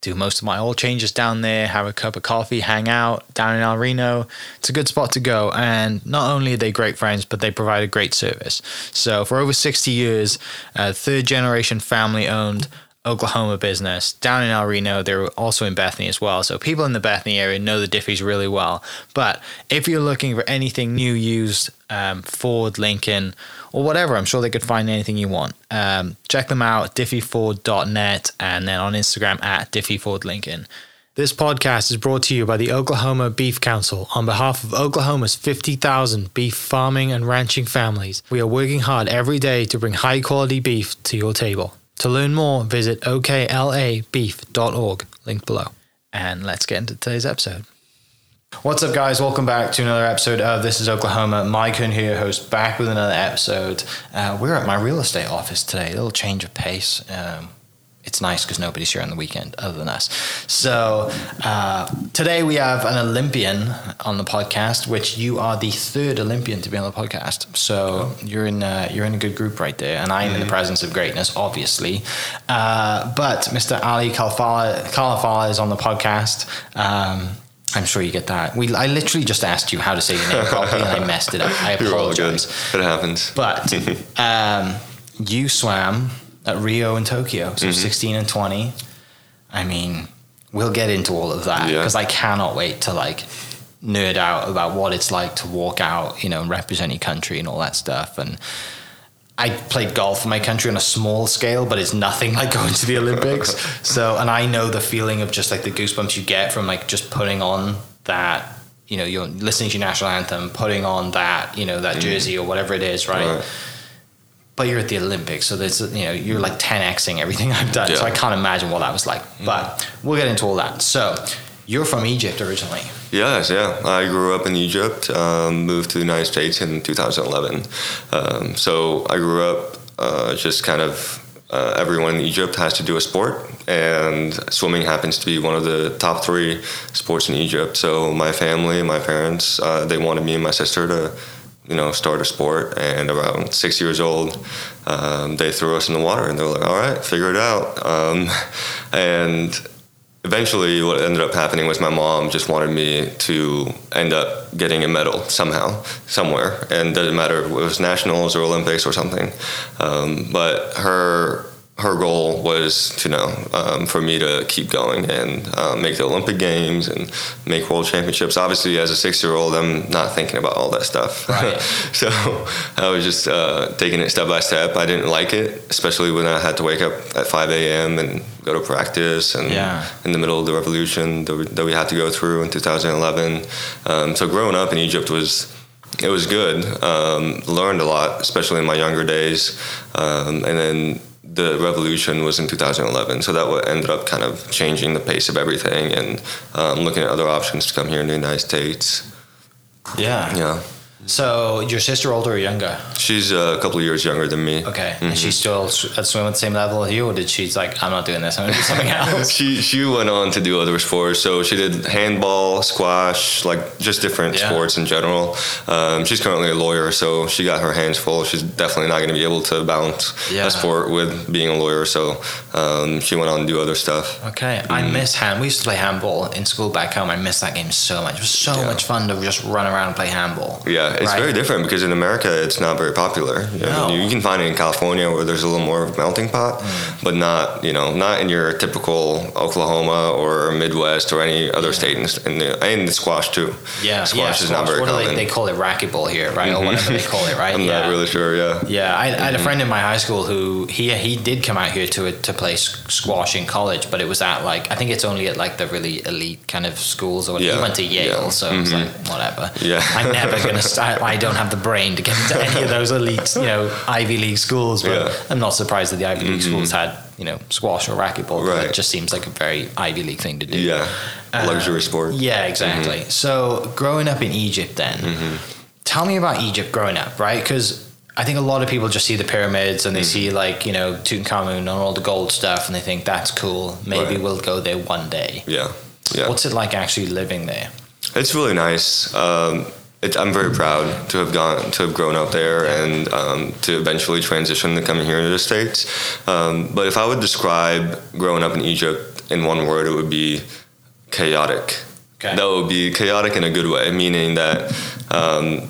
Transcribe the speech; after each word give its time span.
do 0.00 0.14
most 0.14 0.38
of 0.38 0.44
my 0.44 0.58
oil 0.58 0.74
changes 0.74 1.10
down 1.10 1.40
there, 1.40 1.66
have 1.66 1.86
a 1.86 1.92
cup 1.92 2.14
of 2.14 2.22
coffee, 2.22 2.60
hang 2.60 2.88
out 2.88 3.32
down 3.34 3.56
in 3.56 3.62
El 3.62 3.76
Reno. 3.76 4.28
It's 4.58 4.68
a 4.68 4.72
good 4.72 4.86
spot 4.86 5.12
to 5.12 5.20
go. 5.20 5.50
And 5.50 6.04
not 6.06 6.30
only 6.30 6.54
are 6.54 6.56
they 6.56 6.70
great 6.70 6.96
friends, 6.96 7.24
but 7.24 7.40
they 7.40 7.50
provide 7.50 7.82
a 7.82 7.88
great 7.88 8.14
service. 8.14 8.62
So 8.92 9.24
for 9.24 9.38
over 9.38 9.52
60 9.52 9.90
years, 9.90 10.38
third 10.76 11.26
generation 11.26 11.80
family 11.80 12.28
owned 12.28 12.68
Oklahoma 13.08 13.56
business 13.56 14.12
down 14.12 14.44
in 14.44 14.50
El 14.50 14.66
Reno. 14.66 15.02
They're 15.02 15.28
also 15.28 15.64
in 15.64 15.74
Bethany 15.74 16.08
as 16.08 16.20
well. 16.20 16.42
So 16.42 16.58
people 16.58 16.84
in 16.84 16.92
the 16.92 17.00
Bethany 17.00 17.38
area 17.38 17.58
know 17.58 17.80
the 17.80 17.88
Diffees 17.88 18.24
really 18.24 18.48
well. 18.48 18.84
But 19.14 19.42
if 19.70 19.88
you're 19.88 20.00
looking 20.00 20.34
for 20.34 20.44
anything 20.48 20.94
new, 20.94 21.14
used, 21.14 21.70
um, 21.90 22.22
Ford, 22.22 22.78
Lincoln, 22.78 23.34
or 23.72 23.82
whatever, 23.82 24.16
I'm 24.16 24.24
sure 24.24 24.40
they 24.40 24.50
could 24.50 24.62
find 24.62 24.88
anything 24.88 25.16
you 25.16 25.28
want. 25.28 25.54
Um, 25.70 26.16
check 26.28 26.48
them 26.48 26.62
out, 26.62 26.94
diffeeford.net, 26.94 28.30
and 28.40 28.68
then 28.68 28.80
on 28.80 28.94
Instagram 28.94 29.42
at 29.42 29.72
diffiefordlincoln. 29.72 30.66
This 31.18 31.32
podcast 31.32 31.90
is 31.90 31.96
brought 31.96 32.22
to 32.24 32.34
you 32.34 32.46
by 32.46 32.56
the 32.56 32.70
Oklahoma 32.70 33.28
Beef 33.28 33.60
Council 33.60 34.08
on 34.14 34.24
behalf 34.24 34.62
of 34.62 34.72
Oklahoma's 34.72 35.34
50,000 35.34 36.32
beef 36.32 36.54
farming 36.54 37.10
and 37.10 37.26
ranching 37.26 37.64
families. 37.64 38.22
We 38.30 38.40
are 38.40 38.46
working 38.46 38.80
hard 38.80 39.08
every 39.08 39.40
day 39.40 39.64
to 39.64 39.80
bring 39.80 39.94
high 39.94 40.20
quality 40.20 40.60
beef 40.60 41.02
to 41.02 41.16
your 41.16 41.32
table. 41.32 41.74
To 41.98 42.08
learn 42.08 42.34
more, 42.34 42.62
visit 42.62 43.00
oklabeef.org, 43.00 45.06
linked 45.26 45.46
below. 45.46 45.72
And 46.12 46.46
let's 46.46 46.66
get 46.66 46.78
into 46.78 46.94
today's 46.94 47.26
episode. 47.26 47.64
What's 48.54 48.82
up, 48.82 48.92
guys? 48.94 49.20
Welcome 49.20 49.46
back 49.46 49.72
to 49.72 49.82
another 49.82 50.04
episode 50.04 50.40
of 50.40 50.62
This 50.64 50.80
is 50.80 50.88
Oklahoma. 50.88 51.44
Mike 51.44 51.76
Hearn 51.76 51.92
here, 51.92 52.18
host, 52.18 52.50
back 52.50 52.78
with 52.80 52.88
another 52.88 53.12
episode. 53.12 53.84
Uh, 54.12 54.36
we're 54.40 54.54
at 54.54 54.66
my 54.66 54.74
real 54.74 54.98
estate 54.98 55.26
office 55.30 55.62
today. 55.62 55.88
A 55.92 55.94
little 55.94 56.10
change 56.10 56.42
of 56.42 56.54
pace. 56.54 57.04
Um, 57.08 57.50
it's 58.02 58.20
nice 58.20 58.44
because 58.44 58.58
nobody's 58.58 58.90
here 58.90 59.02
on 59.02 59.10
the 59.10 59.16
weekend 59.16 59.54
other 59.58 59.78
than 59.78 59.88
us. 59.88 60.08
So 60.48 61.08
uh, 61.44 61.86
today 62.14 62.42
we 62.42 62.56
have 62.56 62.84
an 62.84 62.96
Olympian 62.96 63.68
on 64.00 64.16
the 64.16 64.24
podcast, 64.24 64.88
which 64.88 65.16
you 65.18 65.38
are 65.38 65.56
the 65.56 65.70
third 65.70 66.18
Olympian 66.18 66.60
to 66.62 66.70
be 66.70 66.78
on 66.78 66.90
the 66.90 66.96
podcast. 66.96 67.54
So 67.56 68.12
you're 68.24 68.46
in 68.46 68.62
uh, 68.64 68.88
you're 68.90 69.04
in 69.04 69.14
a 69.14 69.18
good 69.18 69.36
group 69.36 69.60
right 69.60 69.76
there, 69.78 69.98
and 70.02 70.10
I 70.10 70.24
am 70.24 70.34
in 70.34 70.40
the 70.40 70.46
presence 70.46 70.82
of 70.82 70.92
greatness, 70.92 71.36
obviously. 71.36 72.02
Uh, 72.48 73.14
but 73.14 73.42
Mr. 73.52 73.80
Ali 73.84 74.08
Kalfala, 74.10 74.84
Khalafalla 74.86 75.50
is 75.50 75.58
on 75.60 75.68
the 75.68 75.76
podcast. 75.76 76.48
Um, 76.74 77.36
I'm 77.74 77.84
sure 77.84 78.02
you 78.02 78.10
get 78.12 78.28
that. 78.28 78.56
We 78.56 78.74
I 78.74 78.86
literally 78.86 79.24
just 79.24 79.44
asked 79.44 79.72
you 79.72 79.78
how 79.78 79.94
to 79.94 80.00
say 80.00 80.16
your 80.16 80.28
name 80.28 80.44
properly, 80.46 80.82
and 80.82 80.90
I 81.02 81.06
messed 81.06 81.34
it 81.34 81.40
up. 81.40 81.52
I 81.62 81.72
apologize. 81.80 82.46
It 82.74 82.80
happens. 82.82 83.30
But 83.34 83.72
um, 84.18 84.74
you 85.18 85.48
swam 85.48 86.10
at 86.46 86.56
Rio 86.58 86.96
and 86.96 87.04
Tokyo, 87.06 87.54
so 87.56 87.66
Mm-hmm. 87.66 87.72
16 87.72 88.16
and 88.16 88.28
20. 88.28 88.72
I 89.50 89.64
mean, 89.64 90.08
we'll 90.52 90.72
get 90.72 90.88
into 90.90 91.12
all 91.12 91.30
of 91.32 91.44
that 91.44 91.68
Yeah. 91.70 91.78
because 91.78 91.94
I 91.94 92.04
cannot 92.06 92.56
wait 92.56 92.80
to 92.82 92.92
like 92.94 93.24
nerd 93.84 94.16
out 94.16 94.48
about 94.48 94.74
what 94.74 94.92
it's 94.92 95.10
like 95.10 95.36
to 95.36 95.46
walk 95.46 95.80
out, 95.80 96.22
you 96.24 96.28
know, 96.30 96.40
and 96.40 96.50
represent 96.50 96.90
your 96.92 96.98
country 96.98 97.38
and 97.38 97.46
all 97.46 97.58
that 97.60 97.76
stuff. 97.76 98.18
And 98.18 98.38
I 99.40 99.50
played 99.50 99.94
golf 99.94 100.22
for 100.22 100.28
my 100.28 100.40
country 100.40 100.68
on 100.68 100.76
a 100.76 100.80
small 100.80 101.28
scale, 101.28 101.64
but 101.64 101.78
it's 101.78 101.94
nothing 101.94 102.34
like 102.34 102.52
going 102.52 102.74
to 102.74 102.86
the 102.86 102.98
Olympics. 102.98 103.56
so, 103.88 104.16
and 104.18 104.28
I 104.28 104.46
know 104.46 104.68
the 104.68 104.80
feeling 104.80 105.22
of 105.22 105.30
just 105.30 105.52
like 105.52 105.62
the 105.62 105.70
goosebumps 105.70 106.16
you 106.16 106.24
get 106.24 106.52
from 106.52 106.66
like 106.66 106.88
just 106.88 107.12
putting 107.12 107.40
on 107.40 107.76
that, 108.04 108.58
you 108.88 108.96
know, 108.96 109.04
you're 109.04 109.28
listening 109.28 109.70
to 109.70 109.78
your 109.78 109.86
national 109.86 110.10
anthem, 110.10 110.50
putting 110.50 110.84
on 110.84 111.12
that, 111.12 111.56
you 111.56 111.66
know, 111.66 111.80
that 111.80 111.96
mm. 111.96 112.00
jersey 112.00 112.36
or 112.36 112.44
whatever 112.44 112.74
it 112.74 112.82
is, 112.82 113.06
right? 113.06 113.36
Right. 113.36 113.44
But 114.56 114.66
you're 114.66 114.80
at 114.80 114.88
the 114.88 114.98
Olympics, 114.98 115.46
so 115.46 115.56
there's 115.56 115.80
you 115.80 116.04
know 116.04 116.10
you're 116.10 116.40
like 116.40 116.58
10xing 116.58 117.20
everything 117.20 117.52
I've 117.58 117.70
done. 117.70 117.94
So 117.94 118.02
I 118.02 118.10
can't 118.10 118.34
imagine 118.34 118.72
what 118.72 118.80
that 118.80 118.92
was 118.92 119.06
like. 119.06 119.22
Mm. 119.22 119.46
But 119.46 119.88
we'll 120.02 120.16
get 120.16 120.26
into 120.26 120.46
all 120.46 120.56
that. 120.56 120.82
So 120.82 121.14
you're 121.68 121.84
from 121.84 122.06
Egypt 122.06 122.40
originally. 122.40 122.80
Yes, 123.12 123.50
yeah. 123.50 123.78
I 123.84 124.08
grew 124.08 124.34
up 124.34 124.46
in 124.46 124.56
Egypt, 124.56 125.10
um, 125.10 125.66
moved 125.66 125.90
to 125.90 125.98
the 125.98 126.04
United 126.04 126.24
States 126.24 126.62
in 126.62 126.80
2011. 126.80 127.62
Um, 128.10 128.56
so 128.56 129.06
I 129.10 129.16
grew 129.16 129.42
up 129.42 129.76
uh, 129.98 130.34
just 130.34 130.64
kind 130.64 130.82
of. 130.82 131.24
Uh, 131.50 131.74
everyone 131.78 132.16
in 132.16 132.20
Egypt 132.20 132.56
has 132.56 132.74
to 132.74 132.82
do 132.82 132.98
a 132.98 133.00
sport, 133.00 133.50
and 133.66 134.34
swimming 134.52 134.82
happens 134.82 135.16
to 135.16 135.24
be 135.24 135.38
one 135.38 135.54
of 135.54 135.64
the 135.64 135.96
top 135.96 136.22
three 136.22 136.62
sports 136.92 137.30
in 137.30 137.34
Egypt. 137.34 137.74
So 137.74 138.12
my 138.12 138.32
family, 138.32 138.82
my 138.82 138.98
parents, 138.98 139.58
uh, 139.58 139.86
they 139.86 139.96
wanted 139.96 140.24
me 140.24 140.34
and 140.34 140.44
my 140.44 140.50
sister 140.50 140.86
to, 140.86 141.16
you 141.66 141.74
know, 141.74 141.90
start 141.92 142.20
a 142.20 142.26
sport. 142.26 142.76
And 142.76 143.08
around 143.08 143.54
six 143.54 143.80
years 143.80 143.98
old, 143.98 144.46
um, 144.86 145.36
they 145.36 145.50
threw 145.50 145.74
us 145.74 145.88
in 145.88 145.94
the 145.94 146.02
water, 146.02 146.28
and 146.28 146.38
they 146.38 146.42
were 146.42 146.50
like, 146.50 146.68
"All 146.68 146.76
right, 146.76 147.02
figure 147.02 147.30
it 147.30 147.36
out." 147.36 147.66
Um, 147.84 148.28
and 148.92 149.58
eventually 150.28 150.82
what 150.82 151.00
ended 151.00 151.22
up 151.22 151.32
happening 151.32 151.66
was 151.66 151.80
my 151.80 151.88
mom 151.88 152.28
just 152.28 152.50
wanted 152.50 152.70
me 152.70 153.10
to 153.16 153.66
end 153.92 154.12
up 154.12 154.54
getting 154.54 154.84
a 154.84 154.88
medal 154.88 155.22
somehow 155.22 155.82
somewhere. 156.06 156.66
And 156.70 156.94
doesn't 156.94 157.16
matter 157.16 157.40
if 157.40 157.50
it 157.50 157.54
was 157.54 157.80
nationals 157.80 158.36
or 158.36 158.42
olympics 158.42 158.84
or 158.84 158.92
something. 158.92 159.32
Um, 159.80 160.28
but 160.30 160.74
her 160.76 161.46
her 161.78 161.94
goal 161.96 162.42
was 162.42 162.88
to 162.96 163.08
know 163.08 163.28
um, 163.54 163.86
for 163.86 164.00
me 164.00 164.18
to 164.18 164.44
keep 164.48 164.68
going 164.68 165.08
and 165.08 165.48
uh, 165.54 165.76
make 165.76 165.96
the 165.96 166.02
olympic 166.02 166.36
games 166.36 166.88
and 166.88 167.08
make 167.46 167.70
world 167.70 167.86
championships 167.86 168.36
obviously 168.36 168.78
as 168.80 168.90
a 168.90 168.96
six 168.96 169.22
year 169.22 169.34
old 169.34 169.54
i'm 169.54 169.88
not 169.88 170.12
thinking 170.12 170.38
about 170.38 170.54
all 170.56 170.70
that 170.70 170.82
stuff 170.82 171.28
Right. 171.28 171.60
so 171.92 172.08
I 172.76 172.88
was 172.90 173.04
just 173.04 173.28
uh, 173.28 173.68
taking 173.76 174.00
it 174.00 174.10
step 174.10 174.28
by 174.28 174.40
step. 174.40 174.76
I 174.76 174.86
didn't 174.86 175.08
like 175.08 175.32
it, 175.32 175.62
especially 175.70 176.10
when 176.10 176.26
I 176.26 176.38
had 176.38 176.56
to 176.58 176.62
wake 176.64 176.80
up 176.80 176.92
at 177.16 177.26
5 177.26 177.50
a.m. 177.50 177.98
and 177.98 178.22
go 178.44 178.54
to 178.54 178.60
practice 178.60 179.34
and 179.34 179.50
Yeah. 179.50 179.86
in 180.04 180.12
the 180.12 180.18
middle 180.18 180.38
of 180.40 180.46
the 180.46 180.52
revolution 180.54 181.24
that 181.26 181.34
we, 181.36 181.44
that 181.44 181.64
we 181.64 181.72
had 181.72 181.88
to 181.90 181.96
go 181.96 182.08
through 182.10 182.42
in 182.44 182.50
2011. 182.50 183.44
Um, 183.86 184.16
so 184.16 184.26
growing 184.28 184.54
up 184.54 184.72
in 184.72 184.78
Egypt 184.78 185.10
was 185.10 185.52
it 186.02 186.08
was 186.08 186.26
good. 186.26 186.64
Um, 186.82 187.40
learned 187.46 187.80
a 187.80 187.84
lot, 187.84 188.20
especially 188.20 188.58
in 188.60 188.66
my 188.66 188.74
younger 188.74 189.04
days, 189.04 189.58
um, 189.94 190.44
and 190.44 190.56
then. 190.58 191.00
The 191.38 191.56
revolution 191.60 192.24
was 192.24 192.40
in 192.40 192.48
2011, 192.48 193.22
so 193.22 193.32
that 193.32 193.68
ended 193.68 193.90
up 193.90 194.06
kind 194.06 194.24
of 194.24 194.50
changing 194.50 194.94
the 194.94 194.98
pace 194.98 195.28
of 195.28 195.36
everything, 195.36 195.92
and 195.92 196.20
um, 196.52 196.80
looking 196.80 197.04
at 197.04 197.10
other 197.10 197.28
options 197.28 197.66
to 197.66 197.74
come 197.74 197.86
here 197.86 198.00
in 198.00 198.08
the 198.08 198.14
United 198.14 198.40
States. 198.40 199.08
Yeah. 199.96 200.36
Yeah, 200.36 200.62
So 201.08 201.60
your 201.60 201.80
sister 201.80 202.12
older 202.12 202.32
or 202.32 202.38
younger? 202.38 202.78
she's 202.98 203.32
uh, 203.32 203.56
a 203.58 203.62
couple 203.62 203.78
of 203.78 203.84
years 203.84 204.04
younger 204.04 204.26
than 204.28 204.44
me. 204.44 204.64
Okay. 204.66 204.96
And 205.00 205.16
she's 205.16 205.36
still 205.36 205.64
at 205.96 206.06
swim 206.06 206.26
at 206.26 206.30
the 206.30 206.38
same 206.38 206.52
level 206.52 206.84
as 206.84 206.92
you, 206.92 207.06
or 207.06 207.14
did 207.14 207.30
she's 207.30 207.56
like, 207.56 207.82
I'm 207.82 207.90
not 207.90 208.04
doing 208.04 208.20
this. 208.20 208.38
I'm 208.38 208.44
gonna 208.46 208.56
do 208.56 208.62
something 208.62 208.88
else. 209.00 209.30
She 209.30 209.56
she 209.62 209.84
went 209.84 210.10
on 210.10 210.30
to 210.32 210.40
do 210.40 210.60
other 210.60 210.78
sports. 210.78 211.20
So 211.20 211.42
she 211.42 211.56
did 211.56 211.86
handball, 211.86 212.62
squash, 212.62 213.44
like 213.46 213.78
just 213.78 214.02
different 214.02 214.38
Yeah. 214.38 214.50
sports 214.50 214.76
in 214.76 214.84
general. 214.84 215.34
Um, 215.66 216.04
she's 216.04 216.20
currently 216.20 216.50
a 216.50 216.54
lawyer, 216.54 216.92
so 216.92 217.26
she 217.26 217.44
got 217.44 217.62
her 217.62 217.72
hands 217.72 217.96
full. 217.98 218.24
She's 218.24 218.42
definitely 218.42 218.88
not 218.88 218.98
going 218.98 219.08
to 219.08 219.14
be 219.14 219.24
able 219.24 219.40
to 219.44 219.64
balance 219.64 220.12
Yeah. 220.30 220.46
a 220.46 220.50
sport 220.50 220.90
with 220.90 221.32
being 221.32 221.48
a 221.48 221.56
lawyer. 221.56 221.86
So 221.86 222.20
um, 222.52 223.00
she 223.00 223.16
went 223.16 223.30
on 223.30 223.40
to 223.40 223.46
do 223.46 223.60
other 223.60 223.74
stuff. 223.76 224.22
Okay, 224.26 224.62
I 224.68 224.82
miss 224.90 225.14
hand. 225.14 225.40
We 225.40 225.46
used 225.46 225.58
to 225.60 225.64
play 225.64 225.76
handball 225.76 226.26
in 226.32 226.44
school 226.44 226.68
back 226.68 226.92
home. 226.94 227.08
I 227.08 227.16
miss 227.16 227.40
that 227.40 227.54
game 227.54 227.70
so 227.72 228.02
much. 228.02 228.14
It 228.16 228.20
was 228.20 228.30
so 228.30 228.52
Yeah. 228.54 228.66
much 228.66 228.84
fun 228.84 229.08
to 229.08 229.18
just 229.22 229.42
run 229.44 229.66
around 229.66 229.86
and 229.88 229.96
play 229.96 230.08
handball. 230.08 230.62
Yeah, 230.66 230.96
it's 231.00 231.12
right? 231.12 231.20
very 231.20 231.32
different 231.32 231.62
because 231.64 231.82
in 231.82 231.92
America 231.92 232.30
it's 232.44 232.58
not 232.60 232.76
very 232.78 232.92
popular. 232.92 233.36
You, 233.52 233.66
know, 233.66 233.88
No. 233.88 233.94
you 233.94 234.08
can 234.10 234.20
find 234.20 234.42
it 234.42 234.46
in 234.46 234.54
California 234.54 235.06
where 235.10 235.24
there's 235.24 235.42
a 235.42 235.48
little 235.48 235.66
more 235.72 235.82
of 235.84 235.94
a 235.94 235.96
melting 235.96 236.28
pot, 236.28 236.54
Mm. 236.60 237.04
but 237.06 237.14
not 237.14 237.62
you 237.66 237.72
know 237.72 237.86
not 238.04 238.20
in 238.22 238.28
your 238.28 238.52
typical 238.64 239.02
Oklahoma 239.36 240.00
or 240.20 240.50
Midwest 240.52 241.12
or 241.12 241.18
any 241.28 241.50
other 241.58 241.72
state 241.72 241.96
in, 241.96 242.04
in 242.30 242.38
the 242.42 242.48
and 242.70 242.86
the 242.88 242.92
squash 243.00 243.28
too. 243.30 243.48
Yeah, 243.82 244.04
squash 244.04 244.38
yeah, 244.40 244.44
is 244.46 244.50
not 244.50 244.66
very 244.66 244.80
What 244.80 244.90
common. 244.90 245.06
they, 245.08 245.24
they 245.24 245.26
call 245.34 245.46
it 245.52 245.56
racquetball 245.66 246.08
here, 246.16 246.30
right? 246.32 246.52
Or 246.54 246.64
whatever 246.64 246.92
they 246.92 247.06
call 247.14 247.24
it, 247.26 247.36
right? 247.38 247.54
I'm 247.56 247.62
yeah. 247.62 247.80
not 247.80 247.88
really 247.92 248.06
sure. 248.16 248.30
Yeah. 248.42 248.54
Yeah, 248.78 248.94
I, 248.96 249.06
I 249.06 249.10
Mm-hmm. 249.10 249.22
had 249.28 249.34
a 249.40 249.42
friend 249.46 249.60
in 249.64 249.68
my 249.68 249.80
high 249.90 250.00
school 250.04 250.22
who 250.30 250.66
he 250.76 250.84
he 251.06 251.14
did 251.28 251.38
come 251.48 251.56
out 251.62 251.70
here 251.76 251.86
to 251.96 252.00
to 252.26 252.32
play 252.42 252.54
squash 252.56 253.32
in 253.40 253.44
college, 253.46 253.84
but 253.90 253.98
it 254.04 254.08
was 254.12 254.20
at 254.22 254.38
like 254.52 254.64
I 254.72 254.74
think 254.78 254.90
it's 254.94 255.04
only 255.10 255.24
at 255.30 255.36
like 255.44 255.54
the 255.60 255.66
really 255.74 255.94
elite 256.12 256.40
kind 256.54 256.66
of 256.70 256.74
schools 256.94 257.28
or 257.28 257.32
whatever. 257.34 257.56
He 257.56 257.62
went 257.66 257.74
to 257.82 257.84
Yale, 257.96 258.22
yeah, 258.24 258.28
so 258.40 258.46
it's 258.60 258.72
like 258.72 258.90
whatever. 259.12 259.44
Yeah. 259.60 259.82
I'm 259.98 260.10
never 260.12 260.36
gonna 260.46 260.62
start. 260.76 260.87
I 260.96 261.16
don't 261.16 261.34
have 261.36 261.50
the 261.50 261.56
brain 261.56 261.96
to 261.96 262.02
get 262.02 262.16
into 262.20 262.42
any 262.44 262.62
of 262.62 262.68
those 262.70 262.90
elite, 262.90 263.34
you 263.36 263.42
know, 263.42 263.70
Ivy 263.86 264.16
League 264.16 264.38
schools. 264.38 264.82
But 264.82 264.90
Yeah. 264.92 265.08
Mm-hmm. 265.08 265.32
I'm 265.32 265.38
not 265.38 265.50
surprised 265.54 265.92
that 265.92 265.96
the 265.98 266.06
Ivy 266.06 266.26
League 266.28 266.42
schools 266.42 266.70
had 266.72 266.96
you 267.18 267.24
know 267.24 267.38
squash 267.50 267.88
or 267.88 267.92
racquetball. 267.96 268.44
'cause 268.44 268.64
It 268.64 268.74
just 268.74 268.90
seems 268.90 269.12
like 269.12 269.26
a 269.26 269.30
very 269.30 269.68
Ivy 269.76 270.02
League 270.02 270.20
thing 270.20 270.38
to 270.40 270.46
do. 270.46 270.58
Yeah. 270.58 270.86
Luxury 271.34 271.82
sport. 271.82 272.14
Yeah, 272.14 272.44
exactly. 272.46 273.04
So 273.08 273.70
growing 273.76 274.08
up 274.08 274.22
in 274.22 274.32
Egypt, 274.32 274.76
then, 274.76 275.38
tell 275.84 276.04
me 276.06 276.16
about 276.16 276.40
Egypt 276.42 276.70
growing 276.72 276.96
up, 276.96 277.18
right? 277.18 277.42
Because 277.42 277.84
I 278.16 278.24
think 278.24 278.36
a 278.38 278.40
lot 278.52 278.62
of 278.62 278.68
people 278.68 278.88
just 278.88 279.06
see 279.06 279.16
the 279.16 279.24
pyramids 279.24 279.86
and 279.86 279.94
they 279.94 280.02
see 280.02 280.30
like 280.30 280.66
you 280.66 280.72
know 280.72 280.94
Tutankhamun 281.04 281.58
and 281.58 281.68
all 281.68 281.92
the 281.92 282.00
gold 282.12 282.32
stuff, 282.32 282.66
and 282.66 282.74
they 282.74 282.80
think 282.80 283.04
that's 283.04 283.30
cool. 283.30 283.78
Maybe 283.86 284.14
Right. 284.14 284.20
we'll 284.22 284.40
go 284.40 284.60
there 284.60 284.78
one 284.78 285.08
day. 285.08 285.44
Yeah. 285.46 285.68
Yeah. 286.14 286.28
What's 286.28 286.44
it 286.46 286.52
like 286.52 286.72
actually 286.74 287.06
living 287.06 287.46
there? 287.46 287.68
It's 288.14 288.34
really 288.34 288.54
nice. 288.54 289.12
Um, 289.14 289.66
it, 290.00 290.16
I'm 290.16 290.32
very 290.32 290.54
proud 290.54 291.10
to 291.10 291.18
have 291.18 291.32
gone 291.32 291.70
to 291.72 291.86
have 291.86 291.94
grown 291.94 292.14
up 292.14 292.30
there 292.30 292.66
and 292.66 293.08
um, 293.12 293.52
to 293.62 293.78
eventually 293.78 294.20
transition 294.20 294.74
to 294.76 294.82
coming 294.82 295.04
here 295.04 295.20
to 295.22 295.28
the 295.28 295.38
states. 295.38 295.86
Um, 296.28 296.70
but 296.74 296.86
if 296.86 296.96
I 296.96 297.06
would 297.06 297.20
describe 297.20 298.00
growing 298.12 298.42
up 298.42 298.54
in 298.54 298.62
Egypt 298.62 299.30
in 299.30 299.44
one 299.44 299.66
word, 299.66 299.86
it 299.86 299.94
would 299.94 300.10
be 300.10 300.42
chaotic. 301.10 301.80
Okay. 302.16 302.34
That 302.36 302.44
would 302.44 302.68
be 302.68 302.92
chaotic 302.92 303.36
in 303.36 303.44
a 303.44 303.50
good 303.50 303.70
way, 303.70 303.90
meaning 303.90 304.34
that 304.34 304.72
um, 305.10 305.68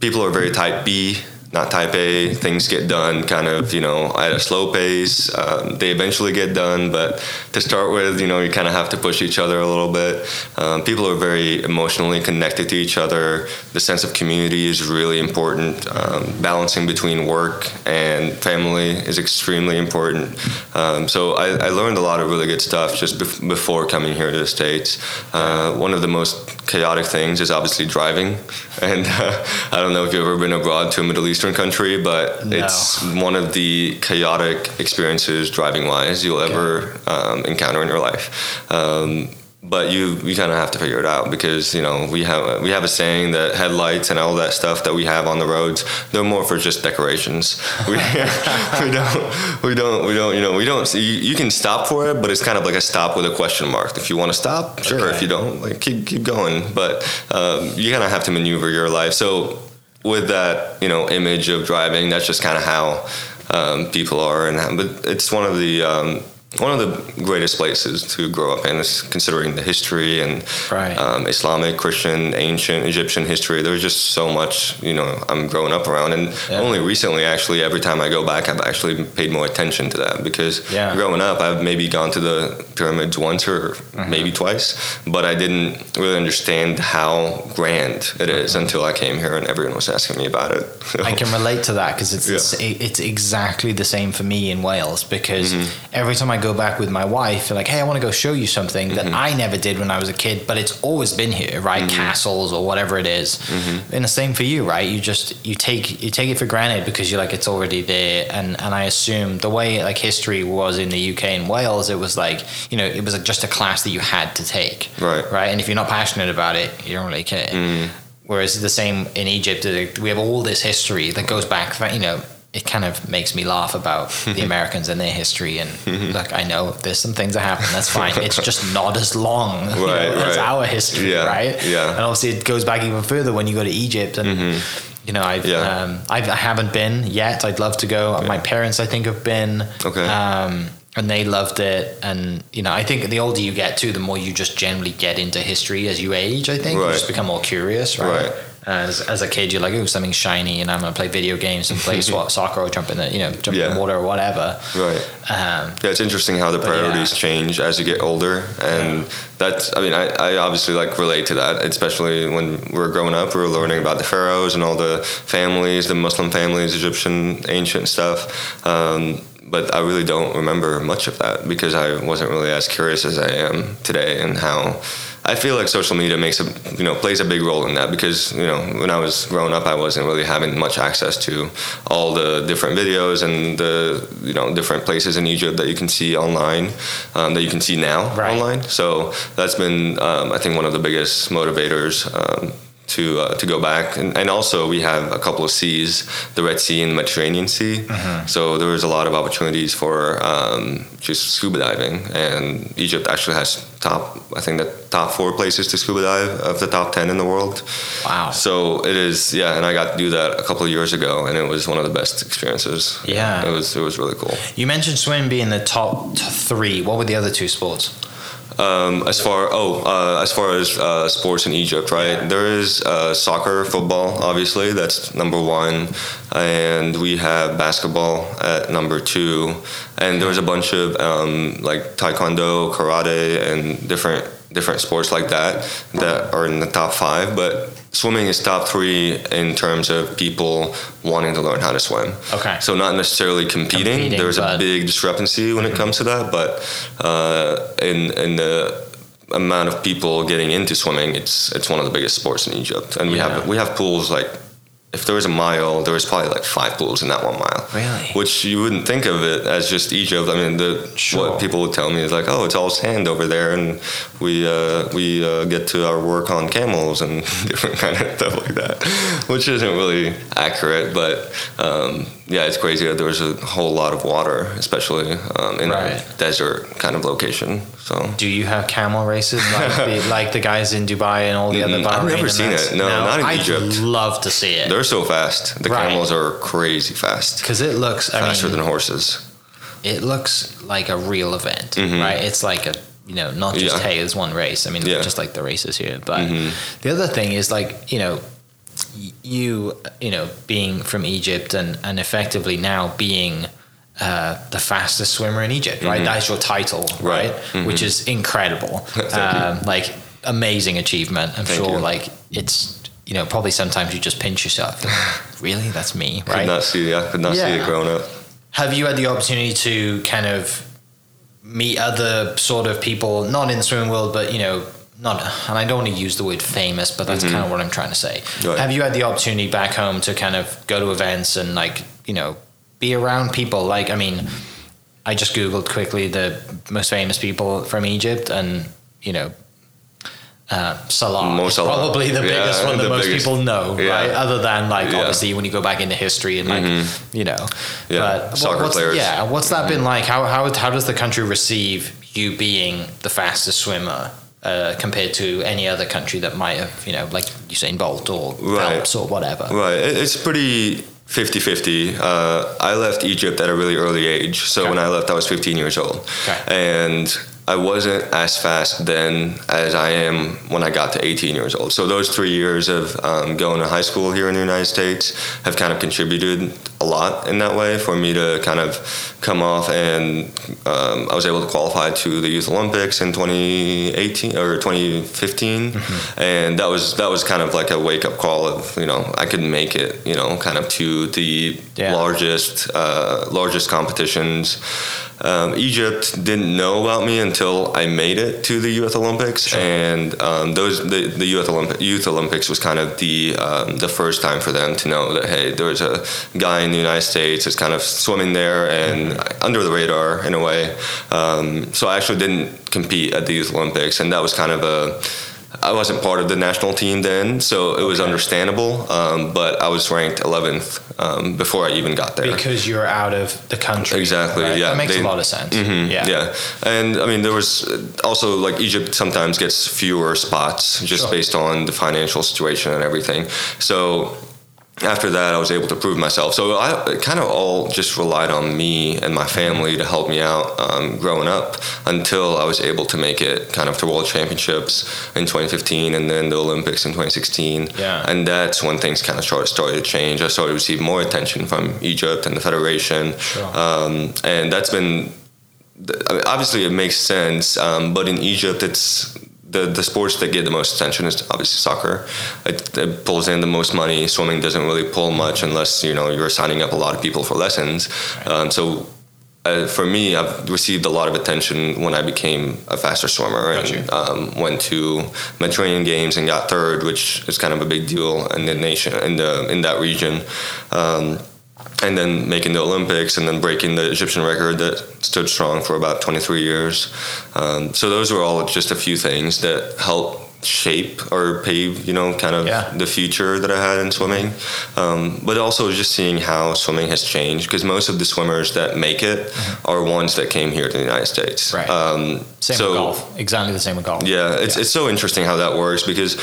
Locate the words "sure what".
260.96-261.40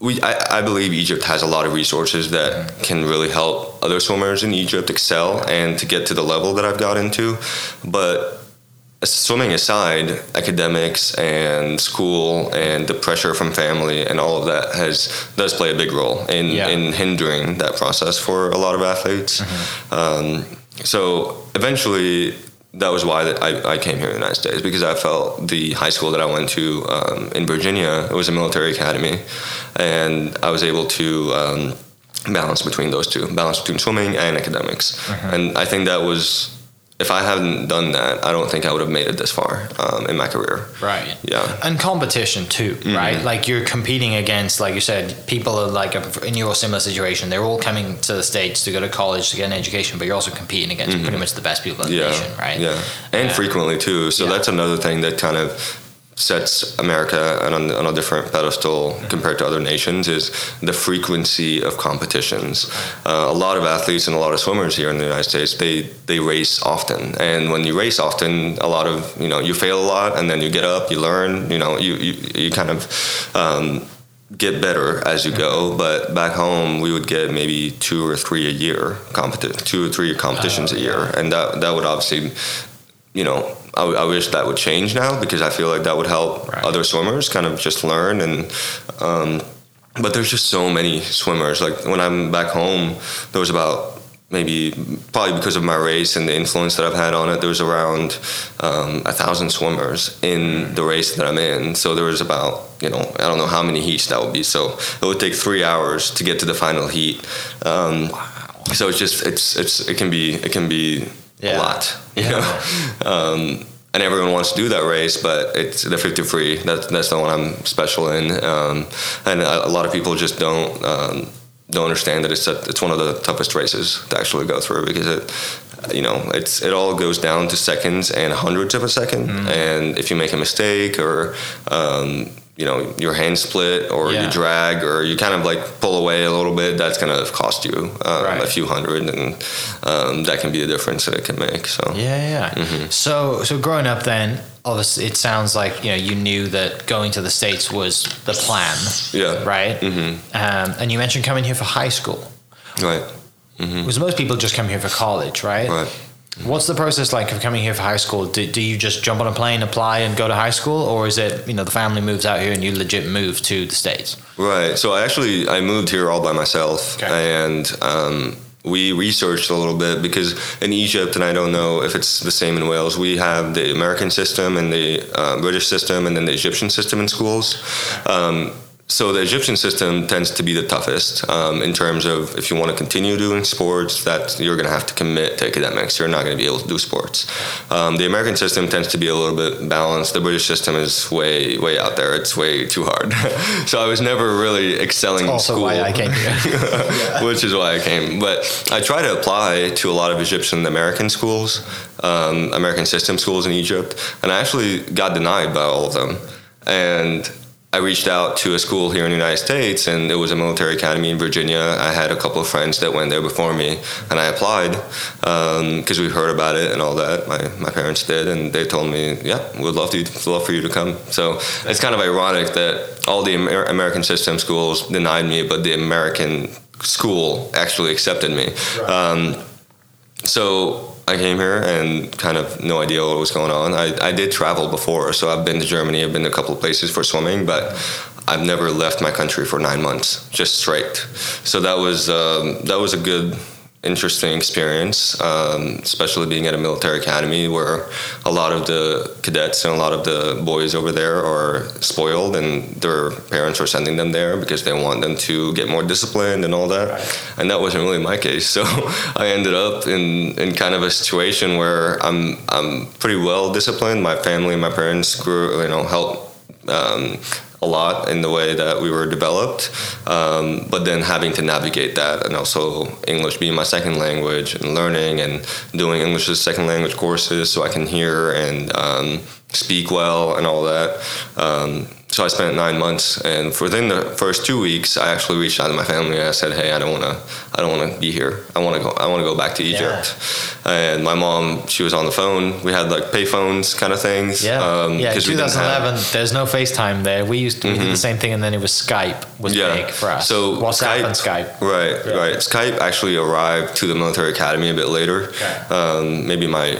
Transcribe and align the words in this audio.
we 0.00 0.20
I, 0.22 0.58
I 0.58 0.62
believe 0.62 0.92
Egypt 0.92 1.24
has 1.24 1.42
a 1.42 1.46
lot 1.46 1.66
of 1.66 1.72
resources 1.72 2.30
that 2.30 2.52
can 2.82 3.04
really 3.04 3.30
help 3.30 3.82
other 3.82 4.00
swimmers 4.00 4.42
in 4.44 4.54
Egypt 4.54 4.90
excel 4.90 5.42
and 5.48 5.78
to 5.78 5.86
get 5.86 6.06
to 6.06 6.14
the 6.14 6.22
level 6.22 6.54
that 6.54 6.64
I've 6.64 6.78
got 6.78 6.96
into, 6.96 7.36
but 7.84 8.34
swimming 9.04 9.52
aside, 9.52 10.20
academics 10.34 11.14
and 11.14 11.80
school 11.80 12.52
and 12.52 12.86
the 12.88 12.94
pressure 12.94 13.32
from 13.34 13.52
family 13.52 14.04
and 14.06 14.18
all 14.18 14.36
of 14.40 14.46
that 14.46 14.74
has 14.74 15.08
does 15.36 15.54
play 15.54 15.70
a 15.72 15.76
big 15.76 15.92
role 15.92 16.26
in 16.26 16.46
Yeah. 16.46 16.68
in 16.68 16.92
hindering 16.92 17.58
that 17.58 17.76
process 17.76 18.18
for 18.18 18.50
a 18.50 18.58
lot 18.58 18.74
of 18.74 18.82
athletes. 18.82 19.40
Um, 19.92 20.44
so 20.84 21.44
eventually, 21.54 22.34
that 22.74 22.90
was 22.90 23.04
why 23.04 23.24
that 23.24 23.42
I, 23.42 23.74
I 23.74 23.78
came 23.78 23.96
here 23.96 24.06
in 24.06 24.12
the 24.12 24.18
United 24.18 24.34
States 24.34 24.60
because 24.62 24.82
I 24.82 24.94
felt 24.94 25.48
the 25.48 25.72
high 25.72 25.90
school 25.90 26.10
that 26.10 26.20
I 26.20 26.26
went 26.26 26.48
to 26.50 26.84
um, 26.88 27.32
in 27.32 27.46
Virginia 27.46 28.06
it 28.10 28.14
was 28.14 28.28
a 28.28 28.32
military 28.32 28.72
academy, 28.72 29.20
and 29.76 30.36
I 30.42 30.50
was 30.50 30.62
able 30.62 30.86
to. 30.86 31.32
Um, 31.32 31.74
balance 32.32 32.62
between 32.62 32.90
those 32.90 33.06
two 33.06 33.26
balance 33.34 33.60
between 33.60 33.78
swimming 33.78 34.16
and 34.16 34.36
academics 34.36 35.08
and 35.32 35.56
i 35.56 35.64
think 35.64 35.86
that 35.86 36.02
was 36.02 36.57
if 37.00 37.10
i 37.10 37.22
hadn't 37.22 37.68
done 37.68 37.92
that 37.92 38.24
i 38.24 38.32
don't 38.32 38.50
think 38.50 38.64
i 38.66 38.72
would 38.72 38.80
have 38.80 38.90
made 38.90 39.06
it 39.06 39.16
this 39.16 39.30
far 39.30 39.68
um, 39.78 40.06
in 40.10 40.16
my 40.16 40.26
career 40.26 40.66
Right. 40.82 41.16
yeah 41.22 41.56
And 41.62 41.78
competition 41.78 42.46
too, 42.46 42.74
Mm-hmm. 42.74 42.94
right? 42.96 43.22
Like 43.30 43.48
you're 43.48 43.64
competing 43.64 44.14
against, 44.14 44.60
like 44.60 44.74
you 44.74 44.80
said, 44.80 45.06
people 45.26 45.54
are 45.58 45.68
like 45.82 45.92
in 46.28 46.34
your 46.34 46.54
similar 46.54 46.80
situation. 46.80 47.30
They're 47.30 47.42
all 47.50 47.58
coming 47.58 47.86
to 48.08 48.12
the 48.14 48.22
states 48.22 48.64
to 48.64 48.70
go 48.72 48.80
to 48.80 48.88
college 48.88 49.30
to 49.30 49.36
get 49.36 49.46
an 49.46 49.52
education, 49.52 49.98
but 49.98 50.06
you're 50.06 50.14
also 50.14 50.30
competing 50.30 50.70
against 50.76 50.96
pretty 51.02 51.18
much 51.18 51.32
the 51.32 51.40
best 51.40 51.64
people 51.64 51.84
in 51.84 51.90
the 51.90 51.98
Mm-hmm. 51.98 52.12
yeah 52.12 52.18
nation, 52.20 52.38
right? 52.46 52.60
yeah 52.60 53.18
and 53.18 53.28
Yeah. 53.28 53.34
frequently 53.40 53.76
too 53.78 54.10
so 54.12 54.24
Yeah. 54.24 54.32
that's 54.32 54.48
another 54.48 54.76
thing 54.76 55.00
that 55.02 55.18
kind 55.18 55.36
of 55.36 55.48
sets 56.18 56.76
america 56.78 57.44
on, 57.46 57.70
on 57.70 57.86
a 57.86 57.92
different 57.92 58.30
pedestal 58.32 59.00
compared 59.08 59.38
to 59.38 59.46
other 59.46 59.60
nations 59.60 60.08
is 60.08 60.30
the 60.60 60.72
frequency 60.72 61.62
of 61.62 61.76
competitions 61.76 62.70
uh, 63.06 63.26
a 63.28 63.32
lot 63.32 63.56
of 63.56 63.64
athletes 63.64 64.06
and 64.06 64.16
a 64.16 64.18
lot 64.18 64.32
of 64.32 64.40
swimmers 64.40 64.76
here 64.76 64.90
in 64.90 64.98
the 64.98 65.04
united 65.04 65.24
states 65.24 65.54
they 65.54 65.82
they 66.06 66.18
race 66.18 66.62
often 66.62 67.14
and 67.20 67.50
when 67.50 67.64
you 67.64 67.78
race 67.78 67.98
often 67.98 68.56
a 68.58 68.66
lot 68.66 68.86
of 68.86 69.16
you 69.20 69.28
know 69.28 69.38
you 69.38 69.54
fail 69.54 69.78
a 69.80 69.86
lot 69.86 70.18
and 70.18 70.28
then 70.28 70.40
you 70.40 70.50
get 70.50 70.64
up 70.64 70.90
you 70.90 71.00
learn 71.00 71.50
you 71.50 71.58
know 71.58 71.78
you 71.78 71.94
you, 71.94 72.12
you 72.34 72.50
kind 72.50 72.70
of 72.70 72.80
um, 73.34 73.86
get 74.36 74.60
better 74.60 75.06
as 75.06 75.24
you 75.24 75.32
go. 75.32 75.76
But 75.76 76.14
back 76.14 76.32
home, 76.32 76.80
we 76.80 76.92
would 76.92 77.06
get 77.06 77.32
maybe 77.32 77.70
two 77.70 78.06
or 78.06 78.16
three 78.16 78.46
a 78.46 78.52
year 78.52 78.96
competi- 79.12 79.56
two 79.64 79.86
or 79.86 79.88
three 79.88 80.14
competitions 80.14 80.72
a 80.72 80.78
year, 80.78 81.10
and 81.16 81.32
that 81.32 81.60
that 81.60 81.74
would 81.74 81.84
obviously, 81.84 82.32
you 83.14 83.24
know. 83.24 83.54
I, 83.78 83.84
I 84.02 84.04
wish 84.04 84.28
that 84.28 84.44
would 84.46 84.56
change 84.56 84.94
now 84.94 85.18
because 85.20 85.40
I 85.40 85.50
feel 85.50 85.68
like 85.68 85.84
that 85.84 85.96
would 85.96 86.06
help 86.08 86.48
Right. 86.48 86.64
other 86.64 86.84
swimmers 86.84 87.28
kind 87.28 87.46
of 87.46 87.58
just 87.60 87.84
learn 87.84 88.20
and 88.20 88.34
um, 89.00 89.40
but 90.02 90.14
there's 90.14 90.30
just 90.30 90.46
so 90.46 90.70
many 90.70 91.00
swimmers. 91.00 91.60
Like 91.60 91.84
when 91.84 92.00
I'm 92.00 92.30
back 92.30 92.48
home 92.48 92.96
there 93.32 93.40
was 93.40 93.50
about 93.50 93.94
maybe 94.30 94.72
probably 95.12 95.34
because 95.38 95.56
of 95.56 95.62
my 95.64 95.74
race 95.74 96.14
and 96.16 96.28
the 96.28 96.36
influence 96.36 96.76
that 96.76 96.84
I've 96.86 96.94
had 97.04 97.14
on 97.14 97.30
it 97.30 97.40
there 97.40 97.48
was 97.48 97.62
around 97.62 98.18
um, 98.60 99.02
a 99.06 99.12
thousand 99.12 99.50
swimmers 99.50 100.18
in 100.22 100.74
the 100.74 100.82
race 100.82 101.14
that 101.16 101.26
I'm 101.26 101.38
in. 101.38 101.74
So 101.74 101.94
there 101.94 102.04
was 102.04 102.20
about 102.20 102.68
you 102.82 102.90
know 102.90 103.00
I 103.18 103.22
don't 103.28 103.38
know 103.38 103.46
how 103.56 103.62
many 103.62 103.80
heats 103.80 104.06
that 104.08 104.20
would 104.20 104.32
be. 104.32 104.42
So 104.42 104.76
it 105.02 105.06
would 105.08 105.20
take 105.20 105.34
three 105.34 105.64
hours 105.64 106.10
to 106.16 106.24
get 106.24 106.38
to 106.40 106.46
the 106.46 106.54
final 106.54 106.88
heat. 106.88 107.16
Um, 107.64 108.10
so 108.74 108.88
it's 108.88 108.98
just 108.98 109.24
it's 109.26 109.56
it's 109.56 109.88
it 109.88 109.96
can 109.96 110.10
be 110.10 110.34
it 110.34 110.52
can 110.52 110.68
be 110.68 111.08
Yeah. 111.40 111.56
a 111.56 111.58
lot 111.58 111.96
you 112.16 112.22
Yeah. 112.24 112.30
know 113.04 113.10
um, 113.10 113.64
and 113.94 114.02
everyone 114.02 114.32
wants 114.32 114.52
to 114.52 114.56
do 114.56 114.68
that 114.68 114.84
race, 114.84 115.16
but 115.16 115.56
it's 115.56 115.82
the 115.82 115.96
50 115.96 116.22
free. 116.22 116.56
That's 116.58 116.86
that's 116.88 117.08
the 117.08 117.18
one 117.18 117.30
I'm 117.30 117.64
special 117.64 118.10
in, 118.10 118.30
um, 118.44 118.86
and 119.24 119.40
a, 119.40 119.66
a 119.66 119.70
lot 119.76 119.86
of 119.86 119.92
people 119.92 120.14
just 120.14 120.38
don't 120.38 120.84
um, 120.84 121.26
don't 121.70 121.84
understand 121.84 122.22
that 122.24 122.30
it's 122.30 122.46
a, 122.46 122.60
it's 122.68 122.82
one 122.82 122.90
of 122.92 122.98
the 122.98 123.14
toughest 123.20 123.54
races 123.54 124.04
to 124.10 124.18
actually 124.20 124.46
go 124.46 124.60
through 124.60 124.84
because 124.86 125.06
it. 125.06 125.24
You 125.94 126.02
know, 126.02 126.16
it's 126.34 126.60
it 126.62 126.72
all 126.72 126.94
goes 126.94 127.18
down 127.18 127.48
to 127.48 127.56
seconds 127.56 128.10
and 128.10 128.32
hundreds 128.32 128.74
of 128.74 128.82
a 128.82 128.86
2nd 128.88 129.26
Mm-hmm. 129.28 129.48
and 129.48 129.98
if 129.98 130.10
you 130.10 130.16
make 130.16 130.32
a 130.32 130.36
mistake 130.36 130.98
or 130.98 131.34
um, 131.70 132.28
you 132.58 132.64
know 132.68 132.92
your 132.98 133.14
hand 133.14 133.38
split 133.38 133.90
or 133.90 134.10
Yeah. 134.12 134.24
you 134.24 134.30
drag 134.30 134.82
or 134.82 135.02
you 135.04 135.16
kind 135.16 135.32
of 135.38 135.44
like 135.50 135.60
pull 135.80 135.96
away 136.02 136.24
a 136.24 136.30
little 136.38 136.54
bit, 136.62 136.76
that's 136.76 136.98
gonna 136.98 137.24
cost 137.42 137.64
you 137.64 137.78
um, 138.04 138.24
Right. 138.24 138.42
a 138.42 138.46
few 138.56 138.66
hundred, 138.66 139.02
and 139.14 139.34
um, 139.84 140.24
that 140.24 140.40
can 140.40 140.50
be 140.52 140.60
the 140.60 140.66
difference 140.74 141.04
that 141.06 141.14
it 141.14 141.24
can 141.24 141.38
make. 141.38 141.66
So 141.68 141.82
Yeah, 141.94 142.18
yeah. 142.34 142.50
Mm-hmm. 142.62 142.90
So, 142.90 143.44
so 143.44 143.58
growing 143.66 143.86
up, 143.86 144.02
then 144.02 144.40
obviously, 144.64 145.04
it 145.06 145.16
sounds 145.16 145.54
like 145.54 145.84
you 145.84 145.90
know 145.92 145.96
you 146.08 146.14
knew 146.26 146.48
that 146.48 146.86
going 146.86 147.10
to 147.12 147.22
the 147.22 147.30
states 147.30 147.70
was 147.70 148.02
the 148.24 148.32
plan, 148.46 148.76
yeah, 149.12 149.44
right? 149.44 149.76
hmm 149.80 150.16
Um, 150.34 150.68
and 150.80 150.90
you 150.92 150.98
mentioned 150.98 151.24
coming 151.24 151.44
here 151.44 151.54
for 151.54 151.64
high 151.80 151.90
school, 151.90 152.20
right, 152.82 153.04
because 153.56 153.98
most 154.00 154.16
people 154.16 154.36
just 154.36 154.54
come 154.56 154.68
here 154.68 154.80
for 154.80 154.88
college, 155.04 155.44
right? 155.44 155.68
right. 155.70 155.90
What's 156.44 156.66
the 156.66 156.74
process 156.74 157.12
like 157.12 157.32
of 157.32 157.40
coming 157.40 157.62
here 157.62 157.74
for 157.74 157.82
high 157.82 157.96
school? 157.96 158.26
Do, 158.26 158.46
do 158.50 158.60
you 158.62 158.78
just 158.78 159.02
jump 159.02 159.20
on 159.20 159.26
a 159.26 159.32
plane, 159.32 159.62
apply, 159.62 160.00
and 160.00 160.16
go 160.16 160.28
to 160.28 160.34
high 160.34 160.50
school, 160.50 160.82
or 160.82 161.06
is 161.06 161.18
it 161.18 161.46
you 161.48 161.54
know 161.54 161.64
the 161.64 161.70
family 161.70 162.00
moves 162.00 162.24
out 162.24 162.40
here 162.40 162.52
and 162.52 162.62
you 162.62 162.72
legit 162.72 163.06
move 163.10 163.40
to 163.42 163.66
the 163.66 163.74
states? 163.74 164.16
Right. 164.38 164.78
So 164.78 164.92
I 164.92 165.02
actually 165.04 165.48
I 165.48 165.60
moved 165.60 165.90
here 165.90 166.10
all 166.10 166.22
by 166.22 166.32
myself, 166.32 166.96
Okay. 167.02 167.34
and 167.44 167.70
um, 167.82 168.36
we 168.64 168.92
researched 168.92 169.50
a 169.50 169.54
little 169.54 169.76
bit 169.76 170.00
because 170.00 170.34
in 170.62 170.72
Egypt, 170.72 171.16
and 171.16 171.24
I 171.24 171.32
don't 171.32 171.50
know 171.52 171.82
if 171.82 171.94
it's 171.94 172.20
the 172.20 172.30
same 172.30 172.56
in 172.56 172.68
Wales, 172.68 172.96
we 172.96 173.16
have 173.16 173.54
the 173.54 173.72
American 173.72 174.10
system 174.10 174.56
and 174.56 174.72
the 174.72 175.02
uh, 175.18 175.40
British 175.40 175.66
system, 175.66 176.06
and 176.06 176.16
then 176.16 176.24
the 176.24 176.32
Egyptian 176.32 176.70
system 176.70 177.00
in 177.00 177.08
schools. 177.08 177.56
Um, 178.06 178.52
so 178.90 179.12
the 179.12 179.20
Egyptian 179.20 179.54
system 179.54 180.06
tends 180.06 180.30
to 180.30 180.42
be 180.42 180.54
the 180.54 180.66
toughest 180.66 181.28
um, 181.28 181.62
in 181.62 181.74
terms 181.74 182.06
of 182.06 182.36
if 182.38 182.50
you 182.50 182.56
want 182.56 182.70
to 182.70 182.76
continue 182.76 183.18
doing 183.18 183.44
sports, 183.44 184.02
that 184.04 184.40
you're 184.40 184.56
going 184.56 184.66
to 184.66 184.72
have 184.72 184.86
to 184.86 184.94
commit 184.94 185.36
to 185.38 185.46
academics. 185.46 185.98
You're 185.98 186.08
not 186.08 186.24
going 186.24 186.36
to 186.36 186.42
be 186.42 186.46
able 186.46 186.60
to 186.60 186.68
do 186.68 186.78
sports. 186.78 187.26
Um, 187.70 187.98
the 187.98 188.06
American 188.06 188.34
system 188.34 188.66
tends 188.66 188.88
to 188.88 188.98
be 188.98 189.08
a 189.08 189.14
little 189.14 189.36
bit 189.36 189.68
balanced. 189.68 190.14
The 190.14 190.22
British 190.22 190.46
system 190.46 190.74
is 190.74 191.10
way 191.10 191.58
way 191.58 191.78
out 191.78 191.96
there. 191.96 192.14
It's 192.14 192.34
way 192.34 192.66
too 192.66 192.84
hard. 192.84 193.12
so 193.68 193.78
I 193.78 193.86
was 193.86 194.00
never 194.00 194.38
really 194.38 194.80
excelling 194.80 195.26
in 195.26 195.30
Also, 195.32 195.52
school 195.52 195.64
why 195.64 195.82
I 195.82 195.92
came 195.92 196.10
here. 196.10 196.32
which 197.26 197.44
is 197.44 197.54
why 197.54 197.74
I 197.74 197.80
came. 197.80 198.18
But 198.20 198.38
I 198.72 198.80
try 198.80 199.02
to 199.02 199.18
apply 199.18 199.70
to 199.76 199.90
a 199.90 199.92
lot 199.92 200.12
of 200.12 200.20
Egyptian 200.20 200.64
American 200.64 201.10
schools, 201.10 201.62
um, 202.02 202.54
American 202.54 202.86
system 202.86 203.18
schools 203.18 203.44
in 203.44 203.52
Egypt, 203.52 203.94
and 204.22 204.32
I 204.32 204.40
actually 204.40 204.80
got 204.94 205.12
denied 205.12 205.52
by 205.52 205.62
all 205.62 205.84
of 205.86 205.92
them. 205.92 206.16
And 206.66 207.30
I 207.70 207.78
reached 207.78 208.08
out 208.08 208.38
to 208.38 208.54
a 208.54 208.58
school 208.58 208.90
here 208.90 209.04
in 209.04 209.10
the 209.10 209.16
United 209.16 209.36
States, 209.36 209.88
and 209.88 210.10
it 210.10 210.14
was 210.14 210.30
a 210.30 210.36
military 210.36 210.74
academy 210.74 211.10
in 211.10 211.18
Virginia. 211.18 211.76
I 211.78 211.92
had 211.92 212.10
a 212.10 212.16
couple 212.16 212.40
of 212.40 212.48
friends 212.48 212.80
that 212.80 212.94
went 212.94 213.10
there 213.10 213.20
before 213.20 213.52
me, 213.52 213.78
and 214.10 214.18
I 214.18 214.24
applied 214.24 214.72
because 215.20 216.00
we 216.00 216.08
heard 216.08 216.30
about 216.34 216.56
it 216.56 216.72
and 216.72 216.80
all 216.80 216.94
that. 216.94 217.28
My, 217.28 217.46
my 217.62 217.68
parents 217.70 218.04
did, 218.04 218.26
and 218.26 218.54
they 218.54 218.64
told 218.64 218.90
me, 218.90 219.18
"Yeah, 219.22 219.42
we'd 219.60 219.74
love 219.74 219.90
to 219.90 220.30
love 220.30 220.46
for 220.46 220.52
you 220.52 220.62
to 220.62 220.70
come." 220.70 220.96
So 221.10 221.40
it's 221.66 221.78
kind 221.78 221.94
of 221.94 222.00
ironic 222.00 222.54
that 222.54 223.06
all 223.06 223.22
the 223.22 223.34
Amer- 223.34 223.64
American 223.64 224.02
system 224.02 224.38
schools 224.38 224.88
denied 224.88 225.26
me, 225.26 225.46
but 225.46 225.62
the 225.62 225.74
American 225.74 226.48
school 226.80 227.50
actually 227.54 227.92
accepted 227.92 228.30
me. 228.30 228.46
Um, 228.86 229.36
so 230.24 230.94
I 231.08 231.16
came 231.16 231.38
here 231.38 231.62
and 231.62 232.12
kind 232.18 232.36
of 232.36 232.62
no 232.62 232.82
idea 232.82 233.02
what 233.02 233.16
was 233.18 233.30
going 233.30 233.50
on. 233.50 233.72
I, 233.72 233.96
I 234.08 234.12
did 234.12 234.30
travel 234.30 234.68
before, 234.68 235.14
so 235.14 235.30
I've 235.30 235.42
been 235.42 235.58
to 235.58 235.64
Germany, 235.64 236.04
I've 236.04 236.12
been 236.12 236.24
to 236.24 236.28
a 236.28 236.32
couple 236.32 236.52
of 236.52 236.60
places 236.60 236.90
for 236.90 237.02
swimming, 237.02 237.46
but 237.46 237.72
I've 238.28 238.44
never 238.44 238.70
left 238.70 239.00
my 239.00 239.10
country 239.10 239.46
for 239.46 239.58
nine 239.58 239.80
months, 239.80 240.28
just 240.28 240.56
straight. 240.56 240.96
So 241.44 241.60
that 241.60 241.78
was 241.78 242.10
um, 242.10 242.60
that 242.64 242.78
was 242.78 242.92
a 242.92 242.98
good, 242.98 243.38
interesting 243.82 244.36
experience, 244.36 245.20
um, 245.20 245.78
especially 245.82 246.26
being 246.26 246.46
at 246.46 246.54
a 246.54 246.58
military 246.58 246.98
academy 246.98 247.46
where 247.46 247.86
a 248.26 248.30
lot 248.30 248.52
of 248.52 248.66
the 248.66 249.16
cadets 249.22 249.64
and 249.64 249.72
a 249.72 249.76
lot 249.76 249.92
of 249.92 250.04
the 250.04 250.42
boys 250.44 250.74
over 250.74 250.90
there 250.90 251.24
are 251.24 251.68
spoiled, 251.80 252.34
and 252.34 252.64
their 252.80 253.10
parents 253.10 253.60
are 253.60 253.66
sending 253.66 253.96
them 253.96 254.10
there 254.12 254.36
because 254.36 254.64
they 254.64 254.72
want 254.72 255.00
them 255.00 255.16
to 255.16 255.54
get 255.54 255.68
more 255.68 255.82
disciplined 255.82 256.44
and 256.44 256.52
all 256.52 256.66
that. 256.68 256.88
And 257.38 257.50
that 257.50 257.60
wasn't 257.60 257.84
really 257.84 258.02
my 258.02 258.16
case. 258.16 258.48
So 258.58 258.64
I 259.14 259.28
ended 259.28 259.54
up 259.54 259.86
in, 259.86 260.36
in 260.36 260.52
kind 260.52 260.74
of 260.74 260.82
a 260.82 260.90
situation 260.90 261.58
where 261.58 262.02
I'm 262.02 262.38
I'm 262.48 262.86
pretty 262.98 263.14
well 263.14 263.52
disciplined. 263.52 264.02
My 264.02 264.16
family, 264.16 264.56
my 264.56 264.70
parents 264.70 265.14
grew, 265.14 265.62
you 265.62 265.68
know, 265.68 265.84
helped 265.84 266.28
um, 266.68 267.18
a 267.60 267.66
lot 267.66 268.08
in 268.08 268.22
the 268.22 268.30
way 268.30 268.54
that 268.54 268.80
we 268.80 268.90
were 268.90 269.06
developed. 269.06 269.70
Um, 270.06 270.66
but 270.70 270.84
then 270.84 271.02
having 271.02 271.32
to 271.34 271.42
navigate 271.42 271.94
that, 271.96 272.24
and 272.26 272.36
also 272.36 272.86
English 273.06 273.38
being 273.38 273.54
my 273.54 273.64
second 273.64 273.98
language, 273.98 274.54
and 274.54 274.74
learning 274.74 275.20
and 275.20 275.46
doing 275.72 276.00
English 276.00 276.28
as 276.28 276.40
second 276.40 276.66
language 276.66 276.96
courses 276.96 277.50
so 277.50 277.62
I 277.62 277.68
can 277.68 277.86
hear 277.86 278.32
and 278.32 278.74
um, 278.76 279.20
speak 279.48 279.90
well 279.90 280.36
and 280.36 280.46
all 280.46 280.62
that. 280.64 281.00
Um, 281.36 281.88
so 282.10 282.24
I 282.24 282.28
spent 282.28 282.56
nine 282.56 282.78
months, 282.78 283.20
and 283.20 283.54
within 283.60 283.88
the 283.88 284.02
first 284.16 284.46
two 284.46 284.60
weeks, 284.60 284.96
I 284.96 285.12
actually 285.12 285.38
reached 285.38 285.60
out 285.60 285.68
to 285.68 285.74
my 285.74 285.84
family. 285.84 286.18
and 286.18 286.28
I 286.28 286.32
said, 286.32 286.52
"Hey, 286.52 286.72
I 286.72 286.78
don't 286.78 286.90
want 286.90 287.04
to. 287.04 287.16
I 287.58 287.60
don't 287.60 287.76
want 287.76 287.92
to 287.92 287.98
be 287.98 288.12
here. 288.12 288.44
I 288.54 288.60
want 288.60 288.76
to 288.76 288.82
go. 288.82 288.90
I 288.90 289.06
want 289.08 289.18
to 289.20 289.24
go 289.24 289.36
back 289.36 289.56
to 289.56 289.64
Egypt. 289.64 290.06
And 290.64 291.02
my 291.02 291.14
mom, 291.14 291.66
she 291.66 291.82
was 291.82 291.92
on 291.92 292.04
the 292.04 292.12
phone. 292.12 292.62
We 292.62 292.70
had 292.72 292.88
like 292.88 293.10
pay 293.10 293.24
phones 293.24 293.74
kind 293.74 293.92
of 293.92 294.00
things. 294.00 294.44
Yeah, 294.44 294.60
um, 294.62 294.98
yeah. 294.98 295.08
In 295.08 295.14
'cause 295.14 295.26
we 295.26 295.34
didn't 295.34 295.50
2011, 295.50 295.94
have- 295.96 296.12
there's 296.12 296.32
no 296.32 296.44
FaceTime 296.46 297.02
there. 297.02 297.24
We 297.24 297.38
used 297.38 297.62
to 297.62 297.68
we 297.72 297.78
did 297.78 297.90
the 297.90 297.96
same 297.96 298.16
thing, 298.18 298.32
and 298.32 298.42
then 298.44 298.54
it 298.54 298.60
was 298.60 298.70
Skype 298.70 299.24
was 299.40 299.54
big 299.54 299.90
for 299.90 300.08
us. 300.10 300.28
So 300.28 300.54
WhatsApp 300.56 301.04
and 301.04 301.14
Skype. 301.24 301.60
Right, 301.60 301.96
Yeah. 302.06 302.12
right. 302.22 302.36
Skype 302.36 302.78
actually 302.78 303.16
arrived 303.16 303.74
to 303.80 303.86
the 303.88 303.94
military 303.96 304.30
academy 304.30 304.70
a 304.70 304.74
bit 304.74 304.88
later, 304.88 305.18
Okay. 305.34 305.56
um, 305.74 306.26
maybe 306.28 306.46
my 306.46 306.76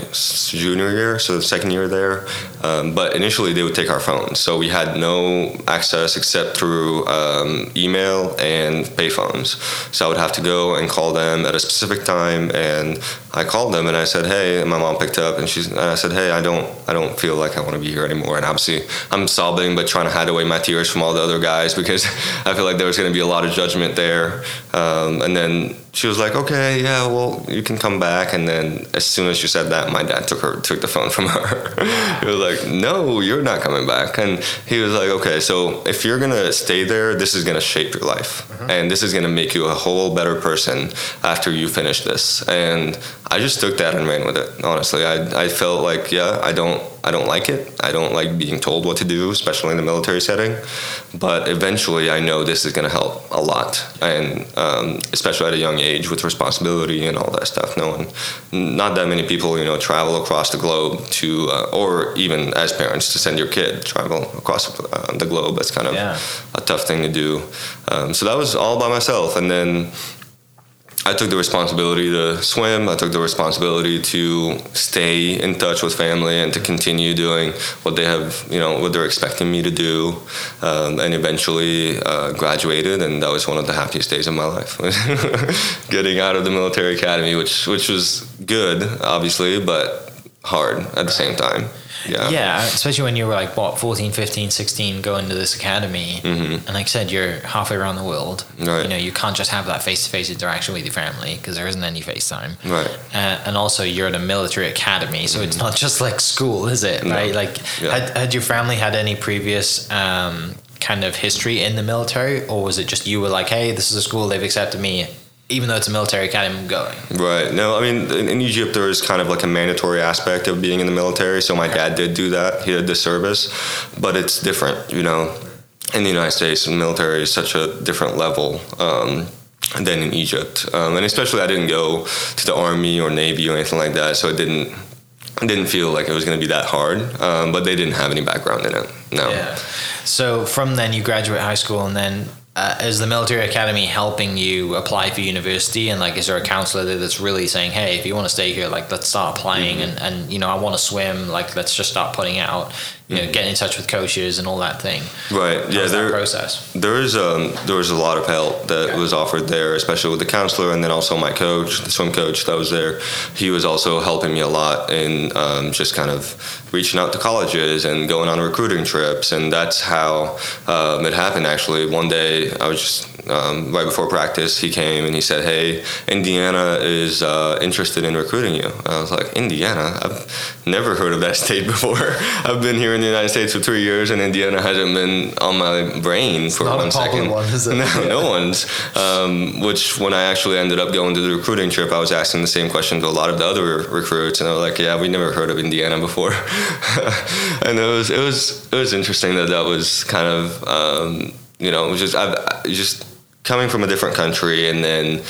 junior 0.63 0.91
year, 0.91 1.19
so 1.19 1.37
the 1.37 1.43
second 1.55 1.71
year 1.73 1.89
there. 1.89 2.27
Um, 2.63 2.93
but 2.95 3.17
initially, 3.17 3.53
they 3.53 3.63
would 3.65 3.75
take 3.75 3.91
our 3.91 4.01
phones, 4.01 4.39
so 4.39 4.59
we 4.59 4.69
had 4.69 4.97
no 4.97 5.57
access 5.67 6.17
except 6.17 6.57
through 6.57 7.07
um, 7.09 7.71
email 7.77 8.37
and 8.39 8.87
payphones. 9.01 9.57
So 9.95 10.07
I 10.07 10.09
would 10.09 10.19
have 10.19 10.33
to 10.33 10.43
and 10.77 10.89
call 10.89 11.13
them 11.13 11.47
at 11.47 11.55
a 11.55 11.61
specific 11.61 12.05
time, 12.05 12.51
and 12.55 12.99
I 13.35 13.45
called 13.45 13.75
them 13.75 13.87
and 13.87 13.97
I 13.97 14.05
said, 14.05 14.27
"Hey," 14.27 14.61
and 14.61 14.71
my 14.71 14.79
mom 14.79 14.97
picked 14.97 15.19
up, 15.19 15.39
and 15.39 15.49
she's, 15.49 15.67
and 15.67 15.79
I 15.79 15.97
said, 15.97 16.13
"Hey, 16.13 16.31
I 16.31 16.41
don't, 16.41 16.67
I 16.89 16.93
don't 16.93 17.19
feel 17.19 17.37
like 17.37 17.57
I 17.59 17.61
want 17.61 17.75
to 17.75 17.79
be 17.79 17.91
here 17.91 18.05
anymore." 18.05 18.37
And 18.37 18.47
obviously, 18.47 18.87
I'm 19.11 19.29
sobbing, 19.29 19.77
but 19.77 19.87
trying 19.87 20.07
to 20.07 20.11
hide 20.11 20.29
away 20.29 20.45
my 20.45 20.59
tears 20.59 20.89
from 20.91 21.03
all 21.03 21.13
the 21.13 21.21
other 21.21 21.39
guys 21.39 21.75
because 21.83 22.07
I 22.47 22.55
feel 22.55 22.65
like 22.65 22.79
there 22.79 22.87
was 22.87 22.97
going 22.97 23.11
to 23.11 23.15
be 23.15 23.21
a 23.21 23.27
lot 23.27 23.45
of 23.45 23.53
judgment 23.53 23.97
there. 23.97 24.45
Um, 24.73 25.21
and 25.23 25.37
then 25.37 25.77
she 25.93 26.07
was 26.07 26.19
like, 26.19 26.35
"Okay, 26.35 26.83
yeah, 26.83 27.07
well, 27.07 27.45
you 27.49 27.63
can 27.63 27.77
come 27.77 28.01
back." 28.01 28.33
And 28.33 28.49
then 28.49 28.87
as 28.95 29.05
soon 29.05 29.29
as 29.29 29.37
she 29.37 29.47
said 29.47 29.71
that, 29.71 29.93
my 29.93 30.03
dad 30.03 30.27
took 30.27 30.41
her, 30.41 30.61
took 30.61 30.81
the 30.81 30.89
phone 30.89 31.11
from 31.11 31.27
her. 31.27 32.21
he 32.21 32.27
was 32.27 32.37
like, 32.37 32.71
"No, 32.71 33.21
you're 33.21 33.43
not 33.43 33.61
coming 33.61 33.87
back." 33.87 34.17
And 34.17 34.43
he 34.67 34.79
was 34.79 34.93
like, 34.93 35.11
"Okay, 35.11 35.41
so 35.41 35.83
if 35.87 36.05
you're 36.05 36.19
gonna 36.19 36.53
stay 36.53 36.85
there, 36.85 37.15
this 37.15 37.35
is 37.35 37.45
gonna 37.45 37.61
shape 37.61 37.95
your 37.95 38.05
life, 38.05 38.49
and 38.71 38.91
this 38.91 39.03
is 39.03 39.13
gonna 39.13 39.29
make 39.29 39.55
you 39.55 39.67
a 39.67 39.75
whole 39.75 40.15
better 40.15 40.41
person 40.41 40.91
after 41.23 41.51
you 41.51 41.69
finish 41.69 42.05
this." 42.05 42.47
And 42.49 42.97
I 43.31 43.39
just 43.41 43.61
took 43.61 43.77
that 43.79 43.95
and 43.95 44.07
ran 44.09 44.25
with 44.27 44.37
it. 44.39 44.65
Honestly, 44.65 45.05
I 45.05 45.45
I 45.45 45.49
felt 45.49 45.83
like, 45.83 46.11
yeah, 46.13 46.41
I 46.43 46.53
don't 46.53 46.83
I 47.05 47.11
don't 47.11 47.27
like 47.27 47.49
it. 47.49 47.61
I 47.81 47.93
don't 47.93 48.13
like 48.13 48.37
being 48.39 48.59
told 48.61 48.85
what 48.85 48.97
to 48.99 49.05
do, 49.05 49.31
especially 49.31 49.71
in 49.71 49.77
the 49.77 49.83
military 49.83 50.21
setting. 50.21 50.57
But 51.15 51.49
eventually, 51.49 52.11
I 52.11 52.21
know 52.21 52.45
this 52.45 52.65
is 52.67 52.73
going 52.73 52.85
to 52.91 52.95
help 53.01 53.31
a 53.31 53.41
lot, 53.41 53.73
and 54.03 54.47
um, 54.59 54.99
especially 55.13 55.47
at 55.49 55.55
a 55.55 55.59
young 55.59 55.79
age 55.79 56.11
with 56.11 56.25
responsibility 56.25 57.07
and 57.07 57.17
all 57.17 57.31
that 57.33 57.47
stuff. 57.47 57.77
No 57.77 57.89
one, 57.97 58.07
not 58.53 58.95
that 58.97 59.09
many 59.09 59.27
people, 59.27 59.59
you 59.59 59.65
know, 59.65 59.79
travel 59.79 60.23
across 60.23 60.51
the 60.51 60.59
globe 60.59 61.07
to, 61.21 61.49
uh, 61.51 61.71
or 61.79 62.15
even 62.17 62.53
as 62.55 62.73
parents 62.73 63.13
to 63.13 63.19
send 63.19 63.39
your 63.39 63.49
kid 63.49 63.85
travel 63.85 64.23
across 64.37 64.69
uh, 64.81 65.13
the 65.19 65.27
globe. 65.27 65.57
That's 65.57 65.71
kind 65.71 65.87
of 65.89 65.95
Yeah. 65.95 66.19
a 66.55 66.61
tough 66.61 66.83
thing 66.89 67.03
to 67.03 67.09
do. 67.25 67.43
Um, 67.89 68.13
so 68.13 68.27
that 68.27 68.37
was 68.37 68.55
all 68.55 68.79
by 68.79 68.89
myself, 68.89 69.37
and 69.37 69.51
then. 69.51 69.91
I 71.07 71.15
took 71.15 71.31
the 71.31 71.37
responsibility 71.37 72.11
to 72.11 72.43
swim. 72.43 72.89
I 72.89 72.97
took 72.97 73.13
the 73.13 73.21
responsibility 73.21 74.01
to 74.03 74.59
stay 74.75 75.41
in 75.41 75.55
touch 75.55 75.83
with 75.83 75.95
family 75.95 76.41
and 76.41 76.53
to 76.53 76.61
continue 76.61 77.15
doing 77.15 77.53
what 77.83 77.97
they 77.97 78.05
have, 78.05 78.47
you 78.51 78.59
know, 78.59 78.81
what 78.81 78.93
they're 78.93 79.07
expecting 79.07 79.51
me 79.51 79.63
to 79.63 79.71
do. 79.71 80.21
Um, 80.61 80.99
and 81.01 81.15
eventually 81.15 81.99
uh, 82.01 82.33
graduated, 82.33 83.01
and 83.03 83.23
that 83.23 83.31
was 83.31 83.47
one 83.47 83.59
of 83.59 83.67
the 83.67 83.73
happiest 83.73 84.11
days 84.11 84.27
of 84.27 84.35
my 84.35 84.45
life. 84.45 84.77
Getting 85.91 86.19
out 86.19 86.37
of 86.37 86.45
the 86.45 86.51
military 86.51 86.97
academy, 86.97 87.35
which 87.35 87.67
which 87.67 87.89
was 87.89 88.23
good, 88.45 88.83
obviously, 89.01 89.65
but 89.65 90.08
hard 90.49 90.79
at 90.97 91.07
the 91.07 91.11
same 91.13 91.37
time. 91.37 91.67
Yeah. 92.09 92.29
Yeah, 92.31 92.63
especially 92.65 93.05
when 93.05 93.17
you 93.17 93.27
were 93.27 93.35
like, 93.35 93.57
what, 93.57 93.79
14, 93.79 94.13
15, 94.13 94.51
16, 94.51 95.03
going 95.03 95.29
to 95.29 95.35
this 95.35 95.55
academy. 95.57 96.21
And 96.25 96.65
like 96.69 96.85
I 96.87 96.89
said, 96.89 97.11
you're 97.11 97.41
halfway 97.41 97.77
around 97.77 97.97
the 97.97 98.05
world. 98.05 98.45
Mm-hmm. 98.57 98.65
Right. 98.65 98.83
You 98.85 98.89
know, 98.89 98.97
you 98.97 99.13
can't 99.13 99.37
just 99.37 99.51
have 99.51 99.67
that 99.67 99.83
face 99.83 100.05
to 100.05 100.11
face 100.11 100.31
interaction 100.31 100.75
with 100.75 100.85
your 100.85 100.93
family 100.93 101.37
because 101.37 101.57
there 101.57 101.67
isn't 101.67 101.83
any 101.83 102.01
FaceTime. 102.01 102.53
Right. 102.65 102.99
Uh, 103.15 103.43
and 103.47 103.57
also, 103.57 103.83
you're 103.85 104.07
at 104.09 104.15
a 104.15 104.19
military 104.21 104.69
academy, 104.69 105.27
so 105.27 105.41
it's 105.43 105.59
not 105.59 105.77
just 105.77 106.01
like 106.01 106.21
school, 106.21 106.69
is 106.69 106.85
it? 106.85 107.01
Mm-hmm. 107.01 107.09
No. 107.09 107.15
Right? 107.15 107.35
Like, 107.35 107.59
Yeah. 107.81 107.99
had, 107.99 108.17
had 108.17 108.35
your 108.35 108.43
family 108.45 108.77
had 108.77 108.95
any 108.95 109.17
previous 109.17 109.91
um, 109.91 110.55
kind 110.81 111.03
of 111.05 111.17
history 111.17 111.63
in 111.63 111.75
the 111.77 111.83
military, 111.83 112.47
or 112.47 112.63
was 112.63 112.79
it 112.79 112.87
just 112.87 113.07
you 113.07 113.21
were 113.21 113.29
like, 113.29 113.49
hey, 113.49 113.73
this 113.73 113.91
is 113.91 113.97
a 113.97 114.03
school, 114.03 114.29
they've 114.29 114.43
accepted 114.43 114.81
me, 114.81 115.09
even 115.49 115.69
though 115.69 115.77
it's 115.77 115.89
a 115.89 115.91
military 115.91 116.29
academy, 116.29 116.59
I'm 116.59 116.67
going? 116.67 116.97
Right. 117.11 117.53
No, 117.53 117.77
I 117.77 117.81
mean, 117.81 118.11
in, 118.11 118.29
in 118.29 118.41
Egypt, 118.43 118.75
there 118.75 118.89
is 118.89 119.01
kind 119.01 119.23
of 119.23 119.29
like 119.29 119.43
a 119.43 119.47
mandatory 119.47 120.01
aspect 120.01 120.47
of 120.47 120.61
being 120.61 120.81
in 120.81 120.87
the 120.87 120.93
military. 120.93 121.41
So 121.41 121.57
my 121.57 121.69
dad 121.69 121.95
did 121.95 122.15
do 122.15 122.31
that. 122.31 122.65
He 122.65 122.73
did 122.73 122.87
the 122.87 122.95
service, 122.95 123.49
but 123.99 124.17
it's 124.17 124.43
different, 124.43 124.93
you 124.93 125.03
know. 125.03 125.35
In 125.95 126.03
the 126.03 126.11
United 126.11 126.33
States, 126.33 126.67
the 126.67 126.73
military 126.73 127.23
is 127.23 127.33
such 127.33 127.55
a 127.55 127.81
different 127.83 128.19
level 128.19 128.61
um, 128.79 129.27
than 129.81 130.01
in 130.01 130.13
Egypt, 130.13 130.69
um, 130.75 130.97
and 130.97 131.07
especially 131.07 131.41
I 131.41 131.47
didn't 131.47 131.69
go 131.69 132.05
to 132.05 132.47
the 132.47 132.55
army 132.55 133.01
or 133.01 133.09
navy 133.09 133.49
or 133.49 133.55
anything 133.55 133.79
like 133.79 133.95
that, 133.95 134.17
so 134.17 134.29
it 134.29 134.37
didn't 134.37 134.77
it 135.41 135.47
didn't 135.47 135.67
feel 135.67 135.91
like 135.91 136.09
it 136.09 136.13
was 136.13 136.27
going 136.27 136.39
to 136.39 136.47
be 136.47 136.53
that 136.53 136.67
hard. 136.67 136.99
Um, 137.23 137.53
but 137.53 137.65
they 137.65 137.75
didn't 137.75 137.95
have 137.95 138.11
any 138.11 138.21
background 138.21 138.67
in 138.67 138.75
it. 138.75 138.93
No. 139.13 139.31
Yeah. 139.31 139.55
So 140.05 140.45
from 140.45 140.77
then 140.77 140.93
you 140.93 141.03
graduate 141.03 141.41
high 141.41 141.55
school, 141.55 141.87
and 141.87 141.97
then 141.97 142.29
uh, 142.59 142.77
is 142.81 142.99
the 142.99 143.07
military 143.07 143.47
academy 143.47 143.87
helping 143.87 144.37
you 144.37 144.75
apply 144.75 145.11
for 145.11 145.21
university? 145.21 145.91
And 145.91 146.01
like, 146.01 146.17
is 146.17 146.27
there 146.27 146.37
a 146.37 146.43
counselor 146.43 146.85
there 146.85 146.99
that's 146.99 147.21
really 147.21 147.47
saying, 147.47 147.71
"Hey, 147.71 147.99
if 147.99 148.05
you 148.05 148.17
want 148.17 148.25
to 148.25 148.35
stay 148.35 148.53
here, 148.53 148.67
like, 148.67 148.91
let's 148.91 149.07
start 149.07 149.39
applying." 149.39 149.81
And 149.81 149.97
and 150.01 150.33
you 150.33 150.41
know, 150.41 150.49
I 150.49 150.57
want 150.59 150.75
to 150.75 150.83
swim. 150.83 151.29
Like, 151.29 151.55
let's 151.55 151.73
just 151.73 151.91
start 151.91 152.17
putting 152.17 152.39
out. 152.39 152.73
You 153.09 153.17
know, 153.25 153.33
get 153.33 153.47
in 153.47 153.55
touch 153.55 153.79
with 153.79 153.89
coaches 153.89 154.39
and 154.39 154.47
all 154.47 154.59
that 154.59 154.83
thing. 154.83 155.03
Right. 155.31 155.57
Yeah. 155.73 155.81
How's 155.81 155.93
that 155.93 155.97
There. 155.97 156.11
process. 156.11 156.71
There 156.75 156.97
is 157.01 157.17
um, 157.17 157.55
there 157.65 157.77
was 157.77 157.89
a 157.91 157.95
lot 157.95 158.19
of 158.19 158.27
help 158.27 158.69
that 158.69 158.91
Okay. 158.91 158.99
was 158.99 159.15
offered 159.15 159.49
there, 159.49 159.75
especially 159.75 160.11
with 160.11 160.19
the 160.19 160.27
counselor, 160.27 160.73
and 160.75 160.85
then 160.85 160.91
also 160.91 161.17
my 161.17 161.33
coach, 161.33 161.81
the 161.81 161.91
swim 161.91 162.13
coach 162.13 162.45
that 162.45 162.57
was 162.59 162.71
there. 162.71 163.01
He 163.35 163.49
was 163.49 163.65
also 163.65 164.01
helping 164.01 164.35
me 164.35 164.41
a 164.41 164.47
lot 164.49 164.91
in 164.93 165.35
um, 165.35 165.73
just 165.73 165.95
kind 165.95 166.11
of 166.11 166.37
reaching 166.71 167.01
out 167.01 167.15
to 167.15 167.19
colleges 167.19 167.87
and 167.87 168.11
going 168.11 168.29
on 168.29 168.41
recruiting 168.41 168.85
trips, 168.85 169.33
and 169.33 169.51
that's 169.51 169.81
how 169.81 170.37
um, 170.67 171.07
it 171.07 171.15
happened. 171.15 171.47
Actually, 171.47 171.87
one 171.89 172.09
day 172.09 172.51
I 172.61 172.69
was 172.69 172.81
just 172.81 173.09
um, 173.31 173.73
right 173.75 173.85
before 173.85 174.07
practice, 174.09 174.59
he 174.59 174.71
came 174.71 175.07
and 175.07 175.15
he 175.15 175.23
said, 175.23 175.45
"Hey, 175.45 175.83
Indiana 176.09 176.77
is 176.83 177.23
uh, 177.23 177.59
interested 177.63 178.05
in 178.05 178.15
recruiting 178.17 178.55
you." 178.55 178.71
I 178.85 179.01
was 179.01 179.11
like, 179.11 179.33
"Indiana? 179.35 179.99
I've 180.03 180.63
never 180.67 180.95
heard 180.95 181.15
of 181.15 181.21
that 181.21 181.37
state 181.47 181.67
before. 181.67 181.97
I've 182.45 182.61
been 182.61 182.77
here 182.77 182.98
in 182.99 183.03
the 183.03 183.07
United 183.07 183.29
States 183.29 183.53
for 183.53 183.61
three 183.61 183.83
years, 183.83 184.11
and 184.11 184.21
Indiana 184.21 184.61
hasn't 184.61 184.93
been 184.93 185.33
on 185.39 185.57
my 185.57 186.01
brain 186.01 186.51
for 186.51 186.65
one 186.65 186.91
second. 186.91 187.31
one, 187.31 187.45
is 187.45 187.69
it? 187.69 187.77
No, 187.79 188.09
no 188.09 188.29
one's. 188.29 188.67
Um, 188.97 189.61
which 189.61 189.99
when 190.01 190.13
I 190.13 190.25
actually 190.25 190.59
ended 190.59 190.81
up 190.81 190.93
going 190.93 191.15
to 191.15 191.21
the 191.21 191.37
recruiting 191.37 191.71
trip, 191.71 191.93
I 191.93 192.01
was 192.01 192.11
asking 192.11 192.41
the 192.41 192.49
same 192.49 192.69
question 192.69 193.01
to 193.01 193.07
a 193.07 193.15
lot 193.21 193.31
of 193.31 193.39
the 193.39 193.47
other 193.47 193.63
recruits, 193.89 194.41
and 194.41 194.49
they 194.49 194.53
were 194.53 194.59
like, 194.59 194.79
"Yeah, 194.79 195.01
we 195.01 195.07
never 195.09 195.33
heard 195.33 195.49
of 195.49 195.59
Indiana 195.61 196.01
before." 196.01 196.33
and 197.63 197.79
it 197.79 197.87
was 197.87 198.11
it 198.11 198.19
was 198.19 198.67
it 198.73 198.77
was 198.77 198.93
interesting 198.93 199.37
that 199.37 199.49
that 199.49 199.65
was 199.65 200.03
kind 200.05 200.27
of 200.27 200.65
um, 200.67 201.33
you 201.61 201.71
know 201.71 201.97
just 201.97 202.17
I've 202.17 202.65
just 202.65 203.07
coming 203.45 203.69
from 203.69 203.85
a 203.85 203.87
different 203.87 204.17
country 204.17 204.69
and 204.69 204.83
then 204.83 205.23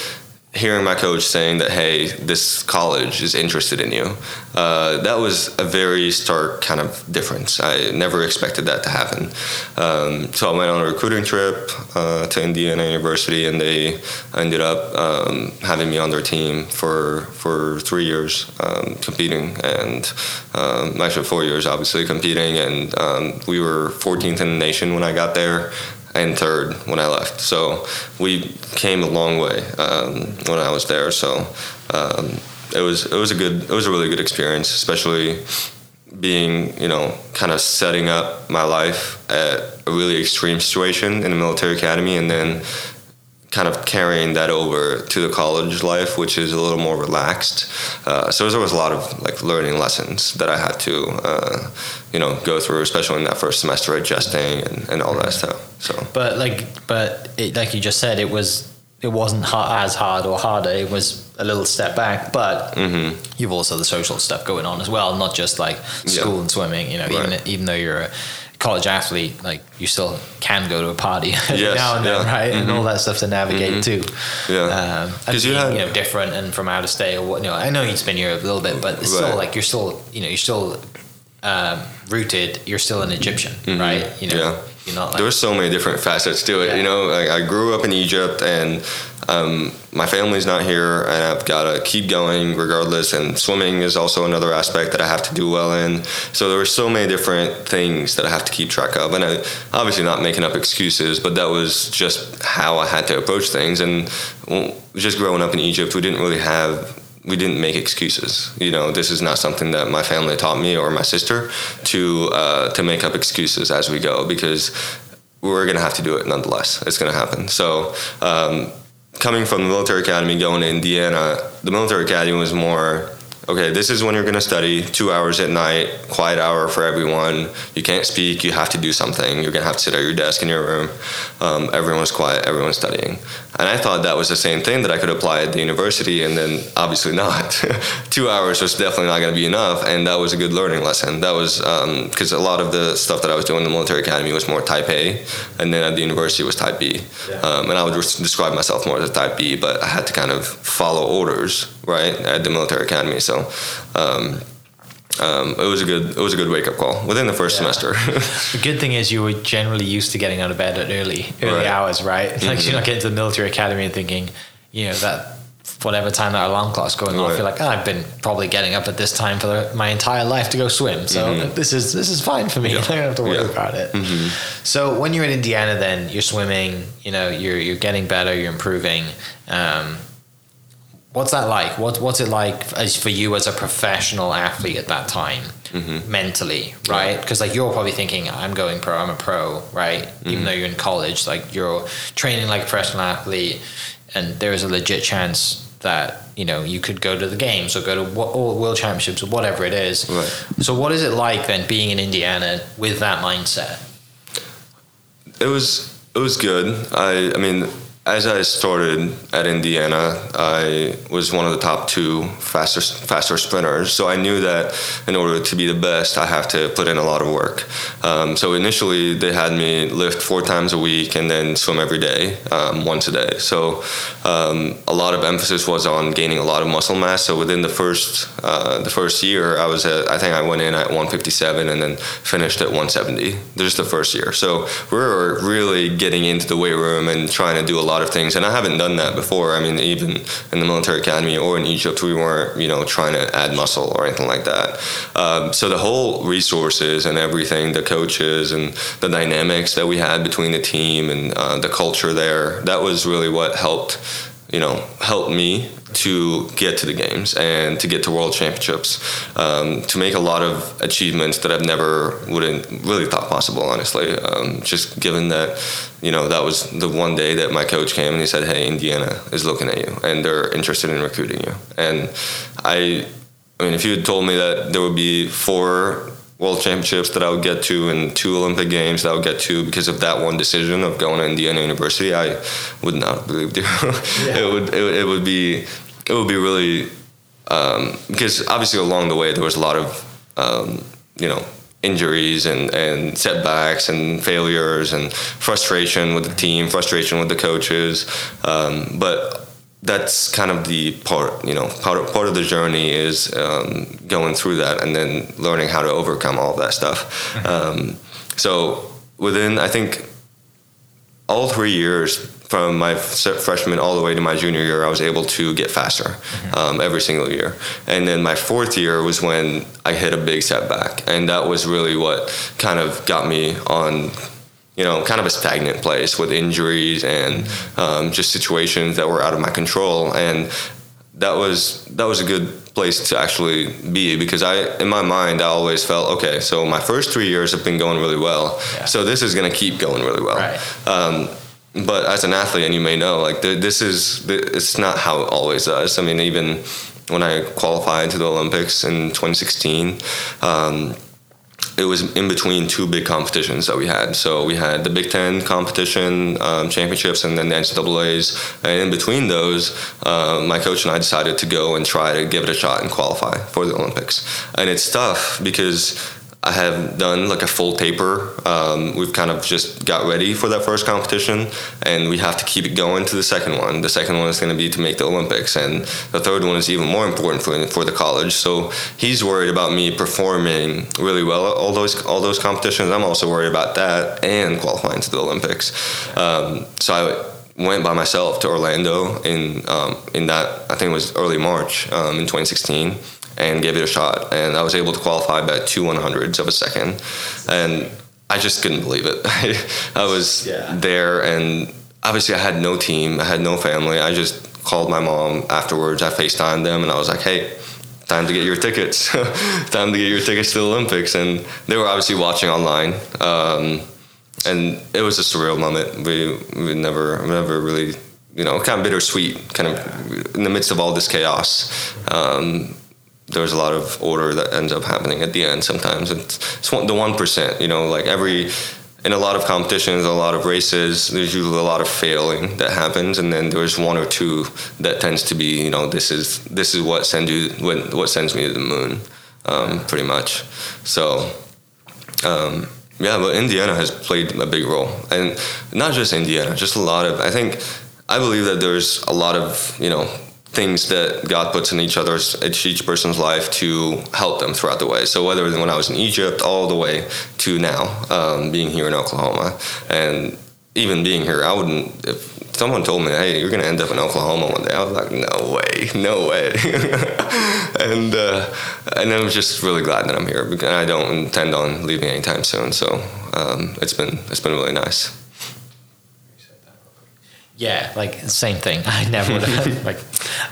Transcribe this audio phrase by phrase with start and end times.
[0.59, 4.17] hearing my coach saying that hey this college is interested in you
[4.59, 7.61] uh, that was a very stark kind of difference.
[7.61, 9.31] I never expected that to happen.
[9.77, 14.01] Um, so i went on a recruiting trip uh, to indiana university and they
[14.35, 19.57] ended up um, having me on their team for for three years um, competing.
[19.63, 20.13] And
[20.55, 22.59] um, actually four years obviously competing.
[22.59, 25.71] And um, we were 14th in the nation when i got there
[26.19, 27.41] and third when I left.
[27.41, 27.87] So
[28.19, 31.11] we came a long way um, when I was there.
[31.11, 31.47] So
[31.93, 32.39] um,
[32.75, 35.43] it was it was a good it was a really good experience, especially
[36.21, 41.31] being you know kind of setting up my life at a really extreme situation in
[41.31, 42.63] the military academy, and then
[43.51, 47.67] kind of carrying that over to the college life, which is a little more relaxed.
[48.07, 51.71] Uh, so there was a lot of like learning lessons that I had to, uh,
[52.13, 55.59] you know, go through, especially in that first semester, adjusting and, and all that stuff.
[55.81, 58.69] So But like, but it, like you just said, it was
[59.01, 60.71] it wasn't ha- as hard or harder.
[60.71, 63.15] It was a little step back, but Mm-hmm.
[63.39, 66.41] you've also the social stuff going on as well, not just like school Yeah.
[66.41, 66.91] and swimming.
[66.91, 67.27] You know, Right.
[67.33, 68.11] even even though you're a
[68.59, 72.33] college athlete, like you still can go to a party Yes, now and then, yeah.
[72.33, 72.53] right?
[72.53, 74.03] And all that stuff to navigate too.
[74.49, 74.65] Yeah.
[75.27, 77.49] Um, you being, had- you know different and from out of state or what you
[77.49, 77.55] know.
[77.55, 80.23] I know you'd been here a little bit, but it's still like you're still you
[80.23, 80.81] know you're still
[81.43, 82.61] um, rooted.
[82.67, 84.11] You're still an Egyptian, right?
[84.21, 84.37] You know, Mm-hmm.
[84.39, 84.63] Yeah.
[84.87, 86.69] you're not like there were so many different facets to it.
[86.69, 86.77] Yeah.
[86.77, 88.83] You know, like I grew up in Egypt, and
[89.29, 93.13] um, my family's not here, and I've got to keep going regardless.
[93.13, 96.03] And swimming is also another aspect that I have to do well in.
[96.33, 99.23] So there were so many different things that I have to keep track of, and
[99.25, 99.37] I,
[99.73, 103.81] obviously not making up excuses, but that was just how I had to approach things.
[103.81, 104.09] And
[104.97, 106.99] just growing up in Egypt, we didn't really have
[107.29, 108.53] we didn't make excuses.
[108.59, 111.51] You know, this is not something that my family taught me or my sister
[111.85, 114.73] to uh, to make up excuses as we go because
[115.41, 116.83] we're gonna have to do it nonetheless.
[116.87, 117.49] It's gonna happen.
[117.49, 117.95] So.
[118.21, 118.73] Um,
[119.21, 123.11] Coming from the military academy, going to Indiana, the military academy was more
[123.49, 126.85] okay, this is when you're going to study, two hours at night, quiet hour for
[126.85, 127.49] everyone.
[127.75, 129.43] You can't speak, you have to do something.
[129.43, 130.91] You're going to have to sit at your desk in your room.
[131.41, 133.19] Um, everyone's quiet, everyone's studying.
[133.59, 136.23] And I thought that was the same thing that I could apply at the university,
[136.23, 137.51] and then obviously not.
[138.11, 140.85] two hours was definitely not going to be enough, and that was a good learning
[140.85, 141.21] lesson.
[141.21, 144.01] That was because a lot of the stuff that I was doing in the military
[144.01, 145.25] academy was more type A,
[145.59, 147.01] and then at the university was type B.
[147.29, 147.41] Yeah.
[147.41, 150.13] Um, and I would describe myself more as a type B, but I had to
[150.13, 153.19] kind of follow orders, right, at the military academy.
[153.19, 153.51] So
[153.97, 154.41] um,
[155.21, 157.55] um, it was a good it was a good wake up call within the first
[157.61, 157.71] Yeah.
[157.73, 157.93] semester.
[158.53, 161.33] The good thing is you were generally used to getting out of bed at early
[161.43, 161.67] early Right.
[161.67, 162.31] hours, right?
[162.43, 164.31] Like you're not getting to the military academy and thinking,
[164.73, 165.35] you know, that
[165.83, 167.37] whatever time that alarm clock's going off, Right.
[167.37, 170.25] you're like, oh, I've been probably getting up at this time for the, my entire
[170.25, 172.71] life to go swim, so this is this is fine for me.
[172.79, 173.51] I don't have to worry Yeah.
[173.51, 173.95] about it.
[174.65, 176.85] So when you're in Indiana, then you're swimming.
[177.05, 179.05] You know, you're you're getting better, you're improving.
[179.49, 179.97] Um,
[181.13, 181.79] What's that like?
[181.79, 186.11] What What's it like as for you as a professional athlete at that time, mm-hmm.
[186.11, 187.21] mentally, right?
[187.21, 190.03] Because like you're probably thinking, I'm going pro, I'm a pro, right?
[190.03, 190.45] Even mm-hmm.
[190.45, 193.61] though you're in college, like you're training like a professional athlete,
[194.15, 197.75] and there is a legit chance that you know you could go to the games
[197.75, 200.09] or go to all world championships or whatever it is.
[200.11, 200.63] Right.
[200.63, 203.85] So what is it like then being in Indiana with that mindset?
[205.41, 206.89] it was it was good.
[206.93, 207.69] I I mean,
[208.09, 213.93] as I started at Indiana, I was one of the top two faster faster sprinters.
[213.93, 214.75] So I knew that
[215.07, 217.69] in order to be the best, I have to put in a lot of work.
[218.03, 221.99] Um, so initially, they had me lift four times a week and then swim every
[221.99, 223.39] day, um, once a day.
[223.39, 223.85] So
[224.25, 227.23] um, a lot of emphasis was on gaining a lot of muscle mass.
[227.23, 230.63] So within the first uh, the first year, I was at I think I went
[230.63, 233.37] in at 157 and then finished at 170.
[233.57, 234.33] Just the first year.
[234.33, 237.98] So we were really getting into the weight room and trying to do a lot
[238.03, 238.37] of things.
[238.37, 239.55] And I haven't done that before.
[239.55, 240.17] I mean, even
[240.53, 243.93] in the military academy or in Egypt, we weren't you know trying to add muscle
[243.97, 244.81] or anything like that.
[245.15, 250.23] Um, so the whole resources and everything, the coaches and the dynamics that we had
[250.23, 253.99] between the team and uh, the culture there, that was really what helped
[254.51, 259.01] you know, helped me to get to the games and to get to world championships,
[259.37, 264.19] um, to make a lot of achievements that I've never wouldn't really thought possible, honestly.
[264.19, 265.59] Um, just given that,
[266.01, 268.67] you know, that was the one day that my coach came and he said, "Hey,
[268.67, 272.11] Indiana is looking at you and they're interested in recruiting you." And
[272.65, 273.07] I,
[273.61, 277.23] I mean, if you had told me that there would be four world championships that
[277.23, 280.01] I would get to and two Olympic games that I would get to because of
[280.01, 282.41] that one decision of going to Indiana University, I
[282.83, 283.65] would not have believed you.
[283.67, 285.65] it would it, would- it would be
[286.07, 286.89] it would be really
[287.49, 290.05] um, because obviously along the way there was a lot of
[290.37, 290.85] um,
[291.19, 291.45] you know
[291.83, 298.05] injuries and, and setbacks and failures and frustration with the team, frustration with the coaches,
[298.45, 299.48] um, but
[299.83, 303.87] that's kind of the part you know part of, part of the journey is um,
[304.07, 307.47] going through that and then learning how to overcome all that stuff.
[307.47, 307.97] Um,
[308.37, 310.05] so within i think
[311.29, 315.03] all three years from my freshman all the way to my junior year i was
[315.03, 316.17] able to get faster
[316.57, 317.57] um, every single year.
[317.87, 321.07] And then my fourth year was when i hit a big setback.
[321.07, 324.11] And that was really what kind of got me on
[324.79, 329.21] you know, kind of a stagnant place with injuries and um, just situations that were
[329.21, 330.15] out of my control.
[330.15, 330.51] And
[331.15, 335.43] that was that was a good place to actually be because I, in my mind,
[335.43, 336.39] I always felt okay.
[336.39, 338.63] So my first three years have been going really well.
[338.75, 338.85] Yeah.
[338.85, 340.37] So this is going to keep going really well.
[340.37, 340.87] Right.
[340.87, 341.29] Um,
[341.85, 344.97] but as an athlete, and you may know, like th- this is th- it's not
[344.97, 345.99] how it always does.
[345.99, 346.63] I mean, even
[347.09, 349.99] when I qualified to the Olympics in 2016.
[350.41, 350.95] Um,
[351.79, 354.17] it was in between two big competitions that we had.
[354.17, 358.37] So we had the Big Ten competition um, championships and then the NCAA's.
[358.65, 362.27] And in between those, uh, my coach and I decided to go and try to
[362.27, 364.27] give it a shot and qualify for the Olympics.
[364.57, 366.18] And it's tough because
[366.49, 368.33] I have done like a full taper.
[368.49, 371.49] Um, we've kind of just got ready for that first competition,
[371.83, 373.83] and we have to keep it going to the second one.
[373.83, 376.57] The second one is going to be to make the Olympics, and the third one
[376.57, 378.33] is even more important for for the college.
[378.33, 382.91] So he's worried about me performing really well at all those all those competitions.
[382.91, 385.67] I'm also worried about that and qualifying to the Olympics.
[386.17, 390.95] Um, so I went by myself to Orlando in um, in that I think it
[390.95, 392.97] was early March um, in 2016
[393.39, 394.33] and gave it a shot.
[394.35, 397.03] And I was able to qualify by two one hundredths of a second,
[397.49, 397.91] and
[398.29, 399.19] I just couldn't believe it.
[399.97, 400.75] I was Yeah.
[400.77, 401.73] there, and
[402.03, 403.99] obviously I had no team, I had no family.
[404.01, 406.03] I just called my mom afterwards.
[406.03, 407.53] I Facetimed them, and I was like, "Hey."
[408.09, 409.13] Time to get your tickets.
[409.71, 412.95] Time to get your tickets to the Olympics, and they were obviously watching online.
[413.21, 413.83] Um,
[414.47, 416.07] and it was a surreal moment.
[416.07, 417.97] We we never never really
[418.35, 421.69] you know kind of bittersweet, kind of in the midst of all this chaos.
[422.11, 422.75] Um,
[423.29, 425.63] there was a lot of order that ends up happening at the end.
[425.65, 427.61] Sometimes it's, it's one, the one percent.
[427.61, 428.51] You know, like every
[429.05, 432.57] in a lot of competitions, a lot of races, there's usually a lot of failing
[432.57, 434.45] that happens, and then there's one or two
[434.81, 438.09] that tends to be you know this is this is what sends you what what
[438.09, 439.01] sends me to the moon,
[439.47, 440.43] um, pretty much.
[440.85, 441.31] So.
[442.25, 442.67] Um,
[443.01, 445.39] yeah, but Indiana has played a big role, and
[445.73, 447.21] not just Indiana, just a lot of.
[447.21, 447.63] I think
[448.09, 450.11] I believe that there's a lot of you know
[450.51, 454.87] things that God puts in each other's each person's life to help them throughout the
[454.87, 455.05] way.
[455.05, 457.09] So whether when I was in Egypt, all the way
[457.39, 459.59] to now, um, being here in Oklahoma,
[459.91, 460.37] and
[460.75, 462.07] even being here, I wouldn't.
[462.07, 464.85] If someone told me, "Hey, you're going to end up in Oklahoma one day," I
[464.85, 466.51] was like, "No way, no way."
[467.81, 468.53] and uh,
[468.97, 472.45] and I'm just really glad that I'm here because I don't intend on leaving anytime
[472.45, 472.73] soon.
[472.73, 473.03] So
[473.35, 475.18] um, it's been it's been really nice.
[477.59, 478.83] Yeah, like same thing.
[478.87, 479.99] I never would have like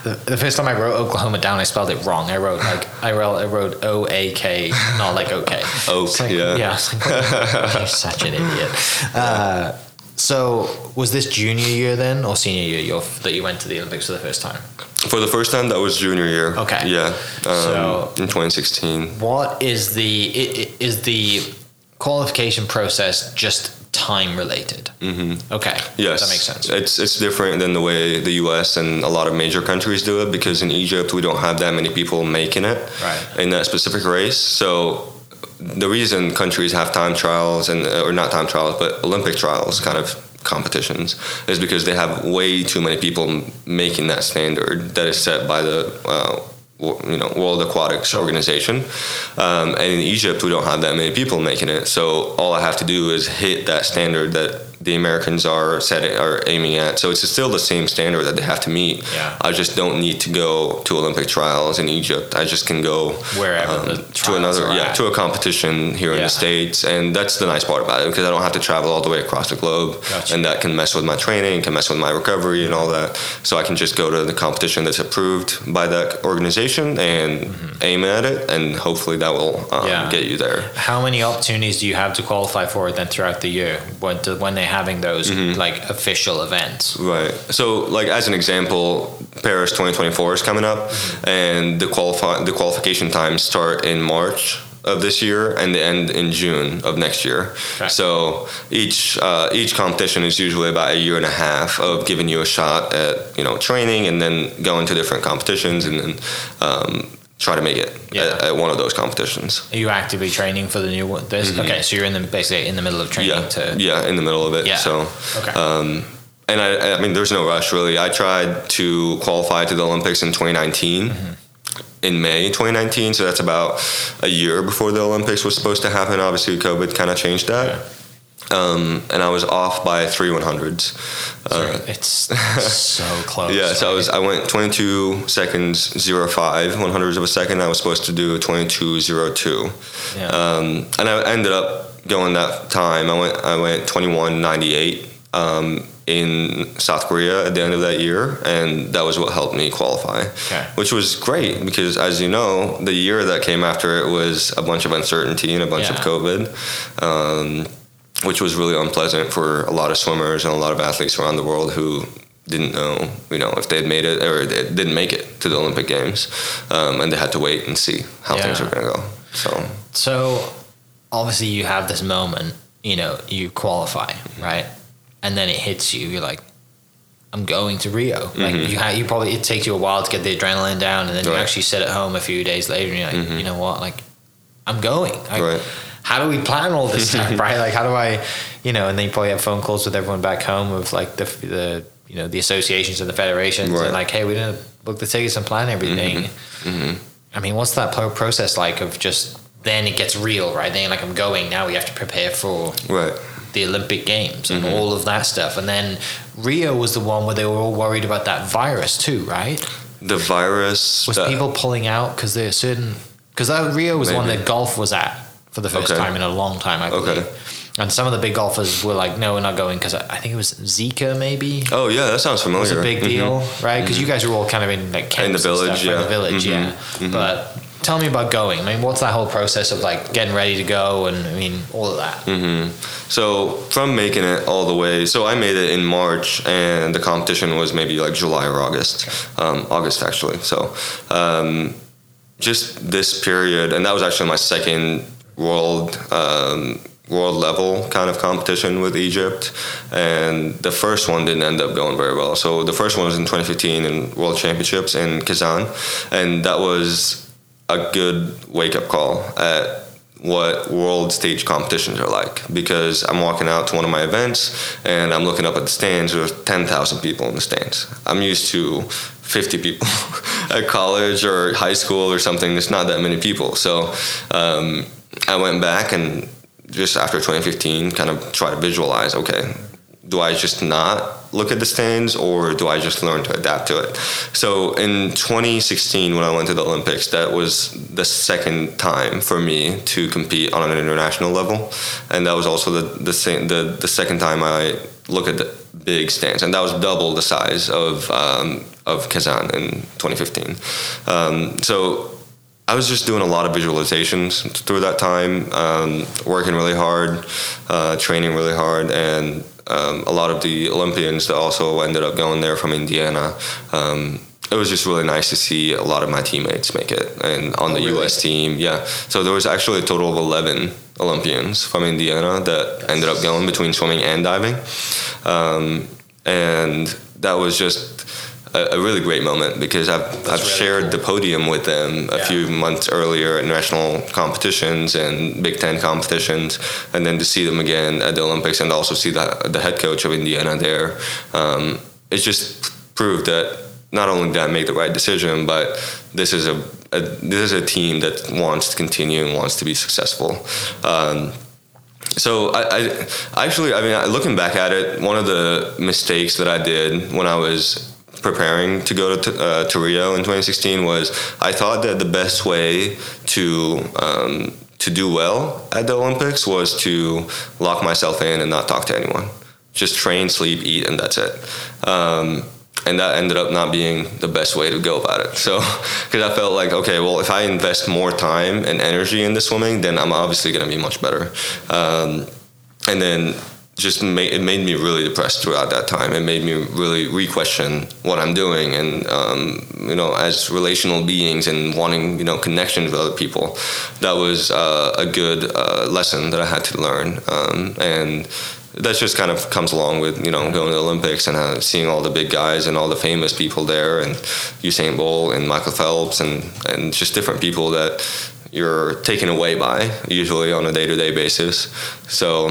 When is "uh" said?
9.14-9.79, 46.05-46.39, 99.29-99.49, 131.51-131.81, 307.69-307.97, 359.43-359.64, 394.51-394.95, 395.55-395.87, 401.37-401.61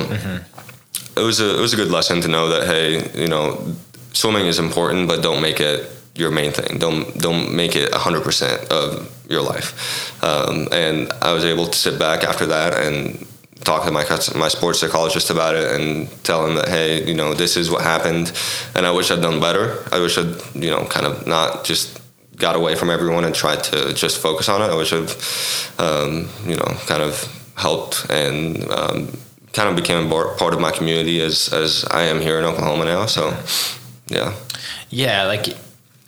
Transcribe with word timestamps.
it 1.17 1.21
was 1.21 1.39
a 1.39 1.57
it 1.57 1.61
was 1.61 1.73
a 1.73 1.77
good 1.77 1.91
lesson 1.91 2.21
to 2.21 2.27
know 2.27 2.49
that 2.49 2.67
hey, 2.67 3.21
you 3.21 3.27
know, 3.27 3.75
swimming 4.13 4.45
is 4.45 4.59
important, 4.59 5.07
but 5.07 5.21
don't 5.21 5.41
make 5.41 5.59
it 5.59 5.89
your 6.15 6.31
main 6.31 6.51
thing. 6.51 6.77
Don't 6.79 7.17
don't 7.19 7.53
make 7.53 7.75
it 7.75 7.93
hundred 7.93 8.23
percent 8.23 8.71
of 8.71 9.11
your 9.29 9.41
life. 9.41 10.23
Um, 10.23 10.67
and 10.71 11.11
I 11.21 11.33
was 11.33 11.45
able 11.45 11.67
to 11.67 11.77
sit 11.77 11.99
back 11.99 12.23
after 12.23 12.45
that 12.47 12.73
and 12.73 13.25
talk 13.63 13.85
to 13.85 13.91
my 13.91 14.05
my 14.35 14.47
sports 14.47 14.79
psychologist 14.79 15.29
about 15.29 15.55
it 15.55 15.79
and 15.79 16.09
tell 16.23 16.45
him 16.45 16.55
that 16.55 16.69
hey, 16.69 17.05
you 17.05 17.13
know, 17.13 17.33
this 17.33 17.57
is 17.57 17.69
what 17.69 17.81
happened, 17.83 18.31
and 18.75 18.85
I 18.85 18.91
wish 18.91 19.11
I'd 19.11 19.21
done 19.21 19.39
better. 19.39 19.83
I 19.91 19.99
wish 19.99 20.17
I'd 20.17 20.35
you 20.55 20.69
know 20.69 20.85
kind 20.85 21.05
of 21.05 21.27
not 21.27 21.65
just 21.65 22.01
got 22.37 22.55
away 22.55 22.75
from 22.75 22.89
everyone 22.89 23.23
and 23.23 23.33
tried 23.33 23.63
to 23.63 23.93
just 23.93 24.21
focus 24.21 24.49
on 24.49 24.61
it. 24.61 24.65
I 24.65 24.75
wish 24.75 24.93
I've 24.93 25.75
um, 25.79 26.29
you 26.45 26.55
know 26.55 26.77
kind 26.87 27.01
of 27.01 27.31
helped 27.55 28.09
and 28.09 28.69
um, 28.69 29.17
kind 29.55 29.69
of 29.69 29.75
became 29.75 30.11
a 30.11 30.35
part 30.35 30.53
of 30.53 30.59
my 30.59 30.71
community 30.71 31.21
as 31.21 31.51
as 31.53 31.85
I 31.91 32.03
am 32.03 32.19
here 32.21 32.37
in 32.39 32.45
Oklahoma 32.45 32.85
now. 32.85 33.05
So 33.07 33.33
yeah, 34.07 34.33
Yeah, 34.89 35.23
like 35.25 35.45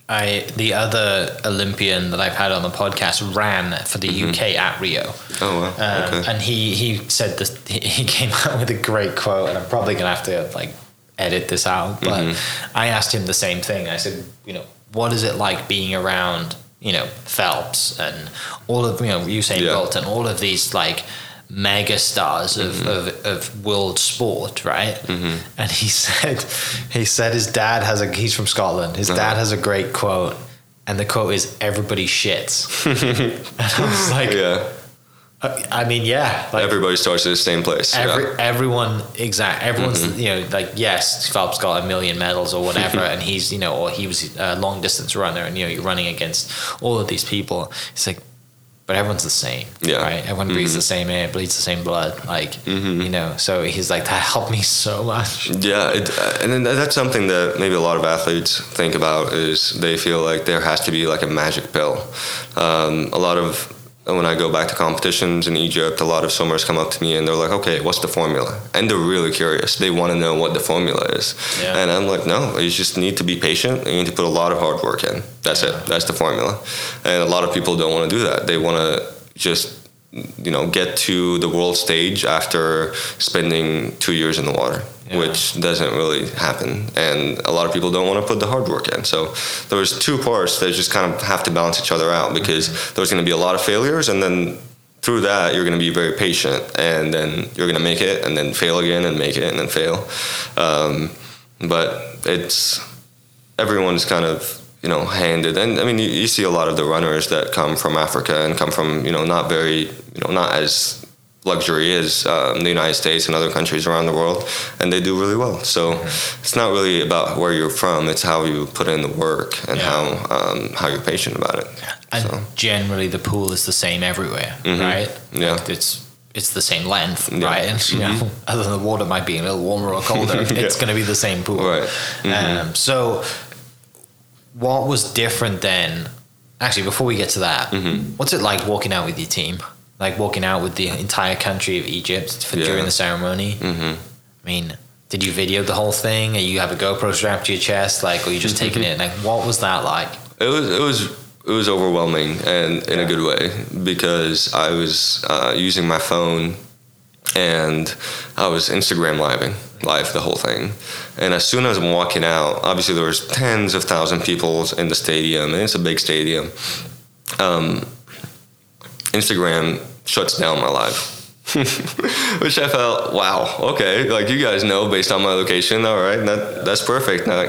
I 0.08 0.46
the 0.56 0.72
other 0.74 1.36
Olympian 1.44 2.10
that 2.12 2.20
I've 2.20 2.34
had 2.36 2.52
on 2.52 2.62
the 2.62 2.70
podcast 2.70 3.34
ran 3.34 3.72
for 3.84 3.98
the 3.98 4.08
UK 4.24 4.40
at 4.56 4.80
Rio. 4.80 5.12
oh 5.40 5.60
wow, 5.60 5.72
Um, 5.86 6.14
okay, 6.20 6.30
And 6.30 6.40
he 6.42 6.74
he 6.74 6.96
said 7.08 7.38
this. 7.38 7.50
He 7.66 7.80
he 7.80 8.04
came 8.04 8.30
out 8.46 8.58
with 8.60 8.70
a 8.70 8.80
great 8.90 9.16
quote, 9.16 9.48
and 9.50 9.58
I'm 9.58 9.68
probably 9.68 9.94
gonna 9.94 10.14
have 10.14 10.24
to 10.24 10.50
like 10.54 10.72
edit 11.18 11.48
this 11.48 11.66
out. 11.66 12.00
But 12.00 12.22
Mm-hmm. 12.22 12.76
I 12.78 12.86
asked 12.88 13.12
him 13.14 13.26
the 13.26 13.34
same 13.34 13.60
thing. 13.60 13.88
I 13.88 13.96
said, 13.98 14.24
you 14.46 14.52
know, 14.54 14.64
what 14.92 15.12
is 15.12 15.22
it 15.24 15.34
like 15.34 15.68
being 15.68 15.94
around, 15.94 16.56
you 16.80 16.92
know, 16.92 17.06
Phelps 17.26 17.98
and 18.00 18.30
all 18.68 18.86
of 18.86 19.00
you 19.00 19.08
know 19.08 19.20
Usain 19.26 19.60
Yeah. 19.60 19.74
Bolt 19.74 19.96
and 19.96 20.06
all 20.06 20.26
of 20.28 20.38
these 20.40 20.72
like 20.72 21.02
mega 21.50 21.98
stars 21.98 22.56
of, 22.58 22.72
Mm-hmm. 22.74 22.88
of, 22.88 23.26
of 23.26 23.64
world 23.64 23.98
sport, 23.98 24.64
right? 24.64 24.98
And 25.08 25.70
he 25.70 25.88
said, 26.04 26.42
he 26.92 27.04
said 27.04 27.32
his 27.34 27.46
dad 27.46 27.82
has 27.82 28.00
a. 28.00 28.12
He's 28.12 28.34
from 28.34 28.46
Scotland. 28.46 28.96
His 28.96 29.08
dad 29.08 29.18
Uh-huh. 29.18 29.36
has 29.36 29.52
a 29.52 29.56
great 29.56 29.92
quote, 29.92 30.36
and 30.86 30.98
the 30.98 31.04
quote 31.06 31.32
is 31.34 31.56
"Everybody 31.60 32.06
shits." 32.06 32.66
and 33.58 33.72
I 33.76 33.80
was 33.80 34.10
like, 34.10 34.32
yeah, 34.32 34.68
Uh, 35.40 35.62
I 35.70 35.84
mean, 35.84 36.04
yeah, 36.04 36.48
like 36.52 36.64
Everybody 36.64 36.96
starts 36.96 37.24
at 37.24 37.30
the 37.30 37.36
same 37.36 37.62
place. 37.62 37.94
every 37.94 38.24
yeah. 38.24 38.36
everyone 38.50 39.02
exact 39.16 39.62
everyone's 39.62 40.02
Mm-hmm. 40.02 40.18
you 40.20 40.28
know 40.30 40.40
like 40.52 40.70
yes, 40.76 41.28
Phelps 41.32 41.58
got 41.58 41.82
a 41.84 41.86
million 41.86 42.18
medals 42.18 42.52
or 42.54 42.62
whatever, 42.64 42.98
and 43.12 43.22
he's 43.22 43.52
you 43.52 43.58
know 43.60 43.74
or 43.80 43.90
he 43.90 44.06
was 44.06 44.36
a 44.36 44.56
long 44.56 44.80
distance 44.82 45.14
runner, 45.16 45.42
and 45.46 45.56
you 45.56 45.64
know 45.64 45.70
you're 45.72 45.86
running 45.92 46.08
against 46.08 46.50
all 46.82 46.98
of 46.98 47.06
these 47.08 47.24
people. 47.24 47.72
It's 47.92 48.06
like, 48.06 48.18
but 48.88 48.96
everyone's 48.96 49.22
the 49.22 49.28
same, 49.30 49.66
Yeah. 49.82 49.96
Mm-hmm. 49.96 50.02
right? 50.02 50.22
Everyone 50.24 50.48
breathes 50.48 50.74
the 50.74 50.80
same 50.82 51.10
air, 51.10 51.28
bleeds 51.28 51.54
the 51.54 51.62
same 51.62 51.84
blood, 51.84 52.24
like 52.26 52.66
you 52.66 53.10
know. 53.10 53.36
So 53.36 53.62
he's 53.62 53.90
like 53.90 54.06
that 54.06 54.22
helped 54.22 54.50
me 54.50 54.62
so 54.62 55.04
much. 55.04 55.50
Yeah, 55.50 55.92
it, 55.92 56.10
uh, 56.18 56.38
and 56.42 56.50
then 56.52 56.62
that's 56.62 56.94
something 56.94 57.26
that 57.28 57.56
maybe 57.60 57.74
a 57.74 57.80
lot 57.80 57.98
of 57.98 58.04
athletes 58.04 58.60
think 58.80 58.94
about 58.94 59.34
is 59.34 59.78
they 59.78 59.98
feel 59.98 60.22
like 60.22 60.46
there 60.46 60.62
has 60.62 60.80
to 60.86 60.90
be 60.90 61.06
like 61.06 61.22
a 61.22 61.26
magic 61.26 61.70
pill. 61.72 62.02
Um, 62.56 63.10
a 63.12 63.18
lot 63.18 63.36
of 63.36 63.72
when 64.16 64.24
I 64.24 64.34
go 64.34 64.50
back 64.50 64.68
to 64.68 64.74
competitions 64.74 65.46
in 65.46 65.56
Egypt, 65.56 66.00
a 66.00 66.04
lot 66.04 66.24
of 66.24 66.32
swimmers 66.32 66.64
come 66.64 66.78
up 66.78 66.90
to 66.92 67.02
me 67.02 67.16
and 67.16 67.26
they're 67.28 67.34
like, 67.34 67.50
"Okay, 67.50 67.80
what's 67.80 67.98
the 67.98 68.08
formula?" 68.08 68.60
And 68.74 68.88
they're 68.88 68.96
really 68.96 69.32
curious. 69.32 69.76
They 69.76 69.90
want 69.90 70.12
to 70.12 70.18
know 70.18 70.34
what 70.34 70.54
the 70.54 70.60
formula 70.60 71.04
is. 71.12 71.34
Yeah. 71.62 71.76
And 71.76 71.90
I'm 71.90 72.06
like, 72.06 72.26
"No, 72.26 72.58
you 72.58 72.70
just 72.70 72.96
need 72.96 73.16
to 73.18 73.24
be 73.24 73.36
patient. 73.36 73.86
You 73.86 73.92
need 73.92 74.06
to 74.06 74.12
put 74.12 74.24
a 74.24 74.34
lot 74.40 74.52
of 74.52 74.58
hard 74.58 74.82
work 74.82 75.04
in. 75.04 75.22
That's 75.42 75.62
it. 75.62 75.74
That's 75.86 76.06
the 76.06 76.14
formula." 76.14 76.58
And 77.04 77.22
a 77.22 77.26
lot 77.26 77.44
of 77.44 77.52
people 77.52 77.76
don't 77.76 77.92
want 77.92 78.10
to 78.10 78.16
do 78.16 78.22
that. 78.24 78.46
They 78.46 78.56
want 78.56 78.76
to 78.78 79.06
just 79.34 79.87
you 80.12 80.50
know 80.50 80.66
get 80.66 80.96
to 80.96 81.38
the 81.38 81.48
world 81.48 81.76
stage 81.76 82.24
after 82.24 82.94
spending 83.18 83.94
two 83.98 84.14
years 84.14 84.38
in 84.38 84.46
the 84.46 84.52
water 84.52 84.82
Yeah. 85.10 85.18
which 85.18 85.60
doesn't 85.60 85.92
really 85.94 86.28
happen 86.30 86.86
and 86.96 87.38
a 87.44 87.50
lot 87.52 87.66
of 87.66 87.72
people 87.74 87.90
don't 87.90 88.06
want 88.08 88.20
to 88.22 88.26
put 88.26 88.40
the 88.40 88.46
hard 88.46 88.68
work 88.68 88.88
in. 88.88 89.04
So 89.04 89.34
there 89.68 89.78
was 89.78 89.98
two 89.98 90.16
parts 90.18 90.58
that 90.60 90.72
just 90.72 90.90
kind 90.90 91.12
of 91.12 91.20
have 91.22 91.42
to 91.44 91.50
balance 91.50 91.78
each 91.80 91.92
other 91.92 92.10
out 92.10 92.32
because 92.34 92.92
there's 92.94 93.10
going 93.10 93.22
to 93.24 93.28
be 93.32 93.32
a 93.32 93.42
lot 93.46 93.54
of 93.54 93.60
failures 93.60 94.08
and 94.08 94.22
then 94.22 94.58
through 95.02 95.20
that 95.22 95.54
you're 95.54 95.64
going 95.64 95.78
to 95.78 95.84
be 95.88 95.90
very 95.90 96.12
patient 96.16 96.62
and 96.78 97.12
then 97.12 97.48
you're 97.54 97.68
going 97.70 97.78
to 97.82 97.88
make 97.92 98.00
it 98.00 98.24
and 98.24 98.36
then 98.36 98.52
fail 98.54 98.78
again 98.78 99.04
and 99.04 99.18
make 99.18 99.36
it 99.36 99.44
and 99.50 99.58
then 99.58 99.68
fail. 99.68 100.08
Um, 100.56 101.10
but 101.60 102.16
it's 102.24 102.80
everyone's 103.58 104.04
kind 104.04 104.24
of 104.24 104.57
you 104.82 104.88
know 104.88 105.04
handed 105.04 105.56
and 105.56 105.78
i 105.80 105.84
mean 105.84 105.98
you, 105.98 106.08
you 106.08 106.26
see 106.26 106.44
a 106.44 106.50
lot 106.50 106.68
of 106.68 106.76
the 106.76 106.84
runners 106.84 107.28
that 107.28 107.52
come 107.52 107.76
from 107.76 107.96
africa 107.96 108.44
and 108.44 108.56
come 108.56 108.70
from 108.70 109.04
you 109.04 109.10
know 109.12 109.24
not 109.24 109.48
very 109.48 109.80
you 110.14 110.20
know 110.24 110.32
not 110.32 110.52
as 110.52 111.04
luxury 111.44 111.94
as 111.94 112.26
um, 112.26 112.60
the 112.60 112.68
united 112.68 112.94
states 112.94 113.26
and 113.26 113.34
other 113.34 113.50
countries 113.50 113.86
around 113.86 114.06
the 114.06 114.12
world 114.12 114.46
and 114.80 114.92
they 114.92 115.00
do 115.00 115.18
really 115.18 115.36
well 115.36 115.58
so 115.64 115.92
it's 116.40 116.54
not 116.56 116.70
really 116.70 117.00
about 117.00 117.38
where 117.38 117.52
you're 117.52 117.70
from 117.70 118.08
it's 118.08 118.22
how 118.22 118.44
you 118.44 118.66
put 118.66 118.86
in 118.88 119.00
the 119.02 119.08
work 119.08 119.52
and 119.68 119.78
Yeah. 119.78 119.90
how 119.90 120.02
um, 120.36 120.72
how 120.74 120.88
you're 120.88 121.00
patient 121.00 121.36
about 121.36 121.58
it 121.58 121.66
And 122.12 122.22
So. 122.24 122.40
generally, 122.54 123.08
the 123.08 123.18
pool 123.18 123.52
is 123.52 123.62
the 123.66 123.72
same 123.84 124.02
everywhere, 124.02 124.56
Mhm. 124.64 124.80
right? 124.80 125.10
Yeah. 125.32 125.58
It's 125.74 125.88
it's 126.34 126.50
the 126.58 126.62
same 126.62 126.84
length, 126.88 127.28
Yeah. 127.32 127.44
right? 127.52 127.66
And 127.70 127.78
you 127.92 127.98
know, 127.98 128.30
other 128.50 128.62
than 128.64 128.72
the 128.78 128.84
water 128.90 129.04
might 129.04 129.26
be 129.26 129.36
a 129.38 129.42
little 129.42 129.60
warmer 129.70 129.90
or 129.96 130.02
colder, 130.02 130.40
it's 130.64 130.76
going 130.80 130.88
to 130.88 130.94
be 130.94 131.06
the 131.14 131.20
same 131.26 131.42
pool, 131.42 131.60
Right. 131.74 131.88
Mhm. 132.22 132.32
Um, 132.60 132.74
so, 132.74 133.22
what 134.58 134.86
was 134.88 135.12
different 135.12 135.60
then? 135.60 136.08
Actually, 136.60 136.84
before 136.84 137.06
we 137.06 137.16
get 137.16 137.28
to 137.30 137.40
that, 137.40 137.70
Mm-hmm. 137.70 138.16
what's 138.16 138.32
it 138.32 138.40
like 138.42 138.66
walking 138.66 138.92
out 138.92 139.06
with 139.06 139.18
your 139.18 139.28
team? 139.28 139.58
Like 140.00 140.18
walking 140.18 140.44
out 140.44 140.62
with 140.62 140.74
the 140.76 140.88
entire 140.88 141.36
country 141.36 141.78
of 141.78 141.86
Egypt 141.86 142.44
for, 142.46 142.56
Yeah. 142.58 142.66
during 142.66 142.84
the 142.84 142.90
ceremony. 142.90 143.52
hmm 143.52 143.94
I 144.44 144.46
mean, 144.46 144.76
did 145.08 145.22
you 145.24 145.32
video 145.32 145.62
the 145.62 145.74
whole 145.74 145.92
thing? 145.92 146.36
Or 146.36 146.40
you 146.40 146.60
have 146.60 146.72
a 146.72 146.76
GoPro 146.76 147.12
strapped 147.14 147.46
to 147.46 147.52
your 147.52 147.60
chest, 147.60 148.02
like, 148.02 148.26
or 148.26 148.30
you 148.30 148.38
just 148.40 148.56
taking 148.56 148.82
it? 148.82 148.98
Like, 148.98 149.10
what 149.22 149.46
was 149.46 149.58
that 149.60 149.84
like? 149.84 150.08
It 150.40 150.46
was 150.48 150.70
it 150.70 150.80
was 150.80 150.98
it 151.46 151.50
was 151.50 151.68
overwhelming 151.68 152.38
and 152.46 152.82
in 152.88 152.98
a 153.00 153.04
good 153.06 153.22
way 153.30 153.50
because 153.84 154.52
I 154.54 154.70
was 154.70 155.24
uh, 155.28 155.54
using 155.56 155.86
my 155.88 155.98
phone 155.98 156.54
and 157.34 157.94
I 158.36 158.48
was 158.48 158.68
Instagram 158.68 159.20
living 159.20 159.54
live 159.82 160.12
the 160.12 160.20
whole 160.20 160.36
thing. 160.36 160.72
And 161.18 161.32
as 161.34 161.46
soon 161.46 161.66
as 161.66 161.78
I'm 161.78 161.92
walking 161.92 162.24
out, 162.24 162.64
obviously 162.64 162.94
there 162.94 163.04
was 163.04 163.26
tens 163.28 163.74
of 163.74 163.84
thousand 163.84 164.22
people 164.22 164.66
in 164.76 164.88
the 164.88 164.94
stadium 164.94 165.52
and 165.52 165.62
it's 165.62 165.74
a 165.74 165.78
big 165.78 165.98
stadium. 165.98 166.46
Um, 167.38 167.86
Instagram 169.12 169.80
shuts 170.04 170.38
down 170.38 170.60
my 170.60 170.68
live. 170.68 171.17
Which 172.42 172.58
I 172.58 172.68
felt, 172.68 173.14
wow, 173.14 173.56
okay, 173.72 174.10
like 174.10 174.28
you 174.28 174.38
guys 174.38 174.64
know 174.64 174.90
based 174.90 175.10
on 175.10 175.22
my 175.22 175.32
location, 175.32 175.86
all 175.86 175.98
right, 175.98 176.18
that 176.18 176.66
that's 176.66 176.84
perfect. 176.84 177.26
Like, 177.26 177.48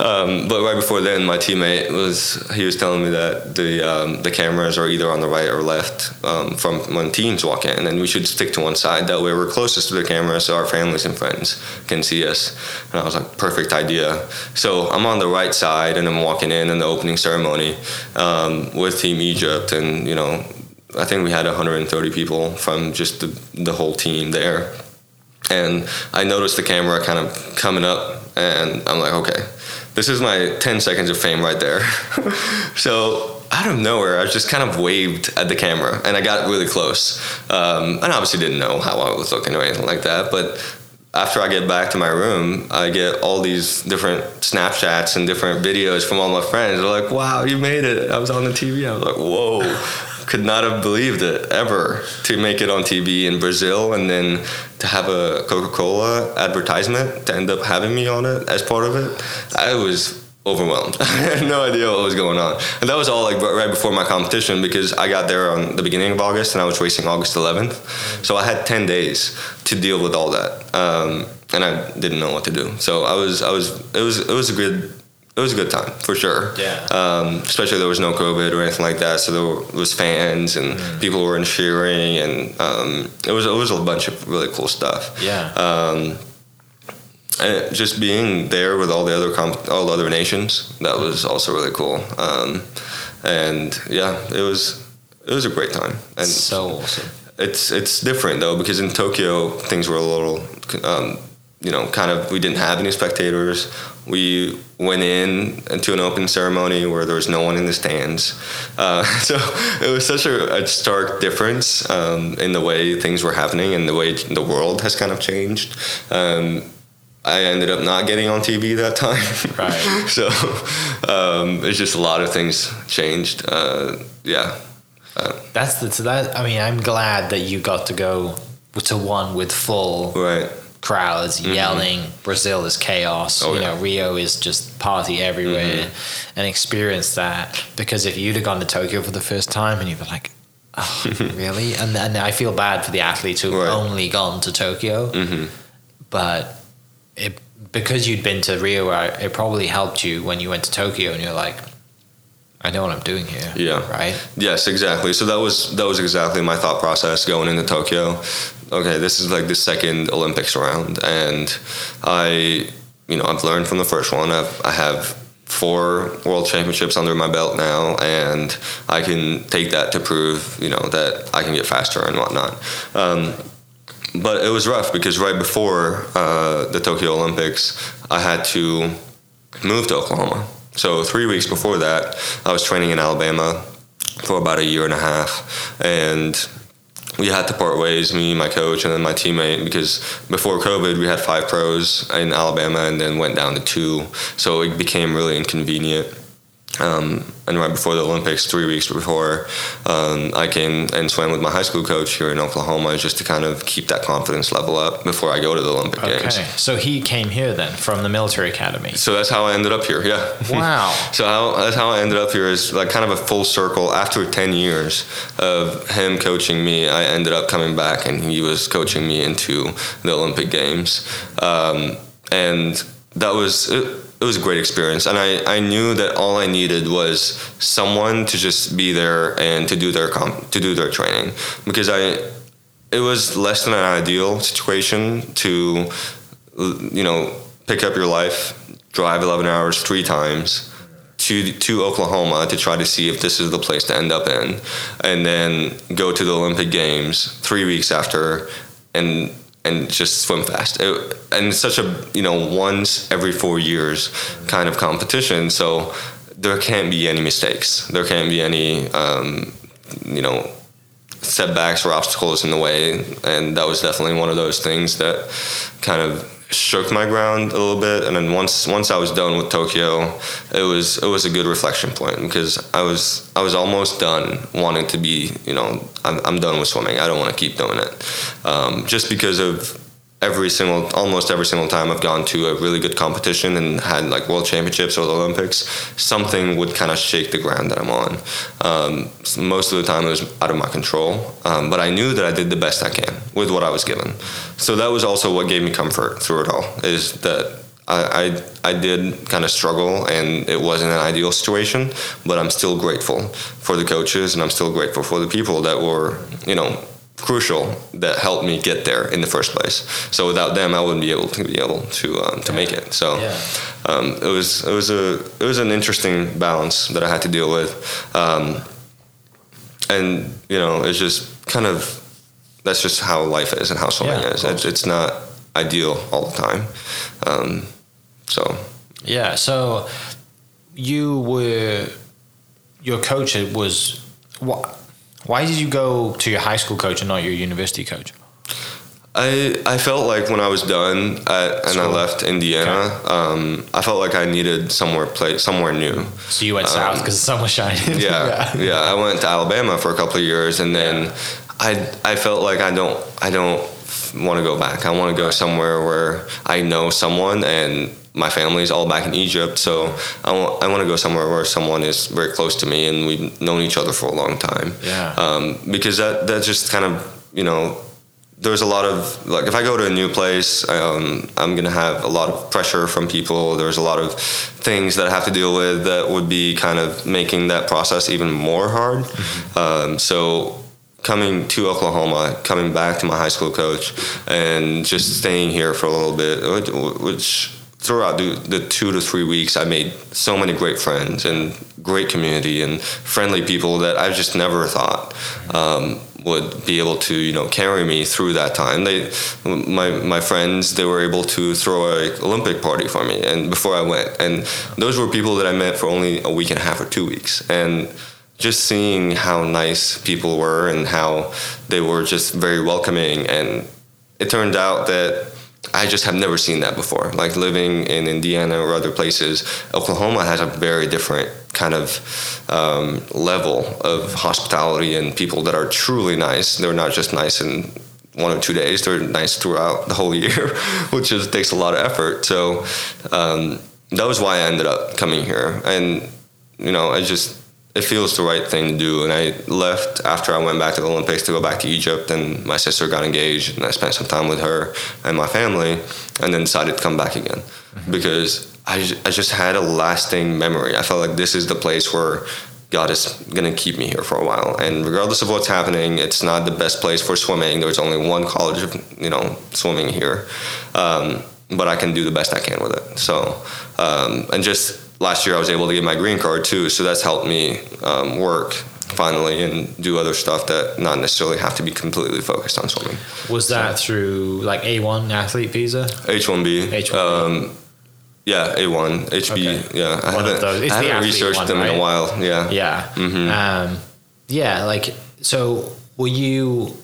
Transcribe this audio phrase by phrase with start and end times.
[0.00, 4.22] um, but right before then, my teammate was he was telling me that the um,
[4.22, 7.86] the cameras are either on the right or left um, from when teams walk in,
[7.86, 9.06] and we should stick to one side.
[9.06, 12.56] That way, we're closest to the camera, so our families and friends can see us.
[12.90, 14.28] And I was like, perfect idea.
[14.54, 17.76] So I'm on the right side, and I'm walking in in the opening ceremony
[18.16, 20.44] um, with Team Egypt, and you know
[20.96, 24.72] I think we had 130 people from just the, the whole team there.
[25.50, 29.46] And I noticed the camera kind of coming up, and I'm like, okay,
[29.94, 31.80] this is my 10 seconds of fame right there.
[32.76, 36.48] so out of nowhere, I just kind of waved at the camera, and I got
[36.48, 37.20] really close.
[37.50, 40.58] Um, and obviously didn't know how I was looking or anything like that, but
[41.14, 45.64] after I get back to my room, I get all these different Snapchats and different
[45.64, 46.80] videos from all my friends.
[46.80, 48.10] They're like, wow, you made it.
[48.10, 48.86] I was on the TV.
[48.86, 49.62] I was like, whoa.
[50.26, 54.44] Could not have believed it ever to make it on TV in Brazil and then
[54.78, 58.84] to have a Coca Cola advertisement to end up having me on it as part
[58.84, 59.56] of it.
[59.56, 60.96] I was overwhelmed.
[61.00, 62.54] I had no idea what was going on.
[62.80, 65.82] And that was all like right before my competition because I got there on the
[65.82, 68.24] beginning of August and I was racing August 11th.
[68.24, 70.74] So I had 10 days to deal with all that.
[70.74, 72.76] Um, and I didn't know what to do.
[72.78, 74.92] So I was, I was, it was, it was a good,
[75.36, 76.54] it was a good time for sure.
[76.58, 76.86] Yeah.
[76.90, 80.80] Um, especially there was no COVID or anything like that, so there was fans and
[81.00, 84.68] people were in cheering, and um, it was it was a bunch of really cool
[84.68, 85.18] stuff.
[85.22, 85.52] Yeah.
[85.52, 86.18] Um,
[87.38, 91.24] and just being there with all the other comp- all the other nations, that was
[91.26, 92.02] also really cool.
[92.18, 92.62] Um,
[93.22, 94.82] and yeah, it was
[95.26, 95.96] it was a great time.
[96.16, 97.10] And so awesome.
[97.38, 100.38] it's it's different though because in Tokyo things were a little,
[100.82, 101.18] um,
[101.66, 103.58] you know, kind of we didn't have any spectators.
[104.06, 108.40] We went in into an open ceremony where there was no one in the stands,
[108.78, 109.34] uh, so
[109.84, 113.88] it was such a, a stark difference um, in the way things were happening and
[113.88, 115.76] the way the world has kind of changed.
[116.12, 116.62] Um,
[117.24, 119.26] I ended up not getting on TV that time.
[119.58, 120.08] Right.
[120.18, 120.28] so
[121.08, 123.44] um, it's just a lot of things changed.
[123.48, 124.60] Uh, yeah.
[125.52, 126.36] That's the so that.
[126.38, 128.36] I mean, I'm glad that you got to go
[128.84, 130.50] to one with full Right.
[130.86, 132.00] Crowds yelling.
[132.22, 133.42] Brazil is chaos.
[133.42, 133.50] Mm-hmm.
[133.50, 133.74] Oh, you yeah.
[133.74, 136.38] know, Rio is just party everywhere, Mm-hmm.
[136.38, 137.64] and experience that.
[137.76, 140.30] Because if you'd have gone to Tokyo for the first time and you'd be like.
[140.78, 141.02] Oh,
[141.34, 141.74] really?
[141.74, 143.68] And and I feel bad for the athletes who've Right.
[143.68, 145.46] only gone to Tokyo, hmm
[146.10, 146.62] but
[147.16, 147.40] it
[147.72, 151.22] because you'd been to Rio, it probably helped you when you went to Tokyo, and
[151.22, 151.56] you're like,
[152.66, 153.52] I know what I'm doing here.
[153.54, 153.88] Yeah.
[153.88, 154.20] Right.
[154.36, 155.12] Yes, exactly.
[155.12, 158.20] So that was that was exactly my thought process going into Tokyo.
[158.72, 161.56] Okay, this is like the second Olympics round, and
[162.02, 162.68] I,
[163.06, 164.32] you know, I've learned from the first one.
[164.32, 168.58] I've, I have four world championships under my belt now, and
[168.88, 172.54] I can take that to prove, you know, that I can get faster and whatnot.
[172.96, 173.34] Um,
[174.20, 177.78] but it was rough because right before uh, the Tokyo Olympics,
[178.10, 178.90] I had to
[179.62, 183.64] move to Oklahoma so three weeks before that, I was training in Alabama
[184.24, 186.48] for about a year and a half, and
[187.18, 189.98] we had to part ways, me, my coach, and then my teammate, because
[190.28, 194.06] before COVID, we had five pros in Alabama and then went down to two.
[194.36, 196.06] So it became really inconvenient.
[196.80, 199.46] Um, and right before the Olympics, three weeks before,
[199.86, 203.24] um, I came and swam with my high school coach here in Oklahoma just to
[203.24, 206.22] kind of keep that confidence level up before I go to the Olympic Games.
[206.22, 206.42] okay.
[206.42, 206.60] Games.
[206.60, 208.92] So he came here then from the military academy.
[208.94, 210.02] So that's how I ended up here.
[210.04, 210.32] Yeah.
[210.56, 210.92] Wow.
[211.12, 213.92] so how, that's how I ended up here is like kind of a full circle.
[213.92, 215.04] After ten years
[215.38, 219.72] of him coaching me, I ended up coming back and he was coaching me into
[220.02, 221.06] the Olympic Games,
[221.42, 221.96] um,
[222.32, 222.82] and
[223.16, 223.70] that was.
[223.70, 227.36] It, it was a great experience and I, I knew that all I needed was
[227.58, 231.32] someone to just be there and to do their comp, to do their training.
[231.64, 232.18] Because I
[232.90, 235.88] it was less than an ideal situation to
[236.92, 237.34] you know
[237.66, 238.54] pick up your life
[238.92, 240.72] drive 11 hours three times
[241.18, 244.28] to to Oklahoma to try to see if this is the place to end up
[244.28, 244.60] in
[245.00, 248.48] and then go to the Olympic games 3 weeks after
[248.94, 249.30] and
[249.66, 250.80] and just swim fast.
[250.80, 254.08] It, and it's such a you know once every four years
[254.46, 255.94] kind of competition, so
[256.36, 257.88] there can't be any mistakes.
[257.88, 259.52] There can't be any um,
[260.04, 260.50] you know
[261.22, 265.28] setbacks or obstacles in the way, and that was definitely one of those things that
[265.82, 269.36] kind of shook my ground a little bit and then once once I was done
[269.36, 270.16] with Tokyo
[270.54, 274.38] it was it was a good reflection point because I was I was almost done
[274.54, 276.98] wanting to be you know I'm, I'm done with swimming.
[276.98, 278.46] I don't want to keep doing it.
[278.46, 279.76] Um, just because of
[280.22, 284.06] every single almost every single time I've gone to a really good competition and had
[284.06, 285.66] like world championships or the Olympics,
[286.00, 288.18] something would kind of shake the ground that I'm on.
[288.62, 292.14] Um, most of the time it was out of my control, um, but I knew
[292.14, 294.14] that I did the best I can with what I was given.
[294.56, 296.64] So that was also what gave me comfort through it all.
[296.82, 301.92] Is that I, I, I did kind of struggle and it wasn't an ideal situation,
[302.24, 305.80] but I'm still grateful for the coaches and I'm still grateful for the people that
[305.80, 306.82] were, you know,
[307.16, 309.88] crucial that helped me get there in the first place.
[310.10, 312.56] So without them, I wouldn't be able to be able to um, to yeah.
[312.56, 312.92] make it.
[312.92, 313.40] So yeah.
[313.86, 317.28] um, it was it was a it was an interesting balance that I had to
[317.28, 317.72] deal with,
[318.14, 318.62] um,
[319.88, 322.02] and you know it's just kind of
[322.64, 324.44] that's just how life is and how swimming yeah, is.
[324.44, 325.12] It's, it's, not
[325.54, 326.66] ideal all the time.
[327.24, 327.62] Um,
[328.26, 328.56] so
[329.04, 329.88] yeah, so
[330.74, 331.86] you were
[332.82, 334.04] your coach was
[334.40, 334.78] what
[335.26, 338.12] why did you go to your high school coach and not your university coach?
[339.14, 343.08] I I felt like when I was done at, and I left Indiana, okay.
[343.08, 346.04] um, I felt like I needed somewhere play somewhere new.
[346.28, 347.98] So you went um, south because the sun was shining.
[348.00, 351.12] Yeah, yeah, yeah, I went to Alabama for a couple of years, and then.
[351.58, 351.70] I
[352.04, 353.62] I felt like I don't I don't
[354.14, 354.84] want to go back.
[354.84, 359.06] I want to go somewhere where I know someone and my family is all back
[359.06, 359.94] in Egypt, so
[360.24, 363.06] I want I want to go somewhere where someone is very close to me and
[363.06, 364.72] we've known each other for a long time.
[364.82, 365.14] Yeah.
[365.18, 366.92] Um, because that that just kind of
[367.34, 367.76] you know
[368.38, 371.70] there's a lot of like if I go to a new place, um, I'm gonna
[371.70, 373.56] have a lot of pressure from people.
[373.56, 376.78] There's a lot of things that I have to deal with that would be kind
[376.78, 379.04] of making that process even more hard.
[379.04, 379.58] Mm-hmm.
[379.58, 380.64] Um, so
[381.02, 383.92] coming to Oklahoma, coming back to my high school coach,
[384.26, 386.40] and just staying here for a little bit,
[387.00, 387.55] which
[387.86, 392.08] throughout the, the, two to three weeks, I made so many great friends and great
[392.08, 395.14] community and friendly people that I just never thought
[395.54, 398.84] um, would be able to, you know, carry me through that time.
[398.84, 399.10] They,
[399.44, 403.74] my my friends, they were able to throw a Olympic party for me, and before
[403.76, 404.42] I went, and
[404.76, 407.06] those were people that I met for only a week and a half or two
[407.06, 407.88] weeks, and
[408.38, 411.32] just seeing how nice people were and how
[411.68, 413.66] they were just very welcoming and
[414.18, 415.32] it turned out that
[415.74, 417.12] I just have never seen that before.
[417.12, 419.44] Like living in Indiana or other places,
[419.74, 425.68] Oklahoma has a very different kind of um, level of hospitality and people that are
[425.68, 426.58] truly nice.
[426.58, 427.70] They're not just nice in
[428.14, 430.56] one or two days; they're nice throughout the whole year,
[430.90, 432.24] which just takes a lot of effort.
[432.24, 432.64] So
[433.12, 433.58] um,
[433.90, 436.08] that was why I ended up coming here, and
[436.58, 437.40] you know, I just
[437.76, 439.04] it feels the right thing to do.
[439.04, 442.10] And I left after I went back to the Olympics to go back to Egypt,
[442.10, 444.74] and my sister got engaged, and I spent some time with her
[445.04, 445.72] and my family,
[446.20, 447.90] and then decided to come back again mm-hmm.
[447.90, 450.74] because I, I just had a lasting memory.
[450.76, 452.26] I felt like this is the place where
[452.70, 454.56] God is going to keep me here for a while.
[454.56, 457.60] And regardless of what's happening, it's not the best place for swimming.
[457.60, 460.26] There's only one college of you know swimming here,
[460.74, 462.98] um, but I can do the best I can with it.
[462.98, 463.42] So,
[463.78, 466.82] um, and just last year I was able to get my green card too, so
[466.84, 471.62] that's helped me um, work finally and do other stuff that not necessarily have to
[471.62, 472.96] be completely focused on swimming.
[473.28, 475.84] Was that through like A1 athlete visa?
[475.84, 476.68] H1B.
[476.68, 476.94] H1B.
[476.94, 477.56] Um,
[478.24, 479.32] yeah, A1, HB.
[479.32, 479.78] Okay.
[479.78, 482.20] Yeah, I One haven't, I haven't athlete researched one, them in a while.
[482.22, 482.50] Yeah.
[482.50, 482.88] Yeah.
[482.94, 483.30] Mhm.
[483.30, 483.78] Um,
[484.28, 486.76] yeah, like so were you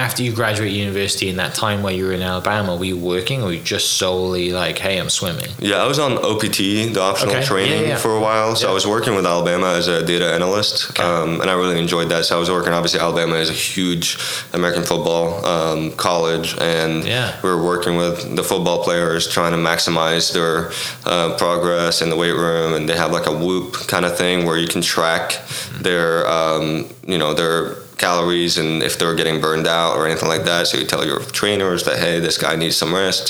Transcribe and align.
after 0.00 0.22
you 0.22 0.32
graduate 0.32 0.72
university 0.72 1.28
in 1.28 1.36
that 1.36 1.52
time 1.54 1.82
where 1.82 1.92
you 1.92 2.06
were 2.06 2.12
in 2.12 2.22
Alabama, 2.22 2.74
were 2.74 2.86
you 2.86 2.96
working 2.96 3.42
or 3.42 3.46
were 3.46 3.52
you 3.52 3.62
just 3.62 3.98
solely 3.98 4.50
like, 4.50 4.78
hey, 4.78 4.98
I'm 4.98 5.10
swimming? 5.10 5.50
Yeah, 5.58 5.76
I 5.84 5.86
was 5.86 5.98
on 5.98 6.12
OPT, 6.30 6.58
the 6.94 7.00
optional 7.02 7.34
Okay. 7.36 7.44
training, 7.44 7.82
Yeah, 7.82 7.88
yeah. 7.88 7.96
for 7.98 8.16
a 8.16 8.20
while. 8.20 8.56
So 8.56 8.64
Yeah. 8.66 8.70
I 8.70 8.74
was 8.74 8.86
working 8.86 9.14
with 9.14 9.26
Alabama 9.26 9.68
as 9.74 9.88
a 9.88 10.02
data 10.02 10.32
analyst, 10.32 10.90
Okay. 10.90 11.02
um, 11.02 11.40
and 11.42 11.50
I 11.50 11.54
really 11.54 11.78
enjoyed 11.78 12.08
that. 12.08 12.24
So 12.24 12.36
I 12.36 12.40
was 12.40 12.50
working. 12.50 12.72
Obviously, 12.72 12.98
Alabama 13.00 13.36
is 13.36 13.50
a 13.50 13.52
huge 13.52 14.16
American 14.54 14.84
football 14.84 15.44
um, 15.44 15.92
college, 15.92 16.56
and 16.58 17.04
we 17.42 17.48
were 17.50 17.62
working 17.62 17.96
with 17.98 18.16
the 18.36 18.42
football 18.42 18.82
players, 18.82 19.28
trying 19.28 19.52
to 19.52 19.58
maximize 19.58 20.32
their 20.32 20.70
uh, 21.04 21.36
progress 21.36 22.00
in 22.00 22.08
the 22.08 22.16
weight 22.16 22.36
room. 22.46 22.72
And 22.74 22.88
they 22.88 22.96
have 22.96 23.12
like 23.12 23.26
a 23.26 23.36
Whoop 23.44 23.74
kind 23.86 24.04
of 24.06 24.16
thing 24.16 24.46
where 24.46 24.56
you 24.56 24.66
can 24.68 24.80
track 24.82 25.26
their, 25.80 26.26
um, 26.28 26.86
you 27.06 27.18
know, 27.18 27.34
their 27.34 27.74
calories 28.00 28.58
and 28.58 28.82
if 28.82 28.98
they're 28.98 29.14
getting 29.14 29.40
burned 29.40 29.66
out 29.66 29.96
or 29.96 30.06
anything 30.06 30.28
like 30.28 30.44
that. 30.44 30.66
So 30.66 30.78
you 30.78 30.86
tell 30.86 31.04
your 31.06 31.20
trainers 31.20 31.84
that 31.84 31.98
hey, 31.98 32.18
this 32.20 32.36
guy 32.38 32.56
needs 32.56 32.76
some 32.76 32.92
rest. 32.94 33.24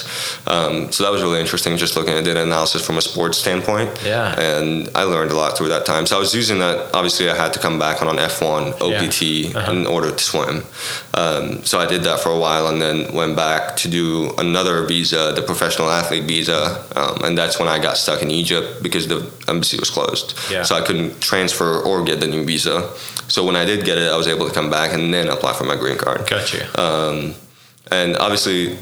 Um, 0.48 0.90
so 0.92 1.04
that 1.04 1.10
was 1.10 1.22
really 1.22 1.40
interesting, 1.40 1.76
just 1.76 1.96
looking 1.96 2.14
at 2.14 2.24
data 2.24 2.42
analysis 2.42 2.80
from 2.86 2.96
a 2.96 3.02
sports 3.02 3.36
standpoint. 3.38 3.90
Yeah. 4.04 4.38
And 4.40 4.88
I 4.94 5.02
learned 5.02 5.32
a 5.32 5.36
lot 5.36 5.58
through 5.58 5.68
that 5.70 5.84
time. 5.84 6.06
So 6.06 6.16
I 6.16 6.20
was 6.20 6.34
using 6.34 6.58
that. 6.60 6.94
Obviously, 6.94 7.28
I 7.28 7.36
had 7.36 7.52
to 7.52 7.58
come 7.58 7.78
back 7.78 8.00
on 8.02 8.08
an 8.08 8.16
F1 8.16 8.62
OPT 8.80 9.20
Uh-huh. 9.56 9.72
in 9.72 9.86
order 9.86 10.10
to 10.10 10.22
swim. 10.32 10.62
Um, 11.14 11.64
so 11.64 11.78
I 11.80 11.86
did 11.86 12.02
that 12.04 12.20
for 12.20 12.30
a 12.30 12.38
while, 12.38 12.68
and 12.68 12.80
then 12.80 13.12
went 13.12 13.34
back 13.36 13.76
to 13.82 13.88
do 13.88 14.32
another 14.38 14.84
visa, 14.86 15.32
the 15.34 15.42
professional 15.42 15.90
athlete 15.90 16.24
visa, 16.24 16.60
um, 16.96 17.24
and 17.24 17.36
that's 17.36 17.58
when 17.58 17.68
I 17.68 17.78
got 17.78 17.96
stuck 17.96 18.22
in 18.22 18.30
Egypt 18.30 18.82
because 18.82 19.08
the 19.08 19.28
embassy 19.48 19.76
was 19.78 19.90
closed. 19.90 20.28
Yeah. 20.50 20.62
So 20.62 20.76
I 20.76 20.82
couldn't 20.86 21.20
transfer 21.20 21.80
or 21.80 22.04
get 22.04 22.20
the 22.20 22.28
new 22.28 22.44
visa. 22.44 22.90
So 23.28 23.44
when 23.44 23.56
I 23.56 23.64
did 23.64 23.84
get 23.84 23.96
it, 23.98 24.10
I 24.10 24.16
was 24.16 24.26
able 24.28 24.46
to 24.48 24.54
come 24.60 24.70
back 24.70 24.92
and 24.92 25.12
then 25.12 25.28
apply 25.28 25.52
for 25.54 25.64
my 25.64 25.76
green 25.76 25.96
card. 25.96 26.28
Got 26.28 26.52
you. 26.52 26.62
Um, 26.74 27.34
and 27.90 28.16
obviously, 28.16 28.78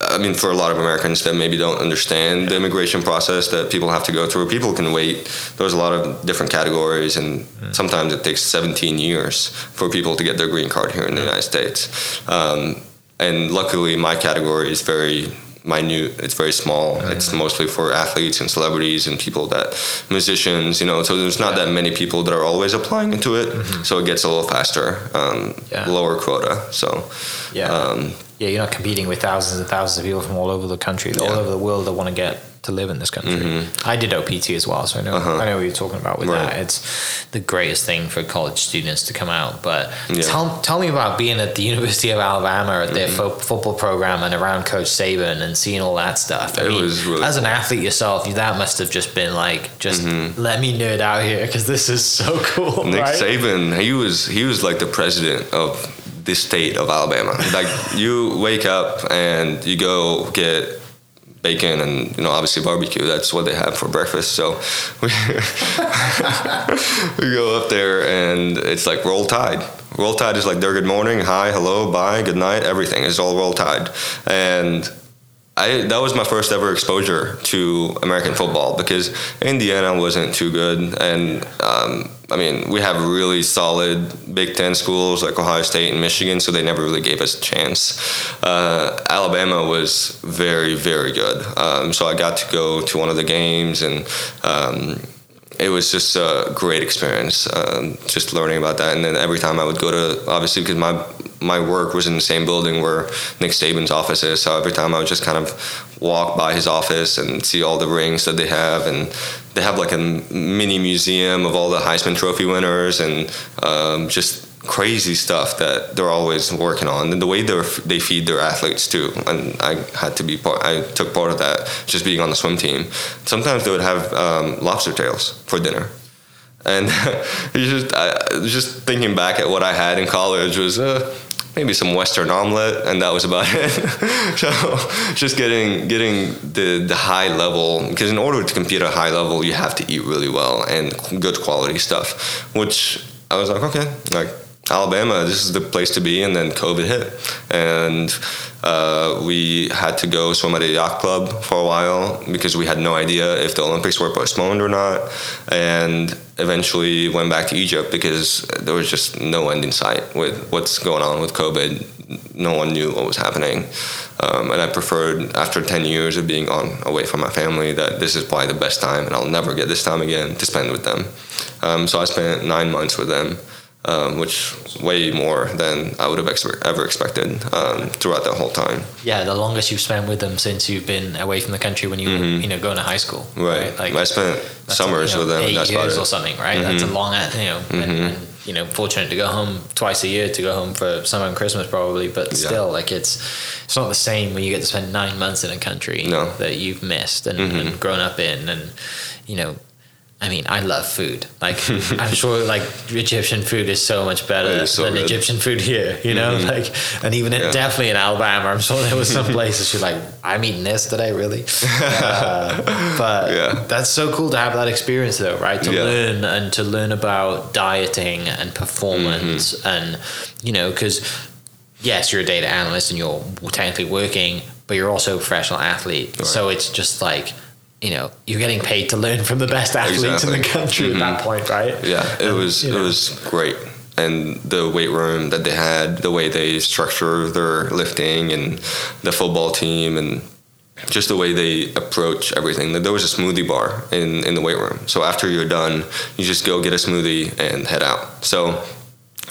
I 0.00 0.18
mean, 0.18 0.34
for 0.34 0.50
a 0.50 0.54
lot 0.54 0.70
of 0.70 0.78
Americans 0.78 1.24
that 1.24 1.34
maybe 1.34 1.56
don't 1.56 1.78
understand 1.78 2.48
the 2.48 2.56
immigration 2.56 3.02
process 3.02 3.48
that 3.48 3.70
people 3.70 3.90
have 3.90 4.04
to 4.04 4.12
go 4.12 4.28
through, 4.28 4.48
people 4.48 4.72
can 4.72 4.92
wait. 4.92 5.16
There's 5.56 5.72
a 5.72 5.76
lot 5.76 5.92
of 5.92 6.24
different 6.24 6.52
categories, 6.52 7.16
and 7.16 7.46
sometimes 7.72 8.12
it 8.12 8.22
takes 8.24 8.42
17 8.42 8.98
years 8.98 9.48
for 9.48 9.88
people 9.90 10.16
to 10.16 10.24
get 10.24 10.38
their 10.38 10.48
green 10.48 10.68
card 10.68 10.92
here 10.92 11.04
in 11.04 11.14
the 11.14 11.20
United 11.20 11.42
States. 11.42 11.80
Um, 12.28 12.80
and 13.18 13.50
luckily, 13.50 13.96
my 13.96 14.14
category 14.14 14.70
is 14.70 14.82
very 14.82 15.32
minute. 15.64 16.18
It's 16.20 16.34
very 16.34 16.52
small. 16.52 17.00
It's 17.08 17.32
mostly 17.32 17.66
for 17.66 17.92
athletes 17.92 18.40
and 18.40 18.50
celebrities 18.50 19.06
and 19.06 19.18
people 19.18 19.46
that 19.48 19.66
musicians, 20.10 20.80
you 20.80 20.86
know. 20.86 21.02
So 21.02 21.16
there's 21.16 21.38
not 21.40 21.54
that 21.56 21.68
many 21.68 21.90
people 21.94 22.22
that 22.24 22.34
are 22.34 22.44
always 22.44 22.74
applying 22.74 23.12
into 23.12 23.34
it. 23.36 23.48
So 23.84 23.98
it 23.98 24.06
gets 24.06 24.24
a 24.24 24.28
little 24.28 24.48
faster, 24.48 24.98
um, 25.14 25.54
Yeah. 25.70 25.86
lower 25.88 26.16
quota. 26.18 26.62
So 26.70 27.04
Yeah. 27.52 27.72
um, 27.72 28.12
yeah, 28.38 28.48
you're 28.48 28.62
not 28.62 28.72
competing 28.72 29.08
with 29.08 29.20
thousands 29.20 29.60
and 29.60 29.68
thousands 29.68 29.98
of 29.98 30.04
people 30.04 30.20
from 30.20 30.36
all 30.36 30.50
over 30.50 30.66
the 30.66 30.78
country, 30.78 31.12
all 31.12 31.24
Yeah. 31.24 31.30
Mm-hmm. 31.30 31.40
over 31.40 31.50
the 31.50 31.58
world 31.58 31.84
that 31.86 31.92
want 31.92 32.08
to 32.08 32.14
get 32.14 32.40
to 32.62 32.72
live 32.72 32.90
in 32.90 32.98
this 32.98 33.10
country. 33.10 33.66
I 33.84 33.96
did 33.96 34.12
OPT 34.12 34.50
as 34.50 34.66
well, 34.66 34.86
so 34.86 34.98
I 34.98 35.02
know 35.02 35.16
Uh-huh. 35.16 35.36
I 35.36 35.44
know 35.46 35.56
what 35.56 35.64
you're 35.64 35.72
talking 35.72 36.00
about 36.00 36.18
with 36.18 36.28
Right. 36.28 36.50
that. 36.50 36.58
It's 36.60 36.80
the 37.32 37.40
greatest 37.40 37.84
thing 37.84 38.08
for 38.08 38.22
college 38.22 38.58
students 38.60 39.02
to 39.04 39.12
come 39.12 39.28
out. 39.28 39.62
But 39.62 39.90
Yeah. 40.08 40.22
tell, 40.22 40.58
tell 40.62 40.78
me 40.78 40.88
about 40.88 41.18
being 41.18 41.38
at 41.40 41.54
the 41.54 41.62
University 41.72 42.10
of 42.10 42.18
Alabama 42.18 42.84
at 42.84 42.94
their 42.94 43.08
Mm-hmm. 43.08 43.16
fo- 43.16 43.38
football 43.50 43.74
program 43.74 44.22
and 44.22 44.34
around 44.34 44.64
Coach 44.64 44.86
Saban 44.88 45.40
and 45.40 45.56
seeing 45.56 45.80
all 45.80 45.94
that 45.96 46.18
stuff. 46.18 46.58
I 46.58 46.62
It 46.62 46.68
mean, 46.68 46.82
was 46.82 47.04
really 47.04 47.24
as 47.24 47.36
an 47.36 47.46
athlete 47.46 47.82
yourself, 47.82 48.18
that 48.34 48.58
must 48.58 48.78
have 48.78 48.90
just 48.90 49.14
been 49.14 49.34
like, 49.34 49.78
just 49.78 50.02
let 50.36 50.60
me 50.60 50.78
nerd 50.78 51.00
out 51.00 51.22
here 51.22 51.46
because 51.46 51.66
this 51.66 51.88
is 51.88 52.04
so 52.04 52.38
cool. 52.54 52.84
Nick 52.84 53.02
right? 53.02 53.14
Saban, 53.14 53.78
he 53.80 53.92
was 53.92 54.26
he 54.26 54.44
was 54.44 54.62
like 54.62 54.78
the 54.78 54.86
president 54.86 55.52
of 55.52 55.70
the 56.24 56.34
state 56.34 56.76
of 56.76 56.90
Alabama. 56.90 57.32
Like 57.54 57.68
you 57.96 58.36
wake 58.38 58.66
up 58.66 59.10
and 59.10 59.64
you 59.64 59.76
go 59.76 60.30
get 60.32 60.78
bacon 61.42 61.80
and 61.80 62.16
you 62.16 62.22
know 62.22 62.30
obviously 62.30 62.62
barbecue. 62.62 63.06
That's 63.06 63.32
what 63.32 63.44
they 63.44 63.54
have 63.54 63.76
for 63.76 63.88
breakfast. 63.88 64.32
So 64.32 64.52
we 65.02 65.08
we 67.18 67.34
go 67.34 67.60
up 67.60 67.70
there 67.70 68.06
and 68.06 68.58
it's 68.58 68.86
like 68.86 69.04
roll 69.04 69.26
tide. 69.26 69.64
Roll 69.96 70.14
tide 70.14 70.36
is 70.36 70.46
like 70.46 70.58
their 70.58 70.72
good 70.74 70.86
morning, 70.86 71.20
hi, 71.20 71.50
hello, 71.50 71.90
bye, 71.90 72.22
good 72.22 72.36
night, 72.36 72.62
everything 72.62 73.02
is 73.04 73.18
all 73.18 73.36
roll 73.36 73.52
tide, 73.52 73.90
and. 74.26 74.90
I, 75.58 75.82
that 75.88 76.00
was 76.00 76.14
my 76.14 76.24
first 76.24 76.52
ever 76.52 76.72
exposure 76.72 77.36
to 77.36 77.96
American 78.02 78.34
football 78.34 78.76
because 78.76 79.12
Indiana 79.42 79.98
wasn't 79.98 80.34
too 80.34 80.52
good, 80.52 81.00
and 81.00 81.44
um, 81.60 82.08
I 82.30 82.36
mean 82.36 82.70
we 82.70 82.80
have 82.80 83.02
really 83.02 83.42
solid 83.42 83.98
Big 84.32 84.54
Ten 84.54 84.74
schools 84.76 85.22
like 85.22 85.38
Ohio 85.38 85.62
State 85.62 85.90
and 85.90 86.00
Michigan, 86.00 86.38
so 86.38 86.52
they 86.52 86.62
never 86.62 86.82
really 86.82 87.00
gave 87.00 87.20
us 87.20 87.36
a 87.36 87.40
chance. 87.40 87.98
Uh, 88.42 89.02
Alabama 89.08 89.66
was 89.66 90.20
very 90.22 90.74
very 90.74 91.12
good, 91.12 91.44
um, 91.58 91.92
so 91.92 92.06
I 92.06 92.14
got 92.14 92.36
to 92.38 92.52
go 92.52 92.80
to 92.82 92.98
one 92.98 93.08
of 93.08 93.16
the 93.16 93.24
games 93.24 93.82
and. 93.82 94.06
Um, 94.44 95.00
it 95.58 95.70
was 95.70 95.90
just 95.90 96.16
a 96.16 96.52
great 96.54 96.82
experience, 96.82 97.52
um, 97.52 97.98
just 98.06 98.32
learning 98.32 98.58
about 98.58 98.78
that. 98.78 98.94
And 98.96 99.04
then 99.04 99.16
every 99.16 99.38
time 99.38 99.58
I 99.58 99.64
would 99.64 99.78
go 99.78 99.90
to, 99.90 100.30
obviously, 100.30 100.62
because 100.62 100.76
my 100.76 101.04
my 101.40 101.60
work 101.60 101.94
was 101.94 102.08
in 102.08 102.14
the 102.14 102.20
same 102.20 102.44
building 102.44 102.82
where 102.82 103.04
Nick 103.40 103.52
Saban's 103.52 103.92
office 103.92 104.24
is, 104.24 104.42
so 104.42 104.58
every 104.58 104.72
time 104.72 104.92
I 104.94 104.98
would 104.98 105.06
just 105.06 105.22
kind 105.22 105.38
of 105.38 105.96
walk 106.00 106.36
by 106.36 106.52
his 106.52 106.66
office 106.66 107.16
and 107.16 107.44
see 107.44 107.62
all 107.62 107.78
the 107.78 107.86
rings 107.86 108.24
that 108.24 108.36
they 108.36 108.48
have, 108.48 108.86
and 108.86 109.08
they 109.54 109.62
have 109.62 109.78
like 109.78 109.92
a 109.92 109.98
mini 109.98 110.78
museum 110.78 111.46
of 111.46 111.54
all 111.54 111.70
the 111.70 111.78
Heisman 111.78 112.16
Trophy 112.16 112.44
winners 112.44 113.00
and 113.00 113.30
um, 113.62 114.08
just 114.08 114.48
crazy 114.60 115.14
stuff 115.14 115.58
that 115.58 115.94
they're 115.94 116.10
always 116.10 116.52
working 116.52 116.88
on 116.88 117.12
and 117.12 117.22
the 117.22 117.26
way 117.26 117.42
they 117.42 117.62
they 117.86 118.00
feed 118.00 118.26
their 118.26 118.40
athletes 118.40 118.88
too 118.88 119.12
and 119.26 119.60
I 119.60 119.74
had 119.96 120.16
to 120.16 120.22
be 120.22 120.36
part 120.36 120.64
I 120.64 120.82
took 120.82 121.14
part 121.14 121.30
of 121.30 121.38
that 121.38 121.68
just 121.86 122.04
being 122.04 122.20
on 122.20 122.30
the 122.30 122.36
swim 122.36 122.56
team 122.56 122.84
sometimes 123.24 123.64
they 123.64 123.70
would 123.70 123.80
have 123.80 124.12
um, 124.12 124.58
lobster 124.60 124.92
tails 124.92 125.42
for 125.46 125.58
dinner 125.58 125.88
and 126.64 126.88
just 127.54 127.94
I, 127.94 128.12
just 128.46 128.82
thinking 128.82 129.14
back 129.14 129.38
at 129.38 129.48
what 129.48 129.62
I 129.62 129.72
had 129.72 129.98
in 129.98 130.06
college 130.06 130.56
was 130.56 130.78
uh, 130.78 131.14
maybe 131.56 131.72
some 131.72 131.94
Western 131.94 132.30
omelet, 132.30 132.86
and 132.86 133.02
that 133.02 133.12
was 133.12 133.24
about 133.24 133.46
it. 133.48 133.70
so 134.38 134.50
just 135.14 135.36
getting 135.36 135.88
getting 135.88 136.34
the 136.52 136.84
the 136.86 136.94
high 136.94 137.28
level 137.34 137.88
because 137.88 138.10
in 138.10 138.18
order 138.18 138.42
to 138.44 138.54
compete 138.54 138.82
at 138.82 138.88
a 138.88 138.94
high 138.94 139.10
level, 139.10 139.44
you 139.44 139.54
have 139.54 139.74
to 139.76 139.92
eat 139.92 140.02
really 140.02 140.28
well 140.28 140.64
and 140.64 140.92
good 141.22 141.40
quality 141.40 141.78
stuff. 141.78 142.08
Which 142.54 143.04
I 143.30 143.36
was 143.36 143.50
like, 143.50 143.62
okay, 143.62 143.86
like 144.12 144.28
Alabama, 144.70 145.24
this 145.24 145.44
is 145.44 145.52
the 145.52 145.60
place 145.60 145.90
to 145.90 146.00
be. 146.00 146.22
And 146.22 146.34
then 146.34 146.50
COVID 146.50 146.84
hit, 146.84 147.36
and 147.50 148.14
uh, 148.62 149.22
we 149.24 149.68
had 149.68 149.98
to 149.98 150.06
go 150.06 150.32
swim 150.32 150.54
at 150.54 150.62
a 150.62 150.68
yacht 150.68 151.00
club 151.00 151.42
for 151.42 151.60
a 151.60 151.64
while 151.64 152.22
because 152.30 152.56
we 152.56 152.66
had 152.66 152.78
no 152.78 152.94
idea 152.94 153.36
if 153.42 153.54
the 153.54 153.62
Olympics 153.62 154.00
were 154.00 154.12
postponed 154.12 154.60
or 154.60 154.68
not. 154.68 155.10
And 155.50 156.16
eventually 156.38 157.08
went 157.08 157.30
back 157.30 157.48
to 157.48 157.56
Egypt 157.56 157.90
because 157.90 158.42
there 158.60 158.74
was 158.74 158.88
just 158.88 159.20
no 159.20 159.50
end 159.50 159.64
in 159.64 159.72
sight 159.72 160.14
with 160.14 160.50
what's 160.50 160.78
going 160.78 161.02
on 161.02 161.20
with 161.20 161.32
COVID. 161.32 162.34
No 162.34 162.54
one 162.54 162.72
knew 162.72 162.92
what 162.92 163.04
was 163.04 163.16
happening. 163.16 163.64
Um, 164.20 164.50
and 164.50 164.60
I 164.60 164.68
preferred, 164.68 165.34
after 165.36 165.62
10 165.62 165.84
years 165.84 166.16
of 166.16 166.26
being 166.26 166.48
on 166.48 166.78
away 166.86 167.04
from 167.04 167.20
my 167.20 167.28
family, 167.28 167.72
that 167.72 168.00
this 168.00 168.16
is 168.16 168.24
probably 168.24 168.46
the 168.46 168.58
best 168.58 168.80
time, 168.80 169.06
and 169.06 169.14
I'll 169.14 169.28
never 169.28 169.54
get 169.54 169.68
this 169.68 169.84
time 169.84 170.00
again 170.00 170.34
to 170.36 170.46
spend 170.46 170.70
with 170.70 170.84
them. 170.84 171.04
Um, 171.62 171.86
so 171.86 172.00
I 172.00 172.04
spent 172.04 172.44
nine 172.44 172.70
months 172.70 172.96
with 172.96 173.08
them 173.08 173.36
um, 173.84 174.18
which 174.18 174.54
way 174.82 175.10
more 175.10 175.46
than 175.46 175.94
I 175.98 176.08
would 176.08 176.18
have 176.18 176.28
ever 176.64 176.84
expected 176.84 177.42
um, 177.54 177.88
throughout 177.90 178.24
that 178.24 178.34
whole 178.34 178.50
time. 178.50 178.82
Yeah, 179.04 179.24
the 179.24 179.34
longest 179.34 179.70
you've 179.70 179.80
spent 179.80 180.08
with 180.08 180.20
them 180.20 180.36
since 180.38 180.68
you've 180.68 180.86
been 180.86 181.16
away 181.16 181.40
from 181.40 181.52
the 181.52 181.58
country 181.58 181.88
when 181.88 181.98
you 181.98 182.08
were, 182.10 182.24
you 182.24 182.48
know, 182.48 182.58
going 182.58 182.76
to 182.76 182.82
high 182.82 182.96
school. 182.98 183.20
Mm-hmm. 183.20 183.42
Right. 183.44 183.78
Like 183.78 183.94
I 183.94 184.04
spent 184.04 184.40
summers 184.68 185.12
you 185.12 185.18
know, 185.20 185.26
with 185.26 185.28
them. 185.34 185.42
eight 185.44 185.52
years. 185.52 185.70
Mm-hmm. 185.70 186.00
or 186.02 186.04
something, 186.04 186.36
right? 186.38 186.60
That's 186.60 186.82
a 186.82 186.86
long, 186.86 187.14
you 187.14 187.44
know, 187.44 187.62
and, 187.70 187.90
and, 187.92 188.18
you 188.44 188.52
know, 188.52 188.64
fortunate 188.66 189.10
to 189.10 189.16
go 189.16 189.26
home 189.28 189.60
twice 189.74 190.04
a 190.04 190.08
year 190.08 190.28
to 190.28 190.42
go 190.42 190.54
home 190.54 190.74
for 190.74 191.04
summer 191.04 191.26
and 191.26 191.36
Christmas 191.36 191.66
probably, 191.66 192.08
but 192.08 192.34
still, 192.36 192.70
like 192.72 192.90
it's 192.92 193.16
it's 193.64 193.76
not 193.76 193.88
the 193.88 193.94
same 193.94 194.34
when 194.34 194.42
you 194.42 194.50
get 194.50 194.60
to 194.60 194.66
spend 194.66 194.92
nine 194.92 195.18
months 195.18 195.44
in 195.44 195.50
a 195.50 195.58
country 195.58 196.04
No. 196.08 196.34
that 196.38 196.56
you've 196.56 196.82
missed 196.82 197.26
and, 197.26 197.38
Mm-hmm. 197.38 197.56
and 197.68 197.80
grown 197.80 198.00
up 198.00 198.18
in, 198.18 198.48
and 198.48 198.72
you 199.26 199.36
know. 199.36 199.56
I 200.20 200.28
mean, 200.28 200.46
I 200.48 200.60
love 200.60 200.84
food. 200.84 201.26
Like, 201.40 201.58
I'm 201.70 202.12
sure 202.12 202.44
like 202.44 202.62
Egyptian 202.90 203.40
food 203.42 203.68
is 203.68 203.80
so 203.84 204.04
much 204.04 204.26
better 204.26 204.66
so 204.66 204.82
than 204.82 204.94
good. 204.94 205.04
Egyptian 205.04 205.36
food 205.36 205.60
here, 205.60 205.96
you 206.02 206.12
know? 206.14 206.36
Like, 206.38 206.72
and 207.04 207.14
even 207.14 207.32
in, 207.32 207.40
definitely 207.52 207.90
in 207.90 207.96
Alabama, 207.96 208.48
I'm 208.48 208.58
sure 208.58 208.82
there 208.82 208.96
was 208.96 209.08
some 209.12 209.26
places 209.38 209.72
you're 209.72 209.80
like, 209.80 210.02
I'm 210.24 210.42
eating 210.44 210.64
this 210.64 210.86
today, 210.86 211.12
really? 211.12 211.44
Uh, 211.80 212.96
but 212.98 213.30
Yeah. 213.32 213.64
that's 213.68 213.90
so 213.90 214.12
cool 214.12 214.30
to 214.30 214.36
have 214.36 214.54
that 214.54 214.66
experience, 214.68 215.18
though, 215.18 215.36
right? 215.38 215.62
To 215.62 215.72
Yeah. 215.72 215.84
learn 215.84 216.24
and 216.24 216.52
to 216.54 216.64
learn 216.64 216.90
about 216.92 217.54
dieting 217.54 218.28
and 218.28 218.52
performance, 218.54 219.54
Mm-hmm. 219.54 219.68
and 219.68 219.98
you 220.42 220.52
know, 220.52 220.70
because 220.70 221.00
yes, 221.80 222.12
you're 222.12 222.22
a 222.22 222.24
data 222.24 222.48
analyst 222.48 222.90
and 222.90 222.98
you're 222.98 223.22
technically 223.52 223.84
working, 223.84 224.42
but 224.66 224.76
you're 224.76 224.90
also 224.90 225.14
a 225.14 225.18
professional 225.18 225.60
athlete. 225.60 226.24
So 226.26 226.48
it's 226.48 226.70
just 226.70 227.00
like, 227.00 227.32
you 227.80 227.90
know, 227.90 228.10
you're 228.26 228.40
getting 228.40 228.60
paid 228.60 228.90
to 228.90 228.96
learn 228.96 229.22
from 229.24 229.38
the 229.38 229.46
best 229.46 229.76
athletes 229.76 230.24
in 230.24 230.30
the 230.30 230.38
Exactly. 230.38 230.42
country 230.50 230.92
at 230.92 230.98
that 230.98 231.18
mm-hmm. 231.20 231.24
point, 231.28 231.48
right? 231.48 231.74
Yeah, 231.84 232.04
it 232.14 232.22
And, 232.22 232.36
was 232.36 232.64
it 232.64 232.72
know. 232.72 232.82
was 232.82 233.10
great, 233.30 233.56
and 233.96 234.36
the 234.42 234.68
weight 234.68 234.90
room 234.90 235.30
that 235.30 235.44
they 235.44 235.52
had, 235.54 235.98
the 235.98 236.10
way 236.10 236.28
they 236.28 236.58
structure 236.58 237.28
their 237.28 237.70
lifting, 237.70 238.32
and 238.32 238.58
the 239.02 239.12
football 239.12 239.50
team, 239.52 239.96
and 239.96 240.22
just 240.90 241.08
the 241.08 241.16
way 241.16 241.32
they 241.32 241.72
approach 241.74 242.32
everything. 242.32 242.72
There 242.82 242.92
was 242.92 243.04
a 243.04 243.16
smoothie 243.16 243.46
bar 243.46 243.84
in 243.92 244.24
in 244.24 244.34
the 244.34 244.40
weight 244.40 244.58
room, 244.58 244.80
so 244.86 245.04
after 245.04 245.28
you're 245.28 245.48
done, 245.48 245.84
you 246.16 246.24
just 246.24 246.44
go 246.44 246.60
get 246.62 246.72
a 246.72 246.76
smoothie 246.76 247.38
and 247.38 247.66
head 247.66 247.82
out. 247.82 248.24
So. 248.24 248.62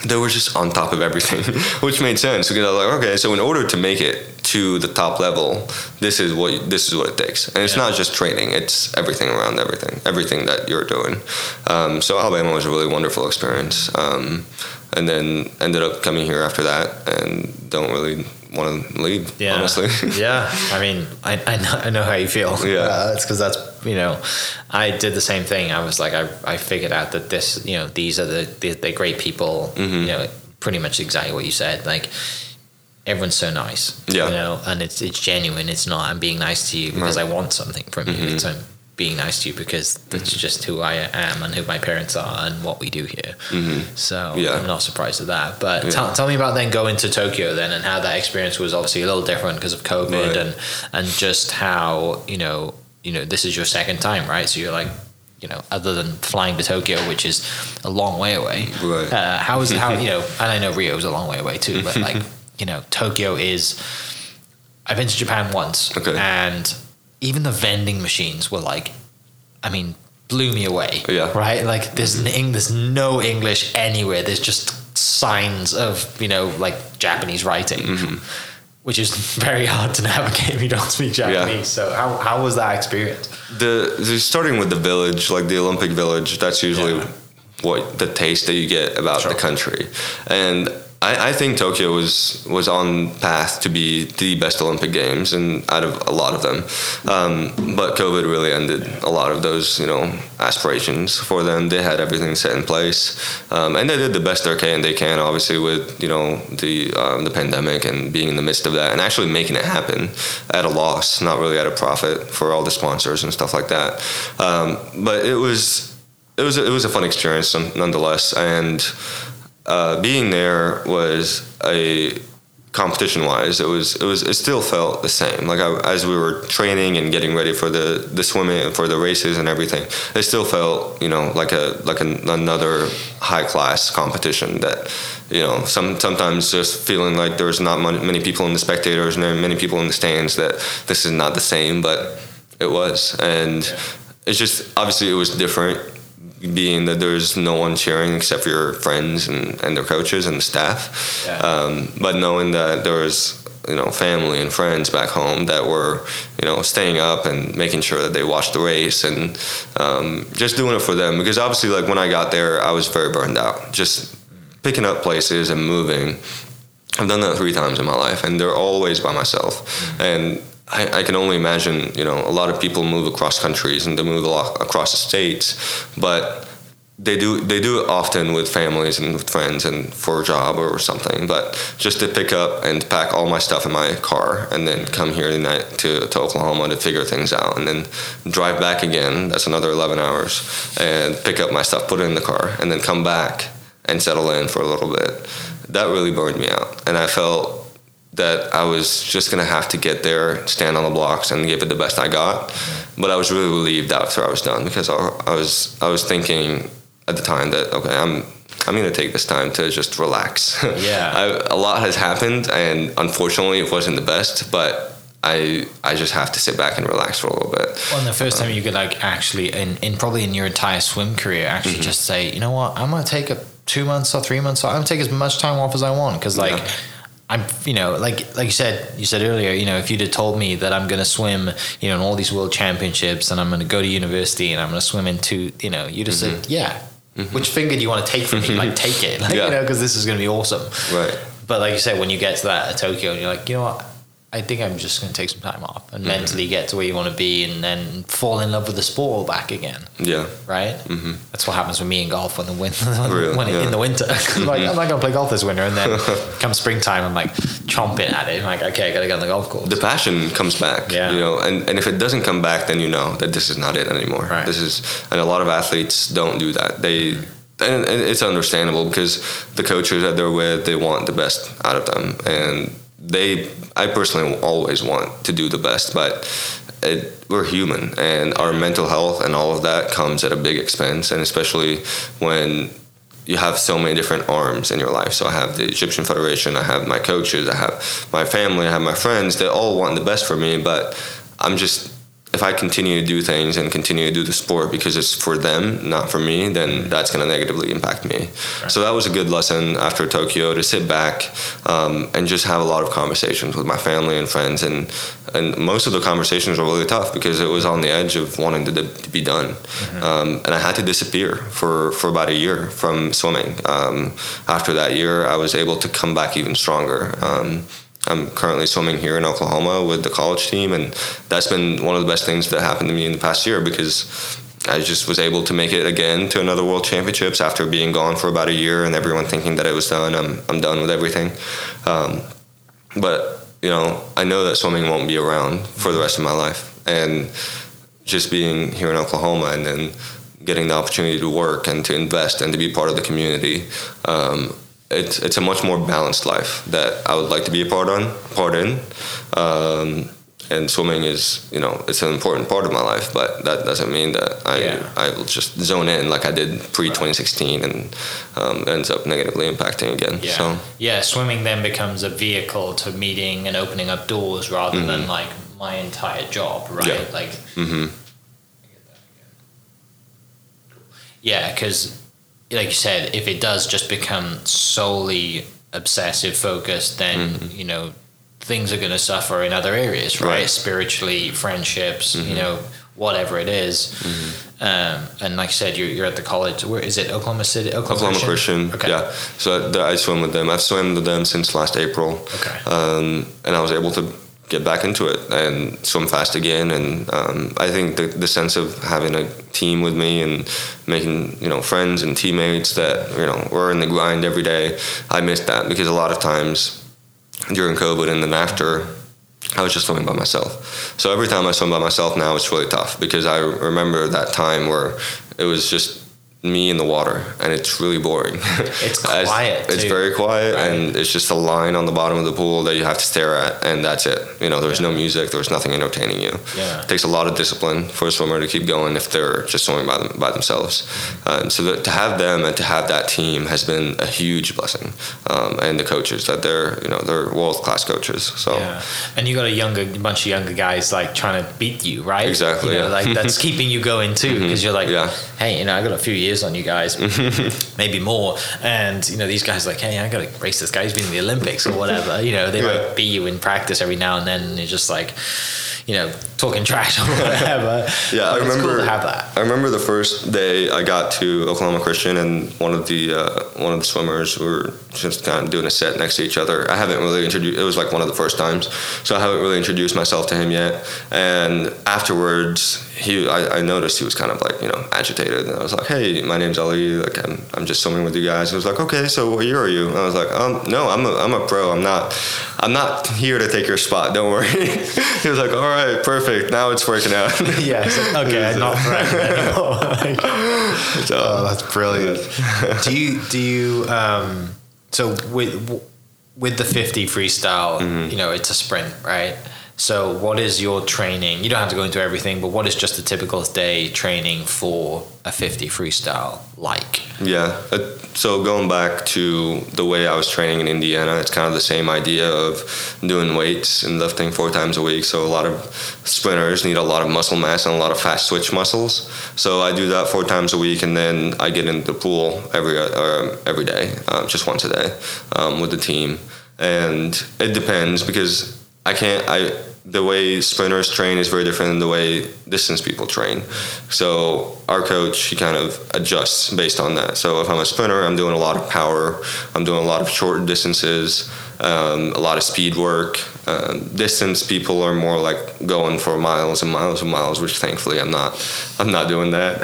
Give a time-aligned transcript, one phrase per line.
[0.06, 1.43] They were just on top of everything,
[1.86, 4.80] which made sense because I was like, okay, so in order to make it to
[4.80, 5.68] the top level,
[6.00, 7.84] this is what this is what it takes, and it's Yeah.
[7.89, 11.22] not just training; it's everything around everything, everything that you're doing.
[11.68, 14.45] Um, so Alabama was a really wonderful experience, um,
[14.93, 19.39] and then ended up coming here after that, and don't really want to leave.
[19.39, 19.56] Yeah.
[19.56, 19.88] honestly.
[20.22, 20.50] yeah.
[20.72, 22.58] I mean, I, I, know, I know how you feel.
[22.68, 22.80] Yeah.
[22.82, 24.22] Uh, it's because that's, you know,
[24.70, 25.72] I did the same thing.
[25.72, 28.74] I was like, I, I figured out that this, you know, these are the, the,
[28.74, 29.93] the great people, Mm-hmm.
[30.02, 30.28] you know,
[30.60, 31.86] pretty much exactly what you said.
[31.86, 32.10] Like,
[33.06, 34.04] everyone's so nice.
[34.08, 34.26] Yeah.
[34.26, 35.70] You know, and it's, it's genuine.
[35.70, 37.24] It's not, I'm being nice to you because Right.
[37.26, 37.32] Mm-hmm.
[37.34, 38.28] I want something from you.
[38.36, 38.58] It's, I'm
[38.98, 42.48] being nice to you because that's just who I am and who my parents are
[42.48, 43.36] and what we do here.
[43.95, 44.39] So Mm-hmm.
[44.39, 44.52] Yeah.
[44.54, 45.60] I'm not surprised at that.
[45.60, 45.89] But Yeah.
[45.91, 49.04] tell, tell me about then going to Tokyo then and how that experience was obviously
[49.04, 50.38] a little different because of COVID Right.
[50.38, 50.56] and
[50.93, 52.74] and just how you know
[53.04, 54.88] you know this is your second time right so you're like
[55.41, 57.45] you know other than flying to Tokyo which is
[57.84, 59.14] a long way away Right.
[59.14, 61.60] uh, how is how you know and I know Rio is a long way away
[61.60, 62.18] too but like
[62.60, 63.80] you know Tokyo is
[64.88, 66.18] I've been to Japan once Okay.
[66.18, 66.76] and
[67.22, 68.91] even the vending machines were like
[69.63, 69.95] I mean
[70.28, 71.32] blew me away Yeah.
[71.38, 76.76] right like there's n- there's no English anywhere there's just signs of you know like
[76.99, 78.15] Japanese writing Mm-hmm.
[78.84, 82.55] which is very hard to navigate if you don't speak Japanese so how, how was
[82.55, 87.07] that experience the, the starting with the village, like the Olympic Village, that's usually Yeah.
[87.61, 89.32] what the taste that you get about Sure.
[89.34, 89.88] the country,
[90.28, 90.70] and
[91.02, 95.64] I, I think Tokyo was was on path to be the best Olympic Games, and
[95.70, 96.58] out of a lot of them,
[97.08, 101.70] um, but COVID really ended a lot of those, you know, aspirations for them.
[101.70, 103.16] They had everything set in place,
[103.52, 104.82] um, and they did the best they can.
[104.82, 108.66] They can obviously with you know the um, the pandemic and being in the midst
[108.66, 110.10] of that, and actually making it happen
[110.52, 113.68] at a loss, not really at a profit for all the sponsors and stuff like
[113.68, 113.93] that.
[114.39, 115.95] Um, but it was
[116.38, 118.82] it was a, it was a fun experience nonetheless, and
[119.68, 122.18] uh, being there was a
[122.74, 125.47] competition wise it was it was it still felt the same.
[125.47, 128.88] Like I, as we were training and getting ready for the the swimming and for
[128.88, 132.88] the races and everything it still felt you know like a like an, another
[133.20, 134.93] high class competition that
[135.32, 139.24] you know some sometimes just feeling like there's not many people in the spectators and
[139.24, 140.53] there are many people in the stands that
[140.86, 142.20] this is not the same but
[142.59, 143.18] it was.
[143.20, 143.59] And
[144.26, 145.80] it's just obviously it was different
[146.40, 150.38] being that there's no one cheering except for your friends and, and their coaches and
[150.38, 151.24] the staff.
[151.26, 151.38] Yeah.
[151.38, 156.06] Um, but knowing that there was you know family and friends back home that were
[156.42, 159.38] you know staying up and making sure that they watched the race and
[159.78, 162.88] um, just doing it for them because obviously like when I got there I was
[162.88, 164.16] very burned out just
[164.64, 166.18] picking up places and moving.
[167.00, 170.00] I've done that three times in my life, and they're always by myself.
[170.00, 173.88] And I, I can only imagine, you know, a lot of people move across countries
[173.88, 176.47] and they move across the states, but
[176.99, 180.57] they do they do it often with families and with friends and for a job
[180.57, 181.28] or something.
[181.28, 184.86] But just to pick up and pack all my stuff in my car and then
[184.88, 187.86] come here tonight to, to Oklahoma to figure things out and then
[188.30, 189.30] drive back again.
[189.30, 192.72] That's another eleven hours and pick up my stuff, put it in the car, and
[192.72, 193.49] then come back
[193.86, 195.30] and settle in for a little bit.
[195.70, 197.66] That really burned me out, and I felt
[198.18, 201.61] that I was just gonna have to get there, stand on the blocks, and give
[201.63, 202.53] it the best I got.
[202.97, 204.95] But I was really relieved after I was done because I,
[205.26, 206.70] I was I was thinking
[207.07, 208.24] at the time that okay, I'm
[208.68, 210.61] I'm gonna take this time to just relax.
[210.78, 211.13] Yeah.
[211.15, 214.51] I, a lot has happened, and unfortunately, it wasn't the best.
[214.51, 214.93] But
[215.24, 217.68] I I just have to sit back and relax for a little bit.
[217.91, 220.82] Well, and the first time you could like actually, in, in probably in your entire
[220.82, 221.82] swim career, actually Mm-hmm.
[221.91, 223.38] just say, you know what, I'm gonna take a
[223.68, 224.63] two months or three months.
[224.63, 224.72] off.
[224.72, 226.57] I'm gonna take as much time off as I want because like.
[226.57, 226.72] Yeah.
[227.30, 230.11] I'm, you know, like like you said, you said earlier, you know, if you'd have
[230.11, 231.49] told me that I'm going to swim,
[231.82, 234.61] you know, in all these world championships, and I'm going to go to university, and
[234.61, 236.82] I'm going to swim into, you know, you'd have said, yeah.
[237.34, 238.49] Which finger do you want to take from me?
[238.55, 239.38] Like, take it, like, Mm-hmm.
[239.38, 239.45] Yeah.
[239.45, 240.61] you know, because this is going to be awesome.
[240.95, 241.17] Right.
[241.47, 243.55] But like you said, when you get to that at Tokyo, and you're like, you
[243.55, 243.86] know what,
[244.38, 246.86] I think I'm just going to take some time off and mentally get to where
[246.86, 249.82] you want to be and then fall in love with the sport all back again.
[249.98, 250.28] Yeah.
[250.46, 250.76] Right?
[250.76, 251.14] Mm-hmm.
[251.32, 252.74] That's what happens with me in golf when the win-
[253.12, 253.36] Really?
[253.36, 253.64] when Yeah.
[253.64, 254.06] in the winter.
[254.40, 255.64] like, I'm not going to play golf this winter.
[255.64, 255.98] And then
[256.40, 257.34] come springtime, I'm like
[257.66, 258.40] chomping at it.
[258.42, 259.70] I'm like, okay, I got to get on the golf course.
[259.70, 260.92] the passion comes back.
[260.92, 261.12] Yeah.
[261.12, 263.58] You know, and, and if it doesn't come back, then you know that this is
[263.58, 264.26] not it anymore.
[264.30, 264.46] Right.
[264.46, 264.82] This is,
[265.12, 266.82] and a lot of athletes don't do that.
[266.84, 267.18] They,
[267.60, 269.20] and it's understandable because
[269.56, 272.72] the coaches that they're with, they want the best out of them, and
[273.08, 276.28] they, I personally always want to do the best, but.
[276.84, 280.58] It, we're human, and our mental health and all of that comes at a big
[280.58, 281.78] expense, and especially
[282.20, 282.70] when
[283.28, 285.14] you have so many different arms in your life.
[285.14, 288.72] So I have the Egyptian Federation, I have my coaches, I have my family, I
[288.72, 289.38] have my friends.
[289.38, 290.95] They all want the best for me, but
[291.39, 291.93] I'm just
[292.34, 295.38] if I continue to do things and continue to do the sport because it's for
[295.38, 298.30] them, not for me, then that's going to negatively impact me.
[298.67, 301.32] So that was a good lesson after Tokyo to sit back
[301.65, 304.91] um, and just have a lot of conversations with my family and friends, and
[305.34, 308.38] and most of the conversations were really tough because it was on the edge of
[308.38, 309.55] wanting to, to be done,
[310.01, 313.55] um, and I had to disappear for for about a year from swimming.
[313.65, 314.13] Um,
[314.47, 317.15] after that year, I was able to come back even stronger.
[318.08, 320.93] I'm currently swimming here in Oklahoma with the college team, and
[321.30, 323.62] that's been one of the best things that happened to me in the past year
[323.62, 327.91] because I just was able to make it again to another World Championships after being
[327.91, 330.16] gone for about a year and everyone thinking that it was done.
[330.16, 331.32] I'm I'm done with everything,
[331.86, 332.22] um,
[332.95, 336.34] but you know I know that swimming won't be around for the rest of my
[336.34, 337.30] life, and
[338.05, 339.91] just being here in Oklahoma and then
[340.43, 343.66] getting the opportunity to work and to invest and to be part of the community.
[344.05, 344.55] Um,
[344.90, 347.90] it's it's a much more balanced life that I would like to be a part
[347.90, 348.80] on part in.
[349.34, 350.10] Um,
[350.50, 353.92] and swimming is, you know, it's an important part of my life, but that doesn't
[353.92, 354.90] mean that I Yeah.
[354.96, 357.96] I will just zone in like I did pre 2016 and
[358.38, 360.20] um, ends up negatively impacting again.
[360.22, 360.32] Yeah.
[360.32, 365.06] So yeah, swimming then becomes a vehicle to meeting and opening up doors rather than
[365.08, 365.30] like
[365.60, 366.88] my entire job, right?
[366.88, 367.04] Mm-hmm.
[367.04, 367.20] Yeah.
[367.20, 367.86] Like, hmm
[371.22, 372.02] yeah, because
[372.52, 377.91] like you said, if it does just become solely obsessive focused, then you know
[378.39, 380.28] things are going to suffer in other areas, right?
[380.28, 380.28] Mm-hmm.
[380.30, 380.39] Right.
[380.45, 380.48] Mm-hmm.
[380.62, 382.60] Spiritually, friendships, you know,
[382.95, 383.93] whatever it is.
[384.62, 386.64] Um, and like I said, you're, you're at the college.
[386.64, 387.12] Where is it?
[387.12, 387.74] Oklahoma City.
[387.76, 388.89] Oklahoma Christian, Okay.
[388.89, 389.12] yeah.
[389.38, 390.50] So I, I swim with them.
[390.50, 392.14] I've swum with them since last April.
[392.36, 392.58] Okay.
[392.66, 394.12] um, and I was able to
[394.50, 396.72] get back into it and swim fast again.
[396.72, 400.50] And um, I think the, the sense of having a team with me and
[400.88, 404.80] making you know friends and teammates that you know we're in the grind every day.
[405.10, 406.84] I missed that because a lot of times
[407.54, 408.88] during COVID and then after.
[409.56, 411.00] I was just swimming by myself.
[411.00, 414.34] So every time I swim by myself now, it's really tough because I remember that
[414.34, 414.98] time where
[415.38, 416.07] it was just
[416.52, 418.36] me in the water and it's really boring.
[418.39, 419.89] It's quiet, It's too.
[419.89, 420.68] very quiet Right.
[420.72, 423.06] and it's just a line on the bottom of the pool that you have to
[423.06, 424.20] stare at and that's it.
[424.41, 426.32] You know, there's no music, there's nothing entertaining you.
[426.56, 426.82] Yeah.
[426.82, 429.66] It takes a lot of discipline for a swimmer to keep going if they're just
[429.66, 430.88] swimming by them by themselves.
[431.26, 434.56] Um, so that, to have them and to have that team has been a huge
[434.56, 434.93] blessing.
[435.30, 438.24] Um, and the coaches that they're you know they're world class coaches.
[438.36, 438.82] So Yeah,
[439.16, 442.28] and you got a younger bunch of younger guys like trying to beat you, right?
[442.28, 443.00] Exactly, You know, yeah.
[443.02, 443.08] Mm-hmm.
[443.10, 445.10] like that's keeping you going too, because you're like, Yeah.
[445.39, 446.98] hey, you know, I got a few years on you guys,
[447.78, 450.84] maybe more, and you know, these guys like, hey, I got to race this guy
[450.84, 452.22] who's been in the Olympics or whatever.
[452.22, 452.88] You know, they Yeah.
[452.88, 455.14] might beat you in practice every now and then, and you're just like,
[455.86, 457.88] you know, talking trash or whatever.
[458.14, 458.64] Yeah, I remember.
[458.76, 459.38] cool to have that.
[459.38, 463.44] I remember the first day I got to Oklahoma Christian, and one of the uh,
[463.64, 466.70] one of the swimmers were just kind of doing a set next to each other.
[466.72, 467.58] I haven't really introduced.
[467.60, 468.68] It was like one of the first times,
[469.04, 470.86] so I haven't really introduced myself to him yet.
[471.12, 475.56] And afterwards, he I, I noticed he was kind of like you know agitated, and
[475.60, 476.95] I was like, "Hey, my name's Ali.
[476.98, 479.60] Like I'm I'm just swimming with you guys." He was like, "Okay, so what year
[479.60, 481.72] are you?" And I was like, "Um, no, I'm a I'm a pro.
[481.72, 482.14] I'm not
[482.60, 484.14] I'm not here to take your spot.
[484.14, 484.48] Don't worry."
[485.24, 486.52] he was like, "All right, perfect.
[486.52, 487.82] Now it's working out." Yeah,
[488.14, 488.76] like, okay, not.
[488.76, 490.20] Like,
[491.08, 492.20] So, Oh, that's brilliant.
[492.84, 494.50] do you do you um
[494.91, 495.82] so with
[496.36, 498.12] with the 50 freestyle, Mm-hmm.
[498.12, 499.36] you know, it's a sprint, right?
[499.80, 501.43] So what is your training?
[501.43, 504.45] You don't have to go into everything, but what is just a typical day training
[504.45, 507.03] for a 50 freestyle like?
[507.21, 507.61] Yeah.
[507.71, 511.53] Uh, so going back to the way I was training in Indiana, it's kind of
[511.53, 515.03] the same idea of doing weights and lifting four times a week.
[515.03, 515.61] So a lot of
[516.05, 519.07] sprinters need a lot of muscle mass and a lot of fast switch muscles.
[519.36, 522.41] So I do that four times a week, and then I get into the pool
[522.51, 524.99] every uh, every day, uh, just once a day,
[525.36, 526.17] um, with the team.
[526.57, 528.57] And it depends because
[528.88, 529.52] I can't I
[529.84, 533.42] the way sprinters train is very different than the way distance people train.
[533.90, 537.18] So our coach he kind of adjusts based on that.
[537.18, 539.22] So if I'm a sprinter, I'm doing a lot of power,
[539.56, 541.30] I'm doing a lot of short distances,
[541.60, 543.20] um, a lot of speed work.
[543.48, 548.00] Um, distance people are more like going for miles and miles and miles, which thankfully
[548.00, 548.32] I'm not.
[548.80, 549.62] I'm not doing that.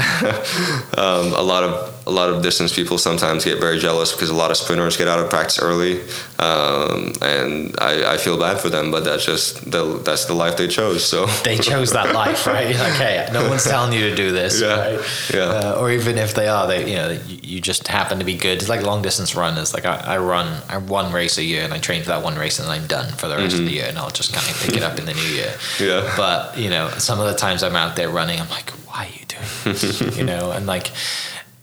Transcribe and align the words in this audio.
um, 0.97 1.33
a 1.33 1.43
lot 1.43 1.63
of 1.63 2.02
a 2.05 2.11
lot 2.11 2.29
of 2.29 2.41
distance 2.41 2.75
people 2.75 2.97
sometimes 2.97 3.45
get 3.45 3.59
very 3.59 3.79
jealous 3.79 4.11
because 4.11 4.29
a 4.29 4.33
lot 4.33 4.51
of 4.51 4.57
sprinters 4.57 4.97
get 4.97 5.07
out 5.07 5.19
of 5.19 5.29
practice 5.29 5.59
early, 5.59 6.01
um, 6.39 7.13
and 7.21 7.75
I, 7.79 8.13
I, 8.13 8.17
feel 8.17 8.37
bad 8.37 8.59
for 8.59 8.69
them. 8.69 8.91
But 8.91 9.05
that's 9.05 9.25
just 9.25 9.69
the 9.71 10.01
that's 10.03 10.25
the 10.25 10.33
life 10.33 10.57
they 10.57 10.67
chose. 10.67 11.05
So 11.05 11.25
they 11.43 11.57
chose 11.57 11.91
that 11.91 12.13
life, 12.13 12.45
right? 12.45 12.73
Like, 12.83 12.93
hey, 12.93 13.29
no 13.31 13.47
one's 13.47 13.63
telling 13.63 13.93
you 13.93 14.09
to 14.09 14.15
do 14.15 14.31
this, 14.31 14.59
yeah. 14.59 14.79
right? 14.79 14.99
Yeah. 15.33 15.41
Uh, 15.41 15.77
or 15.79 15.91
even 15.91 16.17
if 16.17 16.33
they 16.33 16.47
are, 16.47 16.67
they 16.67 16.89
you 16.89 16.95
know 16.97 17.11
you, 17.11 17.39
you, 17.41 17.61
just 17.61 17.87
happen 17.87 18.19
to 18.19 18.25
be 18.25 18.35
good. 18.35 18.57
It's 18.57 18.67
like 18.67 18.81
long 18.81 19.01
distance 19.01 19.35
runners. 19.35 19.73
Like 19.73 19.85
I, 19.85 19.97
I 19.97 20.17
run 20.17 20.61
I 20.67 20.77
one 20.77 21.13
race 21.13 21.37
a 21.37 21.43
year 21.43 21.63
and 21.63 21.73
I 21.73 21.79
train 21.79 22.01
for 22.01 22.09
that 22.09 22.23
one 22.23 22.35
race 22.35 22.59
and 22.59 22.67
then 22.67 22.81
I'm 22.81 22.87
done 22.87 23.13
for 23.13 23.27
the 23.27 23.37
rest 23.37 23.55
mm-hmm. 23.55 23.63
of 23.63 23.69
the 23.69 23.75
year 23.75 23.85
and 23.87 23.97
I'll 23.97 24.09
just 24.09 24.33
kind 24.33 24.49
of 24.49 24.61
pick 24.61 24.75
it 24.75 24.83
up 24.83 24.99
in 24.99 25.05
the 25.05 25.13
new 25.13 25.21
year. 25.21 25.53
Yeah. 25.79 26.13
But 26.15 26.57
you 26.57 26.69
know, 26.69 26.89
some 26.89 27.19
of 27.19 27.27
the 27.27 27.35
times 27.35 27.63
I'm 27.63 27.75
out 27.75 27.95
there 27.95 28.09
running, 28.09 28.39
I'm 28.39 28.49
like, 28.49 28.69
why 28.87 29.05
are 29.05 29.09
you 29.09 29.25
doing 29.27 29.75
this? 29.75 30.17
you 30.17 30.23
know, 30.23 30.51
and 30.51 30.65
like 30.65 30.91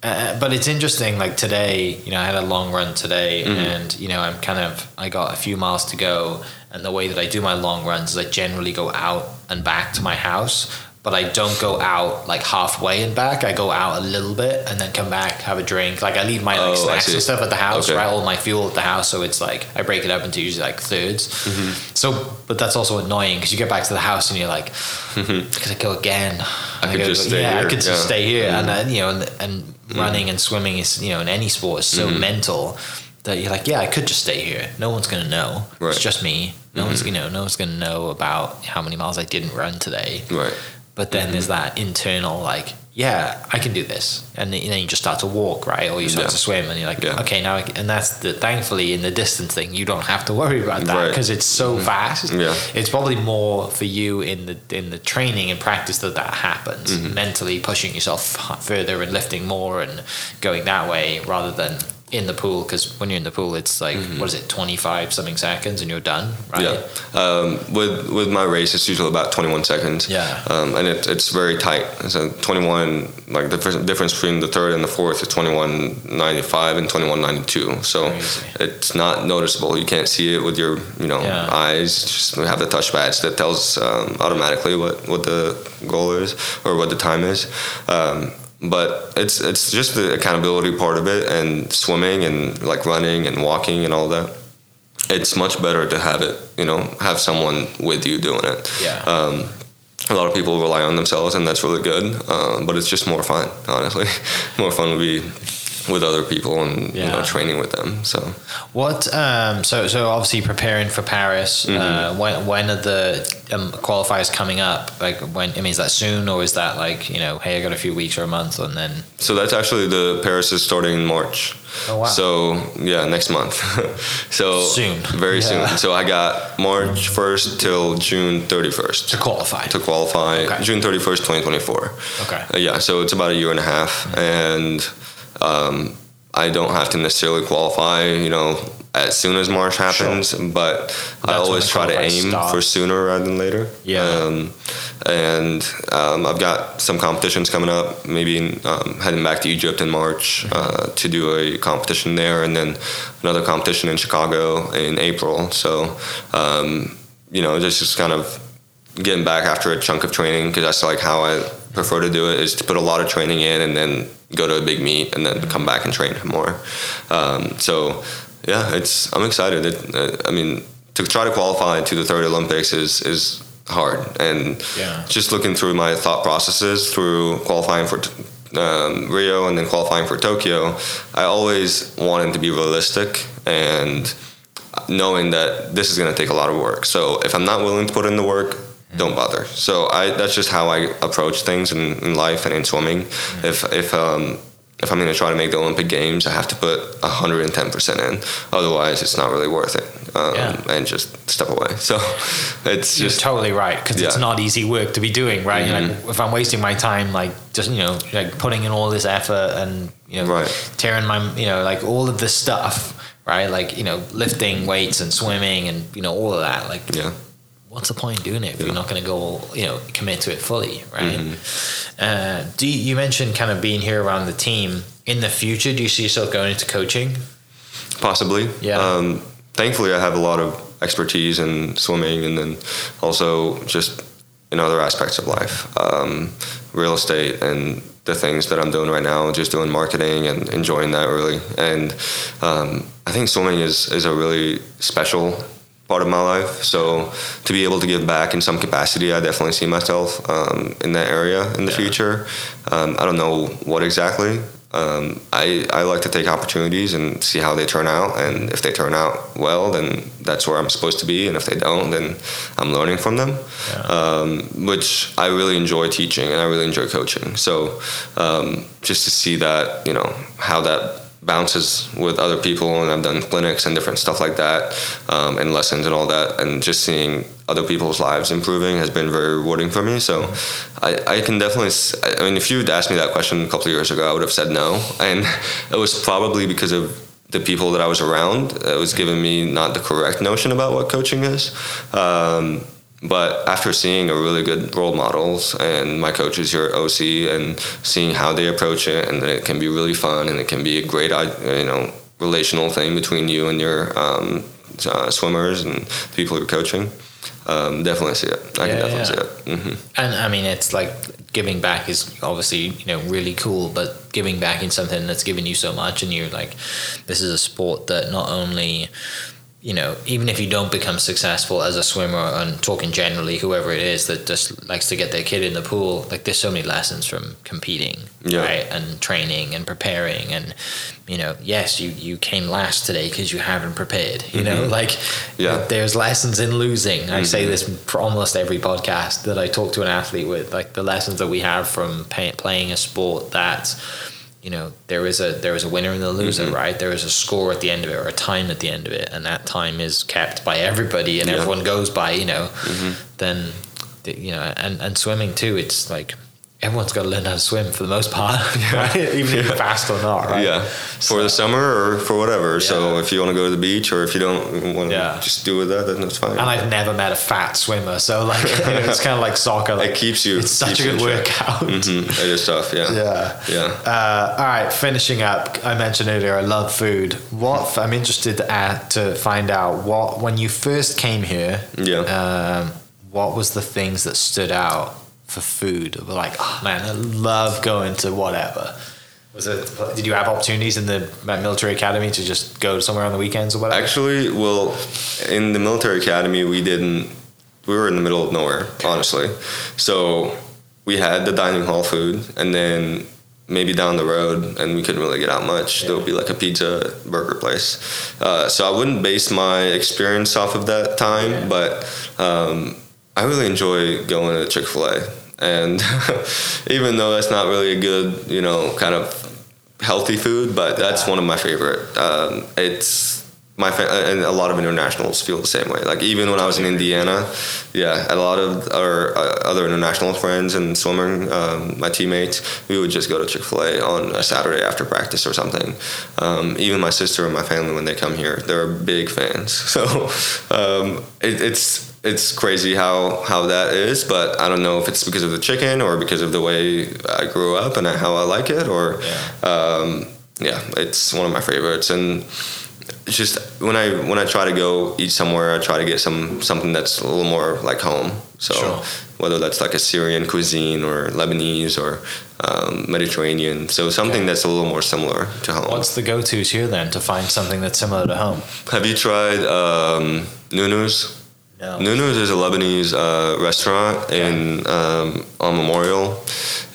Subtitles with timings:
[0.02, 1.18] uh, but it's interesting.
[1.18, 3.58] Like today, you know, I had a long run today, mm-hmm.
[3.58, 6.90] and you know, I'm kind of I got a few miles to go, and the
[6.90, 10.02] way that I do my long runs is I generally go out and back to
[10.02, 13.44] my house, but I don't go out like halfway and back.
[13.44, 16.00] I go out a little bit and then come back, have a drink.
[16.00, 17.96] Like I leave my like, oh, snacks and stuff at the house, okay.
[17.96, 18.06] right?
[18.06, 20.64] All my fuel at the house, so it's like I break it up into usually
[20.64, 21.94] like 3rds mm-hmm.
[21.94, 24.70] So, but that's also annoying because you get back to the house and you're like,
[24.70, 25.50] mm-hmm.
[25.50, 26.40] could I go again?
[26.40, 27.60] I, I could go, just stay yeah, here.
[27.60, 27.90] I could yeah.
[27.90, 28.56] just stay here, mm-hmm.
[28.56, 31.80] and then you know, and, and running and swimming is you know in any sport
[31.80, 32.20] is so mm-hmm.
[32.20, 32.78] mental
[33.24, 35.90] that you're like yeah I could just stay here no one's gonna know right.
[35.90, 37.08] it's just me no one's mm-hmm.
[37.08, 40.54] you know no one's gonna know about how many miles I didn't run today right
[40.94, 45.00] but then there's that internal like yeah, I can do this, and then you just
[45.00, 46.30] start to walk, right, or you start yeah.
[46.30, 47.20] to swim, and you're like, yeah.
[47.20, 50.62] okay, now, and that's the thankfully in the distance thing, you don't have to worry
[50.62, 51.36] about that because right.
[51.36, 51.84] it's so mm-hmm.
[51.84, 52.32] fast.
[52.32, 56.34] Yeah, it's probably more for you in the in the training and practice that that
[56.34, 57.14] happens, mm-hmm.
[57.14, 58.22] mentally pushing yourself
[58.62, 60.02] further and lifting more and
[60.40, 61.78] going that way rather than
[62.12, 64.18] in the pool because when you're in the pool it's like mm-hmm.
[64.18, 66.62] what is it 25 something seconds and you're done right?
[66.62, 67.20] Yeah.
[67.20, 70.08] Um, with with my race it's usually about 21 seconds.
[70.08, 70.42] Yeah.
[70.48, 71.86] Um, and it, it's very tight.
[72.10, 77.84] So 21 like the difference between the third and the fourth is 21.95 and 21.92
[77.84, 78.46] so Crazy.
[78.58, 79.78] it's not noticeable.
[79.78, 81.48] You can't see it with your you know yeah.
[81.52, 82.02] eyes.
[82.02, 85.56] Just have the touch badge that tells um, automatically what what the
[85.86, 86.34] goal is
[86.64, 87.46] or what the time is.
[87.88, 88.32] Um,
[88.62, 93.42] but it's it's just the accountability part of it and swimming and like running and
[93.42, 94.36] walking and all that.
[95.08, 98.70] It's much better to have it you know have someone with you doing it.
[98.82, 99.02] Yeah.
[99.06, 99.48] Um,
[100.08, 103.06] a lot of people rely on themselves and that's really good uh, but it's just
[103.06, 104.06] more fun honestly.
[104.58, 105.20] More fun would be
[105.88, 107.04] with other people and yeah.
[107.04, 108.04] you know training with them.
[108.04, 108.20] So
[108.72, 109.12] what?
[109.14, 111.66] Um, so so obviously preparing for Paris.
[111.66, 111.80] Mm-hmm.
[111.80, 113.20] Uh, when when are the
[113.52, 115.00] um, qualifiers coming up?
[115.00, 115.50] Like when?
[115.52, 117.76] I mean, is that soon or is that like you know, hey, I got a
[117.76, 119.04] few weeks or a month and then?
[119.18, 121.56] So that's actually the Paris is starting in March.
[121.88, 122.06] Oh wow!
[122.06, 123.54] So yeah, next month.
[124.30, 125.66] so soon, very yeah.
[125.66, 125.78] soon.
[125.78, 129.66] So I got March first till June thirty first to qualify.
[129.66, 130.62] To qualify, okay.
[130.62, 131.92] June thirty first, twenty twenty four.
[132.22, 132.44] Okay.
[132.54, 134.18] Uh, yeah, so it's about a year and a half, mm-hmm.
[134.18, 134.80] and
[135.40, 135.96] um,
[136.32, 138.58] I don't have to necessarily qualify, you know,
[138.94, 140.48] as soon as March happens, sure.
[140.48, 142.52] but That's I always try to aim stop.
[142.52, 143.68] for sooner rather than later.
[143.84, 144.02] Yeah.
[144.02, 144.52] Um,
[145.06, 145.62] and
[145.92, 150.46] um, I've got some competitions coming up, maybe um, heading back to Egypt in March
[150.52, 152.76] uh, to do a competition there, and then
[153.22, 155.50] another competition in Chicago in April.
[155.50, 155.96] So,
[156.32, 156.96] um,
[157.30, 158.40] you know, just, just kind of
[158.96, 162.30] getting back after a chunk of training because that's like how I prefer to do
[162.30, 164.80] it is to put a lot of training in and then go to a big
[164.80, 166.60] meet and then come back and train more.
[167.10, 168.02] Um, so
[168.46, 169.66] yeah, it's I'm excited.
[169.66, 170.62] It, uh, I mean,
[170.94, 175.04] to try to qualify to the third Olympics is is hard, and yeah.
[175.08, 178.00] just looking through my thought processes through qualifying for.
[178.52, 180.76] Um, Rio and then qualifying for Tokyo,
[181.14, 184.12] I always wanted to be realistic and
[184.88, 186.84] knowing that this is going to take a lot of work.
[186.84, 188.56] So if I'm not willing to put in the work,
[188.96, 189.44] don't bother.
[189.44, 193.02] So I that's just how I approach things in, in life and in swimming.
[193.02, 193.46] Mm-hmm.
[193.46, 194.38] If if um,
[194.82, 197.70] if I'm going to try to make the Olympic Games, I have to put 110
[197.70, 198.20] percent in.
[198.52, 200.16] Otherwise, it's not really worth it.
[200.16, 200.62] Um, yeah.
[200.70, 201.76] And just step away.
[201.76, 201.98] So
[202.64, 204.08] it's You're just totally right because yeah.
[204.08, 205.44] it's not easy work to be doing.
[205.44, 205.66] Right?
[205.66, 206.06] Mm-hmm.
[206.06, 209.04] Like if I'm wasting my time, like just you know, like putting in all this
[209.04, 210.72] effort and you know, right.
[210.78, 212.96] tearing my you know, like all of this stuff.
[213.26, 216.68] Right, like you know, lifting weights and swimming and you know all of that.
[216.68, 217.12] Like, yeah,
[217.70, 220.20] what's the point in doing it if you're not going to go, you know, commit
[220.22, 221.18] to it fully, right?
[221.18, 221.96] Mm-hmm.
[222.00, 225.72] Uh, do you, you, mentioned kind of being here around the team in the future?
[225.72, 227.14] Do you see yourself going into coaching?
[228.00, 228.48] Possibly.
[228.60, 228.78] Yeah.
[228.78, 229.20] Um,
[229.52, 232.56] thankfully, I have a lot of expertise in swimming, and then
[233.02, 234.02] also just
[234.50, 236.32] in other aspects of life, um,
[236.72, 240.90] real estate, and the things that I'm doing right now, just doing marketing and enjoying
[240.90, 241.38] that really.
[241.56, 241.92] And
[242.42, 245.44] um, I think swimming is is a really special
[245.90, 246.52] part of my life.
[246.62, 247.12] So
[247.46, 250.92] to be able to give back in some capacity, I definitely see myself um, in
[250.92, 251.82] that area in the yeah.
[251.82, 252.12] future.
[252.70, 254.38] Um, I don't know what exactly,
[254.72, 258.18] um, I, I like to take opportunities and see how they turn out.
[258.20, 261.26] And if they turn out well, then that's where I'm supposed to be.
[261.26, 262.16] And if they don't, then
[262.56, 263.80] I'm learning from them, yeah.
[263.96, 267.34] um, which I really enjoy teaching and I really enjoy coaching.
[267.34, 267.80] So
[268.16, 273.02] um, just to see that, you know, how that bounces with other people and I've
[273.02, 274.72] done clinics and different stuff like that
[275.08, 279.10] um, and lessons and all that and just seeing other people's lives improving has been
[279.10, 280.00] very rewarding for me.
[280.00, 280.32] So
[280.80, 281.72] I, I can definitely
[282.18, 284.22] I mean if you'd asked me that question a couple of years ago I would
[284.22, 284.82] have said no.
[285.00, 285.26] And
[285.70, 286.96] it was probably because of
[287.30, 288.52] the people that I was around.
[288.52, 291.54] It was giving me not the correct notion about what coaching is.
[291.94, 292.62] Um,
[293.02, 297.00] but after seeing a really good role models and my coaches here at OC
[297.30, 300.62] and seeing how they approach it, and it can be really fun and it can
[300.62, 304.44] be a great, you know, relational thing between you and your um,
[304.86, 306.90] uh, swimmers and people you're coaching.
[307.46, 308.58] Um, definitely see it.
[308.58, 309.04] I yeah, can definitely yeah.
[309.04, 309.58] see it.
[309.58, 310.00] Mm-hmm.
[310.00, 310.92] And I mean, it's like
[311.32, 315.46] giving back is obviously you know really cool, but giving back in something that's given
[315.46, 316.50] you so much, and you're like,
[317.06, 318.88] this is a sport that not only
[319.62, 323.70] you know, even if you don't become successful as a swimmer and talking generally, whoever
[323.70, 326.50] it is that just likes to get their kid in the pool, like there's so
[326.50, 328.40] many lessons from competing, yeah.
[328.40, 328.66] right?
[328.70, 330.32] And training and preparing.
[330.32, 330.54] And,
[331.06, 334.44] you know, yes, you, you came last today because you haven't prepared, you mm-hmm.
[334.44, 334.96] know, like
[335.36, 335.66] yeah.
[335.68, 337.02] there's lessons in losing.
[337.02, 337.12] Mm-hmm.
[337.12, 337.50] I say mm-hmm.
[337.50, 341.18] this for almost every podcast that I talk to an athlete with, like the lessons
[341.18, 343.78] that we have from pay, playing a sport that
[344.42, 346.54] you know there is a there is a winner and a loser mm-hmm.
[346.54, 348.68] right there is a score at the end of it or a time at the
[348.68, 351.36] end of it and that time is kept by everybody and yeah.
[351.36, 352.92] everyone goes by you know mm-hmm.
[353.18, 353.52] then
[354.04, 356.14] you know and and swimming too it's like
[356.62, 358.38] everyone's got to learn how to swim for the most part,
[358.72, 358.96] right?
[358.96, 360.44] Even if you're fast or not, right?
[360.44, 360.64] Yeah,
[360.98, 362.54] so, for the summer or for whatever.
[362.54, 362.58] Yeah.
[362.60, 364.96] So if you want to go to the beach or if you don't want to
[364.96, 365.20] yeah.
[365.22, 366.32] just do with that, then it's fine.
[366.32, 369.36] And I've never met a fat swimmer, so like you know, it's kind of like
[369.36, 369.74] soccer.
[369.74, 370.38] Like, it keeps you.
[370.38, 371.60] It's such a good workout.
[371.60, 372.10] Mm-hmm.
[372.10, 372.72] It is tough.
[372.72, 372.92] Yeah.
[372.92, 373.42] Yeah.
[373.48, 373.80] Yeah.
[373.86, 374.72] Uh, all right.
[374.72, 377.14] Finishing up, I mentioned earlier I love food.
[377.30, 381.62] What I'm interested at to find out what when you first came here.
[381.78, 382.00] Yeah.
[382.00, 382.72] Um,
[383.10, 384.99] what was the things that stood out
[385.30, 385.96] for food?
[386.06, 388.76] We're like, oh man, I love going to whatever.
[389.32, 389.94] Was it?
[389.94, 393.54] Did you have opportunities in the military academy to just go somewhere on the weekends
[393.54, 393.80] or whatever?
[393.80, 394.76] Actually, well,
[395.28, 397.08] in the military academy, we didn't.
[397.66, 399.28] We were in the middle of nowhere, honestly.
[399.76, 400.36] So
[400.84, 403.06] we had the dining hall food, and then
[403.46, 405.82] maybe down the road, and we couldn't really get out much.
[405.82, 405.88] Yeah.
[405.88, 408.20] There would be like a pizza burger place.
[408.20, 411.48] Uh, so I wouldn't base my experience off of that time, yeah.
[411.48, 411.72] but
[412.18, 412.74] um,
[413.16, 415.82] I really enjoy going to Chick Fil A and
[416.70, 419.26] even though that's not really a good, you know, kind of
[419.80, 421.96] healthy food, but that's one of my favorite.
[421.96, 423.20] Um, it's
[423.60, 425.80] my fa- and a lot of internationals feel the same way.
[425.82, 427.30] Like even when I was in Indiana,
[427.74, 432.78] yeah, a lot of our uh, other international friends and swimming, um, my teammates, we
[432.78, 435.74] would just go to Chick Fil A on a Saturday after practice or something.
[436.18, 439.52] Um, even my sister and my family, when they come here, they're big fans.
[439.70, 440.10] So
[440.50, 445.04] um, it, it's it's crazy how how that is, but I don't know if it's
[445.04, 448.24] because of the chicken or because of the way I grew up and how I
[448.24, 450.06] like it, or yeah, um,
[450.40, 451.90] yeah it's one of my favorites.
[451.90, 452.24] And
[453.06, 456.40] just when I when I try to go eat somewhere, I try to get some
[456.40, 458.12] something that's a little more like home.
[458.38, 458.82] So sure.
[459.18, 462.00] whether that's like a Syrian cuisine or Lebanese or
[462.40, 464.26] um, Mediterranean, so something okay.
[464.26, 465.70] that's a little more similar to home.
[465.70, 468.40] What's the go-to's here then to find something that's similar to home?
[468.72, 471.19] Have you tried um, Nunu's?
[471.60, 471.78] No.
[471.78, 476.24] Nunu's is a Lebanese uh, restaurant in um, on Memorial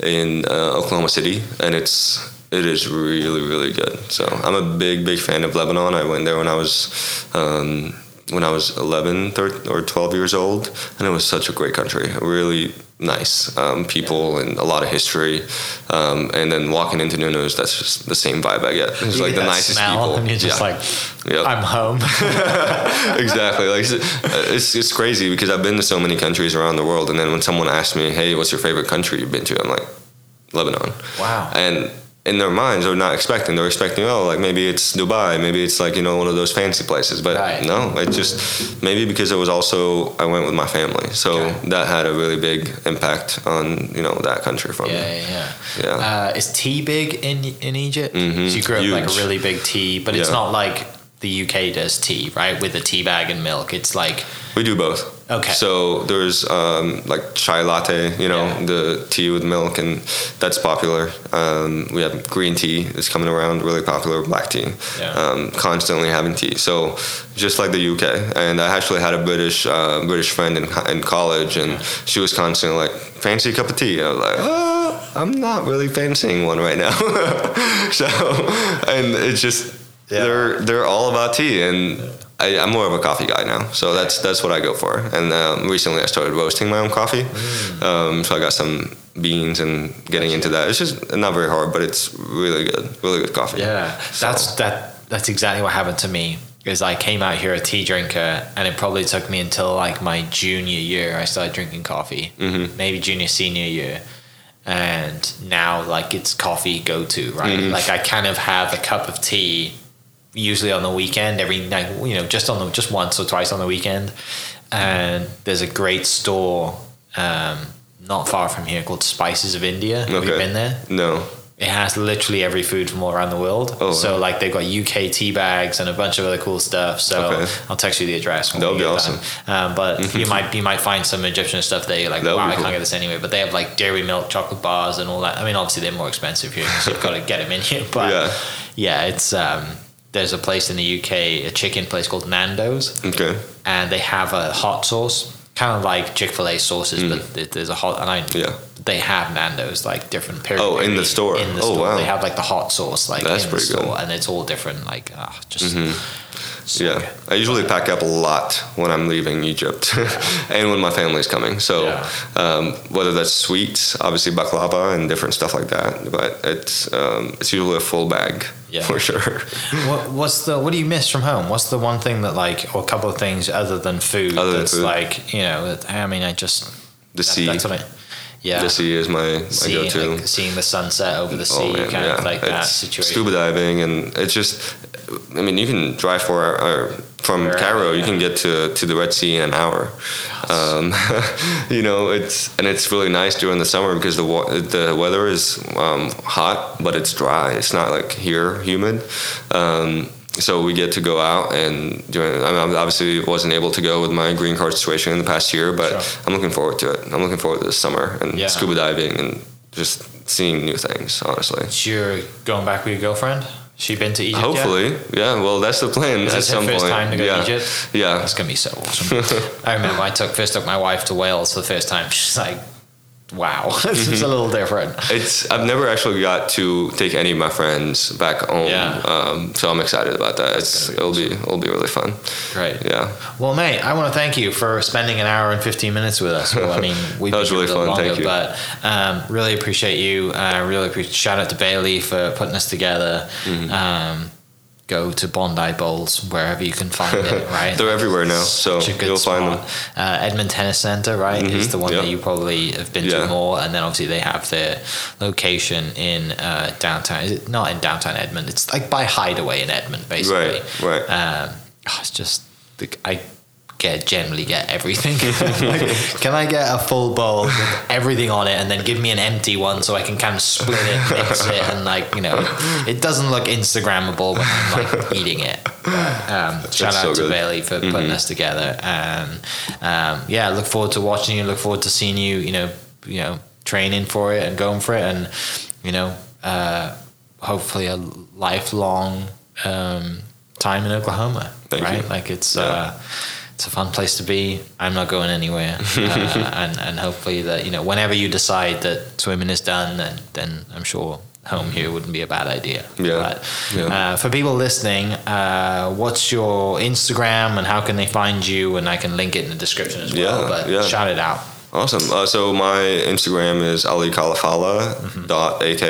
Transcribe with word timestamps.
in 0.04 0.46
uh, 0.46 0.78
Oklahoma 0.78 1.10
City, 1.10 1.42
and 1.60 1.74
it's 1.74 2.32
it 2.52 2.68
is 2.68 2.88
really 2.88 3.42
really 3.42 3.74
good. 3.74 3.98
So 4.12 4.26
I'm 4.44 4.54
a 4.54 4.78
big 4.78 5.04
big 5.04 5.20
fan 5.20 5.44
of 5.44 5.56
Lebanon. 5.56 5.96
I 5.96 6.04
went 6.04 6.26
there 6.26 6.38
when 6.38 6.48
I 6.48 6.54
was 6.54 7.26
um, 7.34 7.96
when 8.30 8.44
I 8.44 8.52
was 8.52 8.78
11 8.78 9.32
13, 9.32 9.72
or 9.72 9.82
12 9.82 10.14
years 10.14 10.34
old, 10.36 10.68
and 11.00 11.08
it 11.08 11.12
was 11.12 11.26
such 11.26 11.50
a 11.50 11.52
great 11.52 11.74
country. 11.74 12.12
Really 12.22 12.72
nice 13.00 13.56
um, 13.58 13.86
people 13.86 14.38
and 14.38 14.58
a 14.58 14.64
lot 14.64 14.84
of 14.84 14.90
history. 14.90 15.42
Um, 15.90 16.32
and 16.34 16.52
then 16.52 16.72
walking 16.72 17.02
into 17.02 17.18
Nunu's, 17.18 17.56
that's 17.56 17.78
just 17.78 18.08
the 18.08 18.16
same 18.16 18.42
vibe 18.42 18.64
I 18.64 18.74
get. 18.74 18.90
It's 19.02 19.20
like 19.20 19.36
the 19.36 19.44
nicest 19.44 19.80
people. 19.80 20.16
And 20.16 20.28
you're 20.28 20.38
just 20.38 20.60
yeah. 20.60 20.68
like, 20.68 20.82
yep. 21.26 21.46
I'm 21.46 21.64
home. 21.64 21.98
exactly. 23.20 23.68
Like 23.68 23.86
it's 23.90 24.76
it's 24.76 24.94
crazy 24.94 25.30
because 25.30 25.50
I've 25.50 25.64
been 25.64 25.76
to 25.78 25.84
so 25.84 26.00
many 26.00 26.16
countries 26.16 26.56
around 26.56 26.78
the 26.78 26.86
world, 26.86 27.10
and 27.10 27.20
then 27.20 27.32
when 27.32 27.42
someone 27.42 27.68
asks 27.68 27.96
me, 27.96 28.12
"Hey, 28.12 28.36
what's 28.36 28.52
your 28.52 28.60
favorite 28.60 28.88
country 28.88 29.20
you've 29.20 29.32
been 29.32 29.46
to?" 29.46 29.62
I'm 29.62 29.70
like, 29.70 29.88
Lebanon. 30.54 30.94
Wow. 31.20 31.52
And 31.54 31.92
in 32.26 32.40
their 32.40 32.50
minds 32.50 32.86
they're 32.86 32.96
not 32.96 33.14
expecting 33.14 33.56
they're 33.56 33.68
expecting 33.68 34.04
oh 34.04 34.26
like 34.26 34.40
maybe 34.40 34.68
it's 34.68 34.96
dubai 34.96 35.40
maybe 35.40 35.64
it's 35.64 35.80
like 35.80 35.96
you 35.96 36.02
know 36.02 36.18
one 36.18 36.28
of 36.28 36.36
those 36.36 36.52
fancy 36.52 36.84
places 36.84 37.22
but 37.22 37.38
right. 37.38 37.64
no 37.66 37.96
it 38.00 38.12
just 38.12 38.82
maybe 38.82 39.06
because 39.06 39.32
it 39.32 39.36
was 39.36 39.48
also 39.48 40.16
i 40.18 40.26
went 40.26 40.44
with 40.46 40.56
my 40.56 40.66
family 40.66 41.08
so 41.12 41.38
okay. 41.38 41.70
that 41.70 41.88
had 41.88 42.08
a 42.08 42.14
really 42.14 42.40
big 42.40 42.70
impact 42.86 43.46
on 43.46 43.94
you 43.94 44.02
know 44.02 44.16
that 44.24 44.42
country 44.42 44.74
for 44.74 44.88
yeah, 44.88 44.94
me 44.94 45.22
yeah 45.22 45.54
yeah 45.80 45.84
yeah 45.84 46.30
uh, 46.30 46.34
is 46.36 46.52
tea 46.52 46.82
big 46.82 47.14
in 47.24 47.44
in 47.62 47.76
egypt 47.76 48.16
mm-hmm. 48.16 48.48
so 48.48 48.56
you 48.56 48.64
grew 48.64 48.78
up 48.78 48.82
Huge. 48.82 48.94
like 48.94 49.10
a 49.10 49.18
really 49.22 49.38
big 49.38 49.62
tea 49.64 50.00
but 50.04 50.16
it's 50.16 50.32
not 50.32 50.52
like 50.52 50.88
the 51.20 51.44
uk 51.44 51.76
does 51.76 52.00
tea 52.00 52.32
right 52.36 52.60
with 52.60 52.74
a 52.74 52.82
tea 52.82 53.04
bag 53.04 53.30
and 53.30 53.44
milk 53.44 53.72
it's 53.72 53.94
like 53.94 54.26
we 54.56 54.64
do 54.64 54.76
both 54.76 55.15
Okay. 55.28 55.54
So 55.54 56.04
there's 56.04 56.48
um, 56.50 57.02
like 57.06 57.34
chai 57.34 57.62
latte, 57.64 58.16
you 58.22 58.30
know, 58.30 58.46
yeah. 58.46 58.66
the 58.66 59.08
tea 59.10 59.32
with 59.32 59.44
milk, 59.44 59.80
and 59.80 59.98
that's 60.40 60.60
popular. 60.60 61.12
Um, 61.34 61.88
we 61.92 62.04
have 62.04 62.30
green 62.30 62.54
tea 62.54 62.84
that's 62.84 63.10
coming 63.10 63.28
around, 63.28 63.64
really 63.64 63.82
popular. 63.82 64.22
Black 64.24 64.50
tea, 64.50 64.68
yeah. 65.00 65.10
um, 65.14 65.50
constantly 65.52 66.10
having 66.10 66.36
tea. 66.36 66.56
So 66.56 66.96
just 67.36 67.58
like 67.58 67.72
the 67.72 67.90
UK, 67.90 68.36
and 68.36 68.62
I 68.62 68.76
actually 68.78 69.00
had 69.02 69.16
a 69.16 69.24
British 69.24 69.66
uh, 69.66 70.06
British 70.06 70.30
friend 70.30 70.58
in 70.58 70.66
in 70.90 71.02
college, 71.02 71.58
and 71.58 71.72
yeah. 71.72 71.82
she 72.06 72.20
was 72.20 72.32
constantly 72.32 72.78
like, 72.78 72.92
"Fancy 72.92 73.50
a 73.50 73.54
cup 73.54 73.70
of 73.70 73.76
tea?" 73.78 74.02
I 74.02 74.10
was 74.10 74.20
like, 74.20 74.36
"Oh." 74.38 74.72
I'm 75.16 75.32
not 75.32 75.66
really 75.66 75.88
fancying 75.88 76.46
one 76.46 76.60
right 76.60 76.78
now. 76.78 76.92
so, 77.92 78.06
and 78.88 79.16
it's 79.16 79.42
just 79.42 79.74
Yeah. 80.10 80.24
they're 80.24 80.60
they're 80.60 80.86
all 80.86 81.10
about 81.10 81.34
tea, 81.34 81.62
and 81.64 82.00
I, 82.40 82.58
I'm 82.60 82.72
more 82.72 82.86
of 82.86 82.94
a 82.94 83.00
coffee 83.00 83.26
guy 83.26 83.44
now. 83.46 83.72
So 83.72 83.94
that's 83.94 84.20
that's 84.20 84.44
what 84.44 84.52
I 84.52 84.60
go 84.60 84.74
for. 84.74 85.00
And 85.00 85.32
um, 85.32 85.70
recently, 85.70 86.02
I 86.02 86.06
started 86.06 86.34
roasting 86.34 86.70
my 86.70 86.80
own 86.80 86.90
coffee. 86.90 87.24
Mm. 87.24 87.82
Um, 87.84 88.24
so 88.24 88.36
I 88.36 88.40
got 88.40 88.54
some 88.54 88.96
beans 89.22 89.60
and 89.60 89.94
getting 90.06 90.32
into 90.32 90.50
that. 90.50 90.68
It's 90.70 90.78
just 90.78 91.16
not 91.16 91.34
very 91.34 91.48
hard, 91.50 91.72
but 91.72 91.82
it's 91.82 92.14
really 92.20 92.66
good, 92.66 93.02
really 93.04 93.20
good 93.20 93.34
coffee. 93.34 93.60
Yeah, 93.62 93.98
So- 94.12 94.28
that's 94.28 94.56
that. 94.56 94.92
That's 95.08 95.30
exactly 95.30 95.62
what 95.62 95.72
happened 95.72 96.00
to 96.00 96.08
me. 96.08 96.40
Is 96.66 96.82
I 96.82 96.96
came 96.96 97.22
out 97.22 97.36
here 97.38 97.54
a 97.54 97.60
tea 97.60 97.86
drinker, 97.86 98.46
and 98.58 98.68
it 98.68 98.76
probably 98.76 99.06
took 99.06 99.30
me 99.30 99.40
until 99.40 99.76
like 99.76 100.02
my 100.02 100.24
junior 100.32 100.80
year 100.80 101.16
I 101.16 101.26
started 101.26 101.54
drinking 101.54 101.84
coffee. 101.84 102.34
Mm-hmm. 102.40 102.76
Maybe 102.76 103.00
junior 103.00 103.28
senior 103.28 103.68
year, 103.68 104.02
and 104.66 105.32
now 105.48 105.84
like 105.84 106.14
it's 106.16 106.34
coffee 106.34 106.80
go 106.80 107.06
to 107.06 107.32
right. 107.34 107.60
Mm-hmm. 107.60 107.72
Like 107.72 107.88
I 107.90 108.00
kind 108.00 108.26
of 108.26 108.38
have 108.40 108.74
a 108.74 108.78
cup 108.78 109.08
of 109.08 109.22
tea, 109.22 109.74
usually 110.36 110.72
on 110.72 110.84
the 110.84 110.90
weekend. 110.92 111.40
Every 111.42 111.60
night, 111.68 111.90
you 112.06 112.14
know, 112.16 112.26
just 112.28 112.50
on 112.50 112.60
the 112.60 112.72
just 112.72 112.92
once 112.92 113.20
or 113.20 113.26
twice 113.26 113.52
on 113.52 113.60
the 113.60 113.68
weekend. 113.68 114.12
And 114.72 115.28
there's 115.46 115.62
a 115.62 115.68
great 115.68 116.06
store 116.06 116.78
um, 117.18 117.60
not 118.08 118.28
far 118.28 118.50
from 118.50 118.66
here 118.66 118.84
called 118.84 119.04
Spices 119.04 119.56
of 119.56 119.64
India. 119.64 120.00
Have 120.06 120.10
you 120.10 120.18
Okay. 120.34 120.38
been 120.38 120.54
there? 120.54 120.80
No. 120.90 121.24
it 121.58 121.70
has 121.70 121.96
literally 121.96 122.44
every 122.44 122.64
food 122.64 122.90
from 122.90 123.02
all 123.02 123.14
around 123.14 123.30
the 123.30 123.38
world. 123.38 123.78
Oh, 123.80 123.94
so 123.94 124.18
like 124.18 124.42
they've 124.42 124.52
got 124.52 124.66
UK 124.66 125.10
tea 125.10 125.32
bags 125.32 125.80
and 125.80 125.88
a 125.88 125.94
bunch 125.94 126.20
of 126.20 126.26
other 126.26 126.38
cool 126.38 126.60
stuff. 126.60 127.00
So 127.00 127.28
Okay. 127.28 127.52
I'll 127.70 127.78
text 127.78 128.02
you 128.02 128.08
the 128.08 128.16
address. 128.16 128.52
That 128.52 128.70
we 128.74 128.80
be 128.80 128.84
awesome. 128.84 129.18
Um, 129.48 129.74
but 129.74 130.14
you 130.20 130.26
might 130.26 130.54
you 130.54 130.62
might 130.62 130.82
find 130.82 131.06
some 131.06 131.24
Egyptian 131.24 131.62
stuff 131.62 131.88
there. 131.88 131.98
You're 132.02 132.10
like, 132.10 132.24
That 132.24 132.32
would 132.32 132.38
wow, 132.42 132.50
I 132.50 132.56
cool. 132.56 132.64
can't 132.66 132.74
get 132.76 132.80
this 132.80 132.92
anyway. 132.92 133.20
But 133.22 133.32
they 133.32 133.40
have 133.40 133.54
like 133.54 133.78
dairy 133.78 134.04
milk 134.04 134.30
chocolate 134.30 134.62
bars 134.62 134.98
and 134.98 135.10
all 135.10 135.22
that. 135.22 135.38
I 135.38 135.46
mean, 135.46 135.56
obviously 135.56 135.82
they're 135.84 135.94
more 135.98 136.10
expensive 136.10 136.54
here, 136.54 136.68
so 136.82 136.92
you've 136.92 137.02
got 137.02 137.12
to 137.12 137.22
get 137.22 137.38
them 137.42 137.52
in 137.54 137.62
here. 137.62 137.86
But 137.94 138.12
Yeah. 138.12 138.34
yeah, 138.76 139.06
it's 139.06 139.32
um, 139.32 139.66
there's 140.16 140.34
a 140.34 140.38
place 140.48 140.66
in 140.72 140.76
the 140.82 140.88
UK, 141.00 141.12
a 141.50 141.52
chicken 141.62 141.86
place 141.86 142.08
called 142.12 142.26
Nando's 142.36 142.86
Okay. 143.12 143.34
and 143.66 143.86
they 143.94 144.00
have 144.16 144.30
a 144.34 144.46
hot 144.64 144.80
sauce, 144.86 145.18
kind 145.62 145.74
of 145.78 145.82
like 145.84 146.16
Chick 146.16 146.32
Fil 146.36 146.48
A 146.54 146.58
sauces, 146.58 147.02
but 147.12 147.52
there's 147.54 147.70
a 147.70 147.76
hot. 147.84 147.96
And 148.02 148.10
I, 148.10 148.20
Mm. 148.22 148.36
Yeah. 148.44 148.54
they 148.90 149.00
have 149.14 149.28
Nando's 149.40 149.82
like 149.92 150.10
different. 150.16 150.44
Peri- 150.44 150.60
Oh, 150.66 150.80
in 150.80 150.96
the 150.96 151.06
store. 151.06 151.38
In 151.38 151.50
the 151.56 151.62
Oh, 151.62 151.74
store, 151.74 151.88
wow. 151.90 151.98
they 151.98 152.06
have 152.14 152.22
like 152.28 152.36
the 152.42 152.48
hot 152.54 152.72
sauce, 152.72 153.04
like 153.14 153.24
That's 153.24 153.44
in 153.44 153.50
the 153.50 153.56
pretty 153.58 153.74
good. 153.74 153.84
Mm-hmm. 153.86 154.02
and 154.02 154.12
it's 154.18 154.28
all 154.32 154.44
different. 154.54 154.80
Like, 154.94 155.12
ah, 155.24 155.36
just 155.54 155.66
so 155.74 155.80
yeah. 156.68 157.10
I 157.30 157.36
usually 157.36 157.64
pack 157.64 157.90
up 157.90 158.02
a 158.02 158.06
lot 158.06 158.54
when 158.76 158.92
I'm 158.92 159.08
leaving 159.08 159.44
Egypt, 159.44 159.94
and 160.50 160.70
when 160.72 160.80
my 160.80 160.90
family's 160.92 161.28
coming. 161.28 161.60
So 161.60 161.86
Yeah. 161.86 162.10
um, 162.36 162.74
whether 162.90 163.14
that's 163.14 163.32
sweets, 163.32 164.00
obviously 164.02 164.32
baklava 164.34 164.96
and 164.96 165.08
different 165.10 165.34
stuff 165.34 165.54
like 165.54 165.68
that, 165.70 166.12
but 166.12 166.40
it's 166.44 166.92
um, 166.94 167.34
it's 167.40 167.52
usually 167.54 167.78
a 167.78 167.80
full 167.80 168.08
bag 168.08 168.46
Yeah. 168.70 168.84
for 168.84 169.00
sure. 169.00 169.42
What, 169.90 170.10
what's 170.12 170.46
the 170.46 170.58
what 170.60 170.72
do 170.74 170.78
you 170.80 170.86
miss 170.86 171.10
from 171.10 171.22
home? 171.22 171.50
What's 171.50 171.70
the 171.70 171.78
one 171.78 172.00
thing 172.00 172.22
that 172.24 172.34
like, 172.36 172.74
or 172.76 172.82
a 172.82 172.86
couple 172.86 173.10
of 173.10 173.18
things 173.18 173.50
other 173.50 173.78
than 173.80 174.00
food 174.00 174.38
Other 174.38 174.52
than 174.52 174.60
that's 174.62 174.74
food. 174.74 174.84
like, 174.84 175.34
you 175.34 175.42
know, 175.44 175.78
I 175.88 176.08
mean, 176.08 176.24
I 176.24 176.34
just 176.34 176.66
The 177.14 177.18
that- 177.18 177.24
sea, 177.24 177.46
That's 177.46 177.64
what 177.66 177.80
I. 177.82 177.84
Yeah. 178.46 178.62
the 178.62 178.70
sea 178.70 178.94
is 178.94 179.08
my, 179.10 179.40
my 179.40 179.50
Seeing, 179.50 179.84
go-to. 179.86 180.10
like, 180.16 180.28
seeing 180.28 180.54
the 180.56 180.62
sunset 180.62 181.18
over 181.20 181.36
the 181.36 181.46
sea, 181.46 181.56
Oh 181.60 181.74
man, 181.74 181.90
kind 181.90 182.06
yeah, 182.06 182.18
of 182.18 182.24
like 182.24 182.42
that 182.42 182.66
situation. 182.66 183.04
scuba 183.14 183.32
diving, 183.32 183.82
and 183.82 184.16
it's 184.18 184.34
just. 184.34 184.76
I 185.36 185.42
mean, 185.44 185.58
you 185.58 185.68
can 185.68 185.96
drive 185.98 186.24
for 186.24 186.42
or 186.60 186.88
from 187.20 187.50
Cairo. 187.52 187.92
You 187.92 188.04
can 188.04 188.18
get 188.18 188.38
to, 188.38 188.74
to 188.74 188.86
the 188.88 188.96
Red 188.96 189.14
Sea 189.14 189.36
in 189.36 189.44
an 189.44 189.54
hour. 189.54 189.92
Um, 190.50 190.94
you 191.70 191.84
know, 191.84 192.10
it's 192.10 192.56
and 192.58 192.66
it's 192.68 192.92
really 192.92 193.10
nice 193.10 193.36
during 193.40 193.60
the 193.60 193.66
summer 193.66 193.94
because 193.96 194.16
the 194.18 194.24
wa- 194.26 194.50
the 194.50 194.96
weather 194.98 195.28
is 195.28 195.60
um, 195.76 196.10
hot, 196.24 196.78
but 196.84 196.96
it's 196.96 197.14
dry. 197.14 197.54
It's 197.54 197.72
not 197.74 197.92
like 197.92 198.14
here 198.14 198.62
humid. 198.64 199.04
Um, 199.52 200.10
so 200.40 200.62
we 200.62 200.74
get 200.74 200.92
to 200.94 201.02
go 201.02 201.20
out 201.20 201.54
and 201.54 202.06
doing. 202.12 202.44
I 202.44 202.52
mean, 202.52 202.76
obviously 202.76 203.20
wasn't 203.22 203.54
able 203.54 203.72
to 203.72 203.82
go 203.82 204.02
with 204.02 204.12
my 204.12 204.34
green 204.34 204.56
card 204.56 204.74
situation 204.74 205.14
in 205.14 205.20
the 205.20 205.26
past 205.26 205.54
year, 205.54 205.72
but 205.74 206.02
Sure. 206.02 206.22
I'm 206.28 206.34
looking 206.34 206.52
forward 206.52 206.80
to 206.80 206.92
it. 206.92 207.00
I'm 207.14 207.22
looking 207.22 207.38
forward 207.38 207.60
to 207.62 207.66
this 207.68 207.78
summer 207.78 208.18
and 208.22 208.38
Yeah. 208.38 208.48
scuba 208.48 208.76
diving 208.76 209.18
and 209.20 209.42
just 209.72 210.04
seeing 210.30 210.66
new 210.66 210.78
things. 210.78 211.22
Honestly. 211.22 211.66
You're 211.90 212.20
going 212.46 212.66
back 212.66 212.86
with 212.86 212.94
your 212.94 213.02
girlfriend. 213.02 213.46
She 213.78 213.96
been 213.98 214.14
to 214.14 214.24
Egypt? 214.24 214.38
yet? 214.42 214.46
Hopefully, 214.46 214.96
yeah. 215.14 215.34
Well, 215.42 215.60
that's 215.60 215.82
the 215.82 215.90
plan 215.90 216.20
Is 216.22 216.34
at 216.34 216.44
some 216.46 216.66
first 216.66 216.80
point. 216.86 216.94
time 216.94 217.12
to 217.12 217.18
go 217.18 217.24
to 217.26 217.30
yeah. 217.30 217.44
Egypt? 217.44 217.90
Yeah, 217.92 218.18
That's 218.20 218.34
gonna 218.34 218.48
be 218.48 218.56
so 218.56 218.70
awesome. 218.72 219.18
I 219.66 219.74
remember 219.74 220.02
I 220.02 220.12
took 220.12 220.32
first 220.32 220.54
took 220.54 220.66
my 220.66 220.78
wife 220.78 221.04
to 221.06 221.14
Wales 221.14 221.54
for 221.54 221.60
the 221.60 221.68
first 221.68 221.90
time. 221.90 222.10
She's 222.10 222.38
like, 222.38 222.58
"Wow, 223.34 223.70
this 223.84 224.08
is 224.08 224.22
a 224.22 224.28
little 224.28 224.50
different." 224.50 224.94
it's. 225.12 225.50
I've 225.50 225.66
never 225.66 225.88
actually 225.88 226.22
got 226.22 226.50
to 226.50 226.92
take 226.92 227.14
any 227.14 227.32
of 227.32 227.38
my 227.38 227.50
friends 227.50 228.12
back 228.18 228.42
home. 228.42 228.68
Yeah. 228.68 229.00
Um, 229.06 229.54
so 229.56 229.70
I'm 229.72 229.80
excited 229.82 230.14
about 230.14 230.38
that. 230.38 230.58
It's, 230.58 230.90
be 230.90 230.96
it'll 230.96 231.14
be 231.14 231.26
it'll 231.32 231.58
be 231.58 231.70
really 231.70 231.88
fun. 231.88 232.14
Great. 232.54 232.84
Yeah. 232.86 233.12
Well, 233.40 233.56
mate, 233.56 233.80
I 233.80 233.94
want 233.94 234.14
to 234.14 234.18
thank 234.18 234.38
you 234.38 234.52
for 234.52 234.82
spending 234.82 235.20
an 235.20 235.26
hour 235.28 235.52
and 235.52 235.62
15 235.62 235.94
minutes 235.94 236.22
with 236.22 236.32
us. 236.34 236.56
Well, 236.56 236.72
I 236.72 236.80
mean, 236.80 236.96
we've 237.20 237.32
That 237.32 237.40
was 237.40 237.52
really 237.52 237.68
fun. 237.68 237.88
longer, 237.88 238.04
Thank 238.04 238.20
you. 238.20 238.24
but 238.26 238.58
um, 238.84 239.24
really 239.30 239.54
appreciate 239.56 239.98
you. 240.00 240.32
Uh, 240.32 240.66
really 240.68 240.88
appreciate. 240.88 241.14
Shout 241.16 241.40
out 241.40 241.50
to 241.50 241.56
Bailey 241.56 242.00
for 242.00 242.32
putting 242.38 242.56
us 242.56 242.70
together. 242.70 243.28
Mm-hmm. 243.46 243.72
Um, 243.72 244.32
go 244.88 245.12
to 245.12 245.28
Bondi 245.28 245.72
Bowls 245.74 246.24
wherever 246.32 246.64
you 246.64 246.72
can 246.72 246.90
find 246.90 247.18
it. 247.18 247.48
Right, 247.50 247.76
They're 247.78 247.90
everywhere 247.90 248.24
now, 248.26 248.44
so 248.44 248.80
Such 248.80 248.94
a 248.96 248.98
good 249.00 249.08
you'll 249.08 249.18
spot. 249.18 249.40
find 249.40 249.60
them. 249.60 249.66
Uh, 249.96 250.18
Edmond 250.22 250.50
Tennis 250.52 250.78
Center, 250.78 251.18
right, 251.18 251.42
is 251.44 251.68
Mhm, 251.68 251.72
the 251.72 251.78
one 251.80 251.94
that 251.94 252.08
you 252.08 252.18
probably 252.20 252.72
have 252.74 252.94
been 252.94 253.10
to 253.10 253.26
more, 253.28 253.60
and 253.60 253.74
then 253.74 253.82
obviously 253.82 254.06
they 254.06 254.20
have 254.20 254.48
their 254.52 254.82
location 255.20 255.86
in 255.96 256.34
uh, 256.34 256.76
downtown. 256.80 257.24
Is 257.24 257.32
it 257.32 257.50
not 257.50 257.72
in 257.72 257.80
downtown 257.80 258.16
Edmond? 258.16 258.48
It's 258.50 258.72
like 258.72 258.90
by 258.90 259.06
Hideaway 259.06 259.64
in 259.64 259.70
Edmond, 259.70 260.08
basically. 260.08 260.60
Right, 260.60 260.82
right. 260.82 261.10
Um, 261.10 261.50
oh, 261.90 261.98
it's 262.00 262.12
just 262.12 262.44
the, 262.78 262.90
I 263.04 263.22
get 263.86 264.06
generally 264.06 264.46
get 264.46 264.70
everything. 264.70 265.14
like, 265.70 265.82
can 266.22 266.34
I 266.34 266.46
get 266.46 266.66
a 266.74 266.80
full 266.80 267.14
bowl 267.14 267.46
with 267.46 267.86
everything 267.90 268.30
on 268.32 268.48
it, 268.48 268.58
and 268.60 268.70
then 268.72 268.84
give 268.86 269.00
me 269.00 269.12
an 269.12 269.20
empty 269.20 269.56
one 269.58 269.84
so 269.84 269.96
I 269.96 270.04
can 270.04 270.18
kind 270.18 270.36
of 270.36 270.42
split 270.42 270.80
it, 270.82 271.00
mix 271.12 271.46
it, 271.48 271.64
and 271.72 271.86
like 271.86 272.16
you 272.16 272.22
know, 272.22 272.38
it 272.88 273.02
doesn't 273.02 273.30
look 273.30 273.46
Instagrammable 273.46 274.34
when 274.38 274.48
I'm 274.48 274.84
like 274.84 275.16
eating 275.16 275.40
it. 275.40 275.60
But, 275.84 276.30
um, 276.38 276.54
shout 276.72 276.94
That's 276.94 276.98
out 276.98 277.02
so 277.04 277.14
to 277.14 277.22
good. 277.22 277.32
Bailey 277.32 277.62
for 277.62 277.80
putting 277.80 278.12
us 278.12 278.26
together, 278.28 278.78
and 278.82 279.30
um, 279.82 280.22
yeah, 280.28 280.50
look 280.50 280.66
forward 280.66 280.92
to 280.94 281.02
watching 281.02 281.38
you. 281.38 281.44
Look 281.44 281.60
forward 281.60 281.84
to 281.84 281.90
seeing 281.90 282.18
you. 282.18 282.38
You 282.38 282.52
know, 282.52 282.68
you 283.06 283.22
know, 283.22 283.40
training 283.66 284.06
for 284.06 284.34
it 284.34 284.44
and 284.44 284.58
going 284.58 284.80
for 284.82 284.96
it, 284.96 285.04
and 285.04 285.30
you 285.84 285.92
know, 285.92 286.16
uh, 286.44 286.96
hopefully 287.40 287.86
a 287.86 287.98
lifelong 287.98 289.26
um, 289.64 290.20
time 290.60 290.86
in 290.86 290.92
Oklahoma. 290.92 291.52
Thank 291.70 291.84
right? 291.84 292.04
you. 292.04 292.10
Like 292.10 292.30
it's 292.32 292.56
Yeah. 292.56 292.64
uh, 292.64 293.00
it's 293.56 293.68
a 293.68 293.70
fun 293.70 293.92
place 293.92 294.18
to 294.18 294.24
be. 294.24 294.60
I'm 294.80 294.94
not 294.94 295.08
going 295.08 295.30
anywhere, 295.30 295.78
uh, 295.98 296.52
and 296.54 296.78
and 296.78 297.00
hopefully 297.00 297.42
that 297.44 297.66
you 297.66 297.72
know 297.72 297.82
whenever 297.82 298.14
you 298.14 298.28
decide 298.28 298.82
that 298.82 299.20
swimming 299.20 299.50
is 299.50 299.62
done, 299.62 299.98
then 299.98 300.20
then 300.34 300.66
I'm 300.76 300.84
sure 300.84 301.20
home 301.46 301.72
here 301.72 301.92
wouldn't 301.92 302.12
be 302.12 302.22
a 302.22 302.28
bad 302.28 302.48
idea. 302.48 302.86
Yeah. 302.98 303.20
But 303.20 303.36
Yeah. 303.74 303.86
Uh, 303.86 304.16
for 304.18 304.30
people 304.30 304.56
listening, 304.56 305.14
uh, 305.28 305.94
what's 305.94 306.32
your 306.32 306.80
Instagram 306.80 307.58
and 307.58 307.66
how 307.66 307.82
can 307.82 307.96
they 307.96 308.08
find 308.08 308.46
you? 308.46 308.78
And 308.78 308.90
I 308.90 308.98
can 308.98 309.16
link 309.16 309.36
it 309.36 309.46
in 309.46 309.52
the 309.52 309.56
description 309.56 310.02
as 310.02 310.14
well. 310.14 310.42
Yeah, 310.42 310.50
but 310.50 310.70
yeah. 310.70 310.82
shout 310.82 311.08
it 311.08 311.20
out. 311.20 311.40
Awesome. 311.76 312.10
Uh, 312.10 312.26
so 312.26 312.54
my 312.54 312.80
Instagram 313.14 313.62
is 313.62 313.86
ali 313.86 314.10
dot 314.10 315.62
ak, 315.62 315.84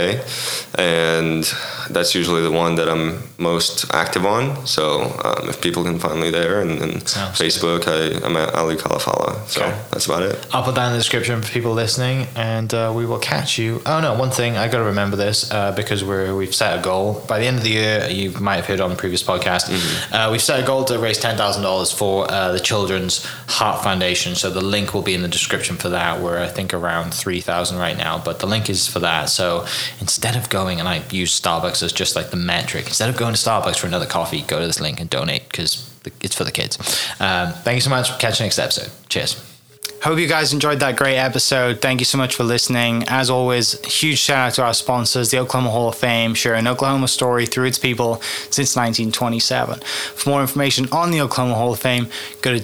and 0.80 1.44
that's 1.91 2.16
usually 2.16 2.41
the 2.41 2.52
one 2.52 2.74
that 2.76 2.90
I'm 2.90 3.22
most 3.38 3.94
active 3.94 4.26
on. 4.26 4.66
So 4.66 5.03
um, 5.24 5.48
if 5.49 5.62
people 5.62 5.84
can 5.84 5.99
find 5.99 6.20
me 6.20 6.32
there, 6.32 6.62
and, 6.62 6.82
and 6.82 6.94
Facebook, 7.38 7.82
I, 7.88 8.26
I'm 8.26 8.36
at 8.36 8.53
Ali 8.56 8.76
Khalafalla. 8.76 9.45
So 9.48 9.62
Okay. 9.66 9.78
that's 9.91 10.06
about 10.07 10.24
it. 10.24 10.48
I'll 10.53 10.64
put 10.64 10.76
that 10.76 10.88
in 10.88 10.94
the 10.94 10.98
description 10.99 11.41
for 11.41 11.52
people 11.52 11.74
listening, 11.74 12.28
and 12.36 12.74
uh, 12.74 12.91
we 12.95 13.06
will 13.06 13.20
catch 13.20 13.57
you. 13.60 13.82
Oh 13.86 13.99
no, 14.02 14.16
one 14.16 14.32
thing 14.32 14.57
I 14.57 14.68
got 14.68 14.80
to 14.80 14.86
remember 14.86 15.16
this 15.18 15.52
uh, 15.52 15.72
because 15.74 16.03
we're 16.03 16.36
we've 16.36 16.56
set 16.56 16.80
a 16.80 16.82
goal 16.82 17.24
by 17.28 17.38
the 17.40 17.45
end 17.45 17.57
of 17.57 17.64
the 17.64 17.70
year. 17.70 18.07
You 18.10 18.32
might 18.40 18.56
have 18.57 18.66
heard 18.66 18.82
on 18.82 18.90
the 18.90 18.95
previous 18.95 19.22
podcast. 19.24 19.70
Uh, 20.12 20.30
we've 20.32 20.41
set 20.41 20.60
a 20.60 20.66
goal 20.66 20.84
to 20.86 20.98
raise 20.98 21.20
ten 21.20 21.38
thousand 21.38 21.62
dollars 21.64 21.91
for 21.91 22.30
uh, 22.32 22.52
the 22.52 22.60
Children's 22.60 23.24
Heart 23.48 23.84
Foundation. 23.84 24.34
So 24.36 24.49
the 24.49 24.62
link 24.62 24.94
will 24.95 25.03
be 25.03 25.14
in 25.14 25.22
the 25.22 25.28
description 25.28 25.75
for 25.78 25.90
that. 25.90 26.22
We're 26.22 26.40
I 26.40 26.48
think 26.48 26.74
around 26.74 27.14
three 27.14 27.42
thousand 27.42 27.78
right 27.78 27.98
now, 27.98 28.18
but 28.18 28.40
the 28.40 28.48
link 28.48 28.70
is 28.70 28.88
for 28.88 29.00
that. 29.00 29.30
So 29.30 29.66
instead 30.00 30.36
of 30.36 30.50
going 30.50 30.80
and 30.80 30.88
I 30.88 31.04
use 31.10 31.40
Starbucks 31.40 31.84
as 31.84 31.92
just 31.92 32.16
like 32.16 32.30
the 32.30 32.38
metric, 32.38 32.88
instead 32.88 33.10
of 33.10 33.18
going 33.18 33.34
to 33.34 33.40
Starbucks 33.40 33.78
for 33.78 33.88
another 33.88 34.06
coffee, 34.06 34.42
go 34.42 34.60
to 34.60 34.66
this 34.66 34.80
link 34.80 35.00
and 35.00 35.10
donate 35.10 35.50
because 35.50 35.92
it's 36.22 36.36
for 36.36 36.44
the 36.44 36.52
kids. 36.52 36.78
Um, 37.20 37.54
thank 37.54 37.76
you 37.76 37.82
so 37.82 37.90
much. 37.90 38.18
Catch 38.20 38.40
you 38.40 38.46
next 38.46 38.60
episode. 38.60 38.92
Cheers. 39.10 39.56
Hope 40.06 40.20
you 40.20 40.28
guys 40.28 40.54
enjoyed 40.54 40.82
that 40.82 40.98
great 40.98 41.18
episode. 41.18 41.82
Thank 41.82 42.00
you 42.00 42.06
so 42.06 42.20
much 42.20 42.36
for 42.36 42.44
listening. 42.44 43.06
As 43.08 43.32
always, 43.32 43.84
huge 43.86 44.20
shout 44.20 44.50
out 44.50 44.54
to 44.54 44.64
our 44.64 44.74
sponsors, 44.76 45.32
the 45.32 45.40
Oklahoma 45.40 45.72
Hall 45.72 45.90
of 45.90 45.96
Fame, 45.96 46.36
sharing 46.36 46.68
Oklahoma 46.68 47.08
story 47.08 47.48
through 47.48 47.66
its 47.66 47.80
people 47.80 48.22
since 48.52 48.76
1927. 48.76 49.80
For 49.80 50.30
more 50.30 50.42
information 50.42 50.88
on 50.92 51.10
the 51.10 51.22
Oklahoma 51.22 51.56
Hall 51.56 51.74
of 51.74 51.80
Fame, 51.80 52.08
go 52.44 52.56
to 52.56 52.64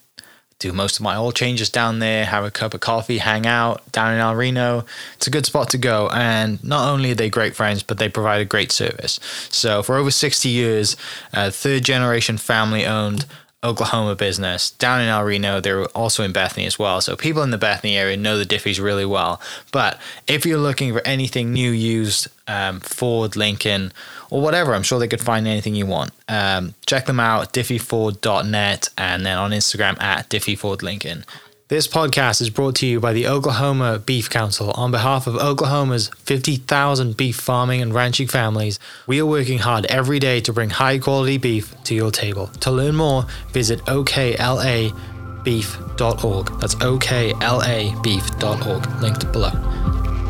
do 0.61 0.71
most 0.71 0.97
of 0.97 1.03
my 1.03 1.15
oil 1.15 1.31
changes 1.31 1.69
down 1.69 1.99
there, 1.99 2.25
have 2.25 2.45
a 2.45 2.51
cup 2.51 2.73
of 2.73 2.79
coffee, 2.79 3.17
hang 3.17 3.45
out 3.45 3.89
down 3.91 4.13
in 4.13 4.19
El 4.19 4.35
Reno. 4.35 4.85
It's 5.15 5.27
a 5.27 5.31
good 5.31 5.45
spot 5.45 5.69
to 5.71 5.77
go. 5.77 6.09
And 6.09 6.63
not 6.63 6.87
only 6.87 7.11
are 7.11 7.15
they 7.15 7.29
great 7.29 7.55
friends, 7.55 7.83
but 7.83 7.97
they 7.97 8.09
provide 8.09 8.41
a 8.41 8.45
great 8.45 8.71
service. 8.71 9.19
So 9.49 9.83
for 9.83 9.95
over 9.95 10.11
60 10.11 10.47
years, 10.47 10.95
uh, 11.33 11.49
third 11.49 11.83
generation 11.83 12.37
family 12.37 12.85
owned 12.85 13.25
Oklahoma 13.63 14.15
business 14.15 14.71
down 14.71 15.01
in 15.01 15.07
El 15.07 15.23
Reno. 15.23 15.59
They're 15.59 15.85
also 15.87 16.23
in 16.23 16.31
Bethany 16.31 16.65
as 16.65 16.79
well. 16.79 16.99
So 16.99 17.15
people 17.15 17.43
in 17.43 17.51
the 17.51 17.57
Bethany 17.57 17.95
area 17.95 18.17
know 18.17 18.37
the 18.37 18.45
Diffees 18.45 18.81
really 18.81 19.05
well. 19.05 19.39
But 19.71 19.99
if 20.27 20.45
you're 20.45 20.57
looking 20.57 20.93
for 20.93 21.01
anything 21.05 21.53
new, 21.53 21.69
used, 21.69 22.27
um, 22.47 22.79
Ford, 22.79 23.35
Lincoln, 23.35 23.93
or 24.31 24.41
whatever, 24.41 24.73
I'm 24.73 24.81
sure 24.81 24.97
they 24.97 25.07
could 25.07 25.21
find 25.21 25.45
anything 25.45 25.75
you 25.75 25.85
want. 25.85 26.09
Um, 26.27 26.73
check 26.87 27.05
them 27.05 27.19
out, 27.19 27.53
diffeeford.net, 27.53 28.89
and 28.97 29.25
then 29.25 29.37
on 29.37 29.51
Instagram 29.51 30.01
at 30.01 30.29
diffeefordlincoln. 30.29 31.25
This 31.67 31.87
podcast 31.87 32.41
is 32.41 32.49
brought 32.49 32.75
to 32.75 32.85
you 32.85 32.99
by 32.99 33.13
the 33.13 33.27
Oklahoma 33.27 33.99
Beef 33.99 34.29
Council 34.29 34.71
on 34.71 34.91
behalf 34.91 35.25
of 35.25 35.37
Oklahoma's 35.37 36.09
50,000 36.17 37.15
beef 37.15 37.37
farming 37.37 37.81
and 37.81 37.93
ranching 37.93 38.27
families. 38.27 38.77
We 39.07 39.21
are 39.21 39.25
working 39.25 39.59
hard 39.59 39.85
every 39.85 40.19
day 40.19 40.41
to 40.41 40.51
bring 40.51 40.69
high 40.69 40.97
quality 40.97 41.37
beef 41.37 41.73
to 41.85 41.95
your 41.95 42.11
table. 42.11 42.47
To 42.47 42.71
learn 42.71 42.95
more, 42.95 43.25
visit 43.53 43.79
oklabeef.org. 43.85 46.59
That's 46.59 46.75
oklabeef.org, 46.75 49.01
linked 49.01 49.31
below. 49.31 49.51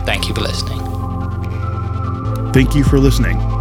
Thank 0.05 0.27
you 0.27 0.35
for 0.35 0.41
listening. 0.41 0.79
Thank 2.51 2.75
you 2.75 2.83
for 2.83 2.99
listening. 2.99 3.60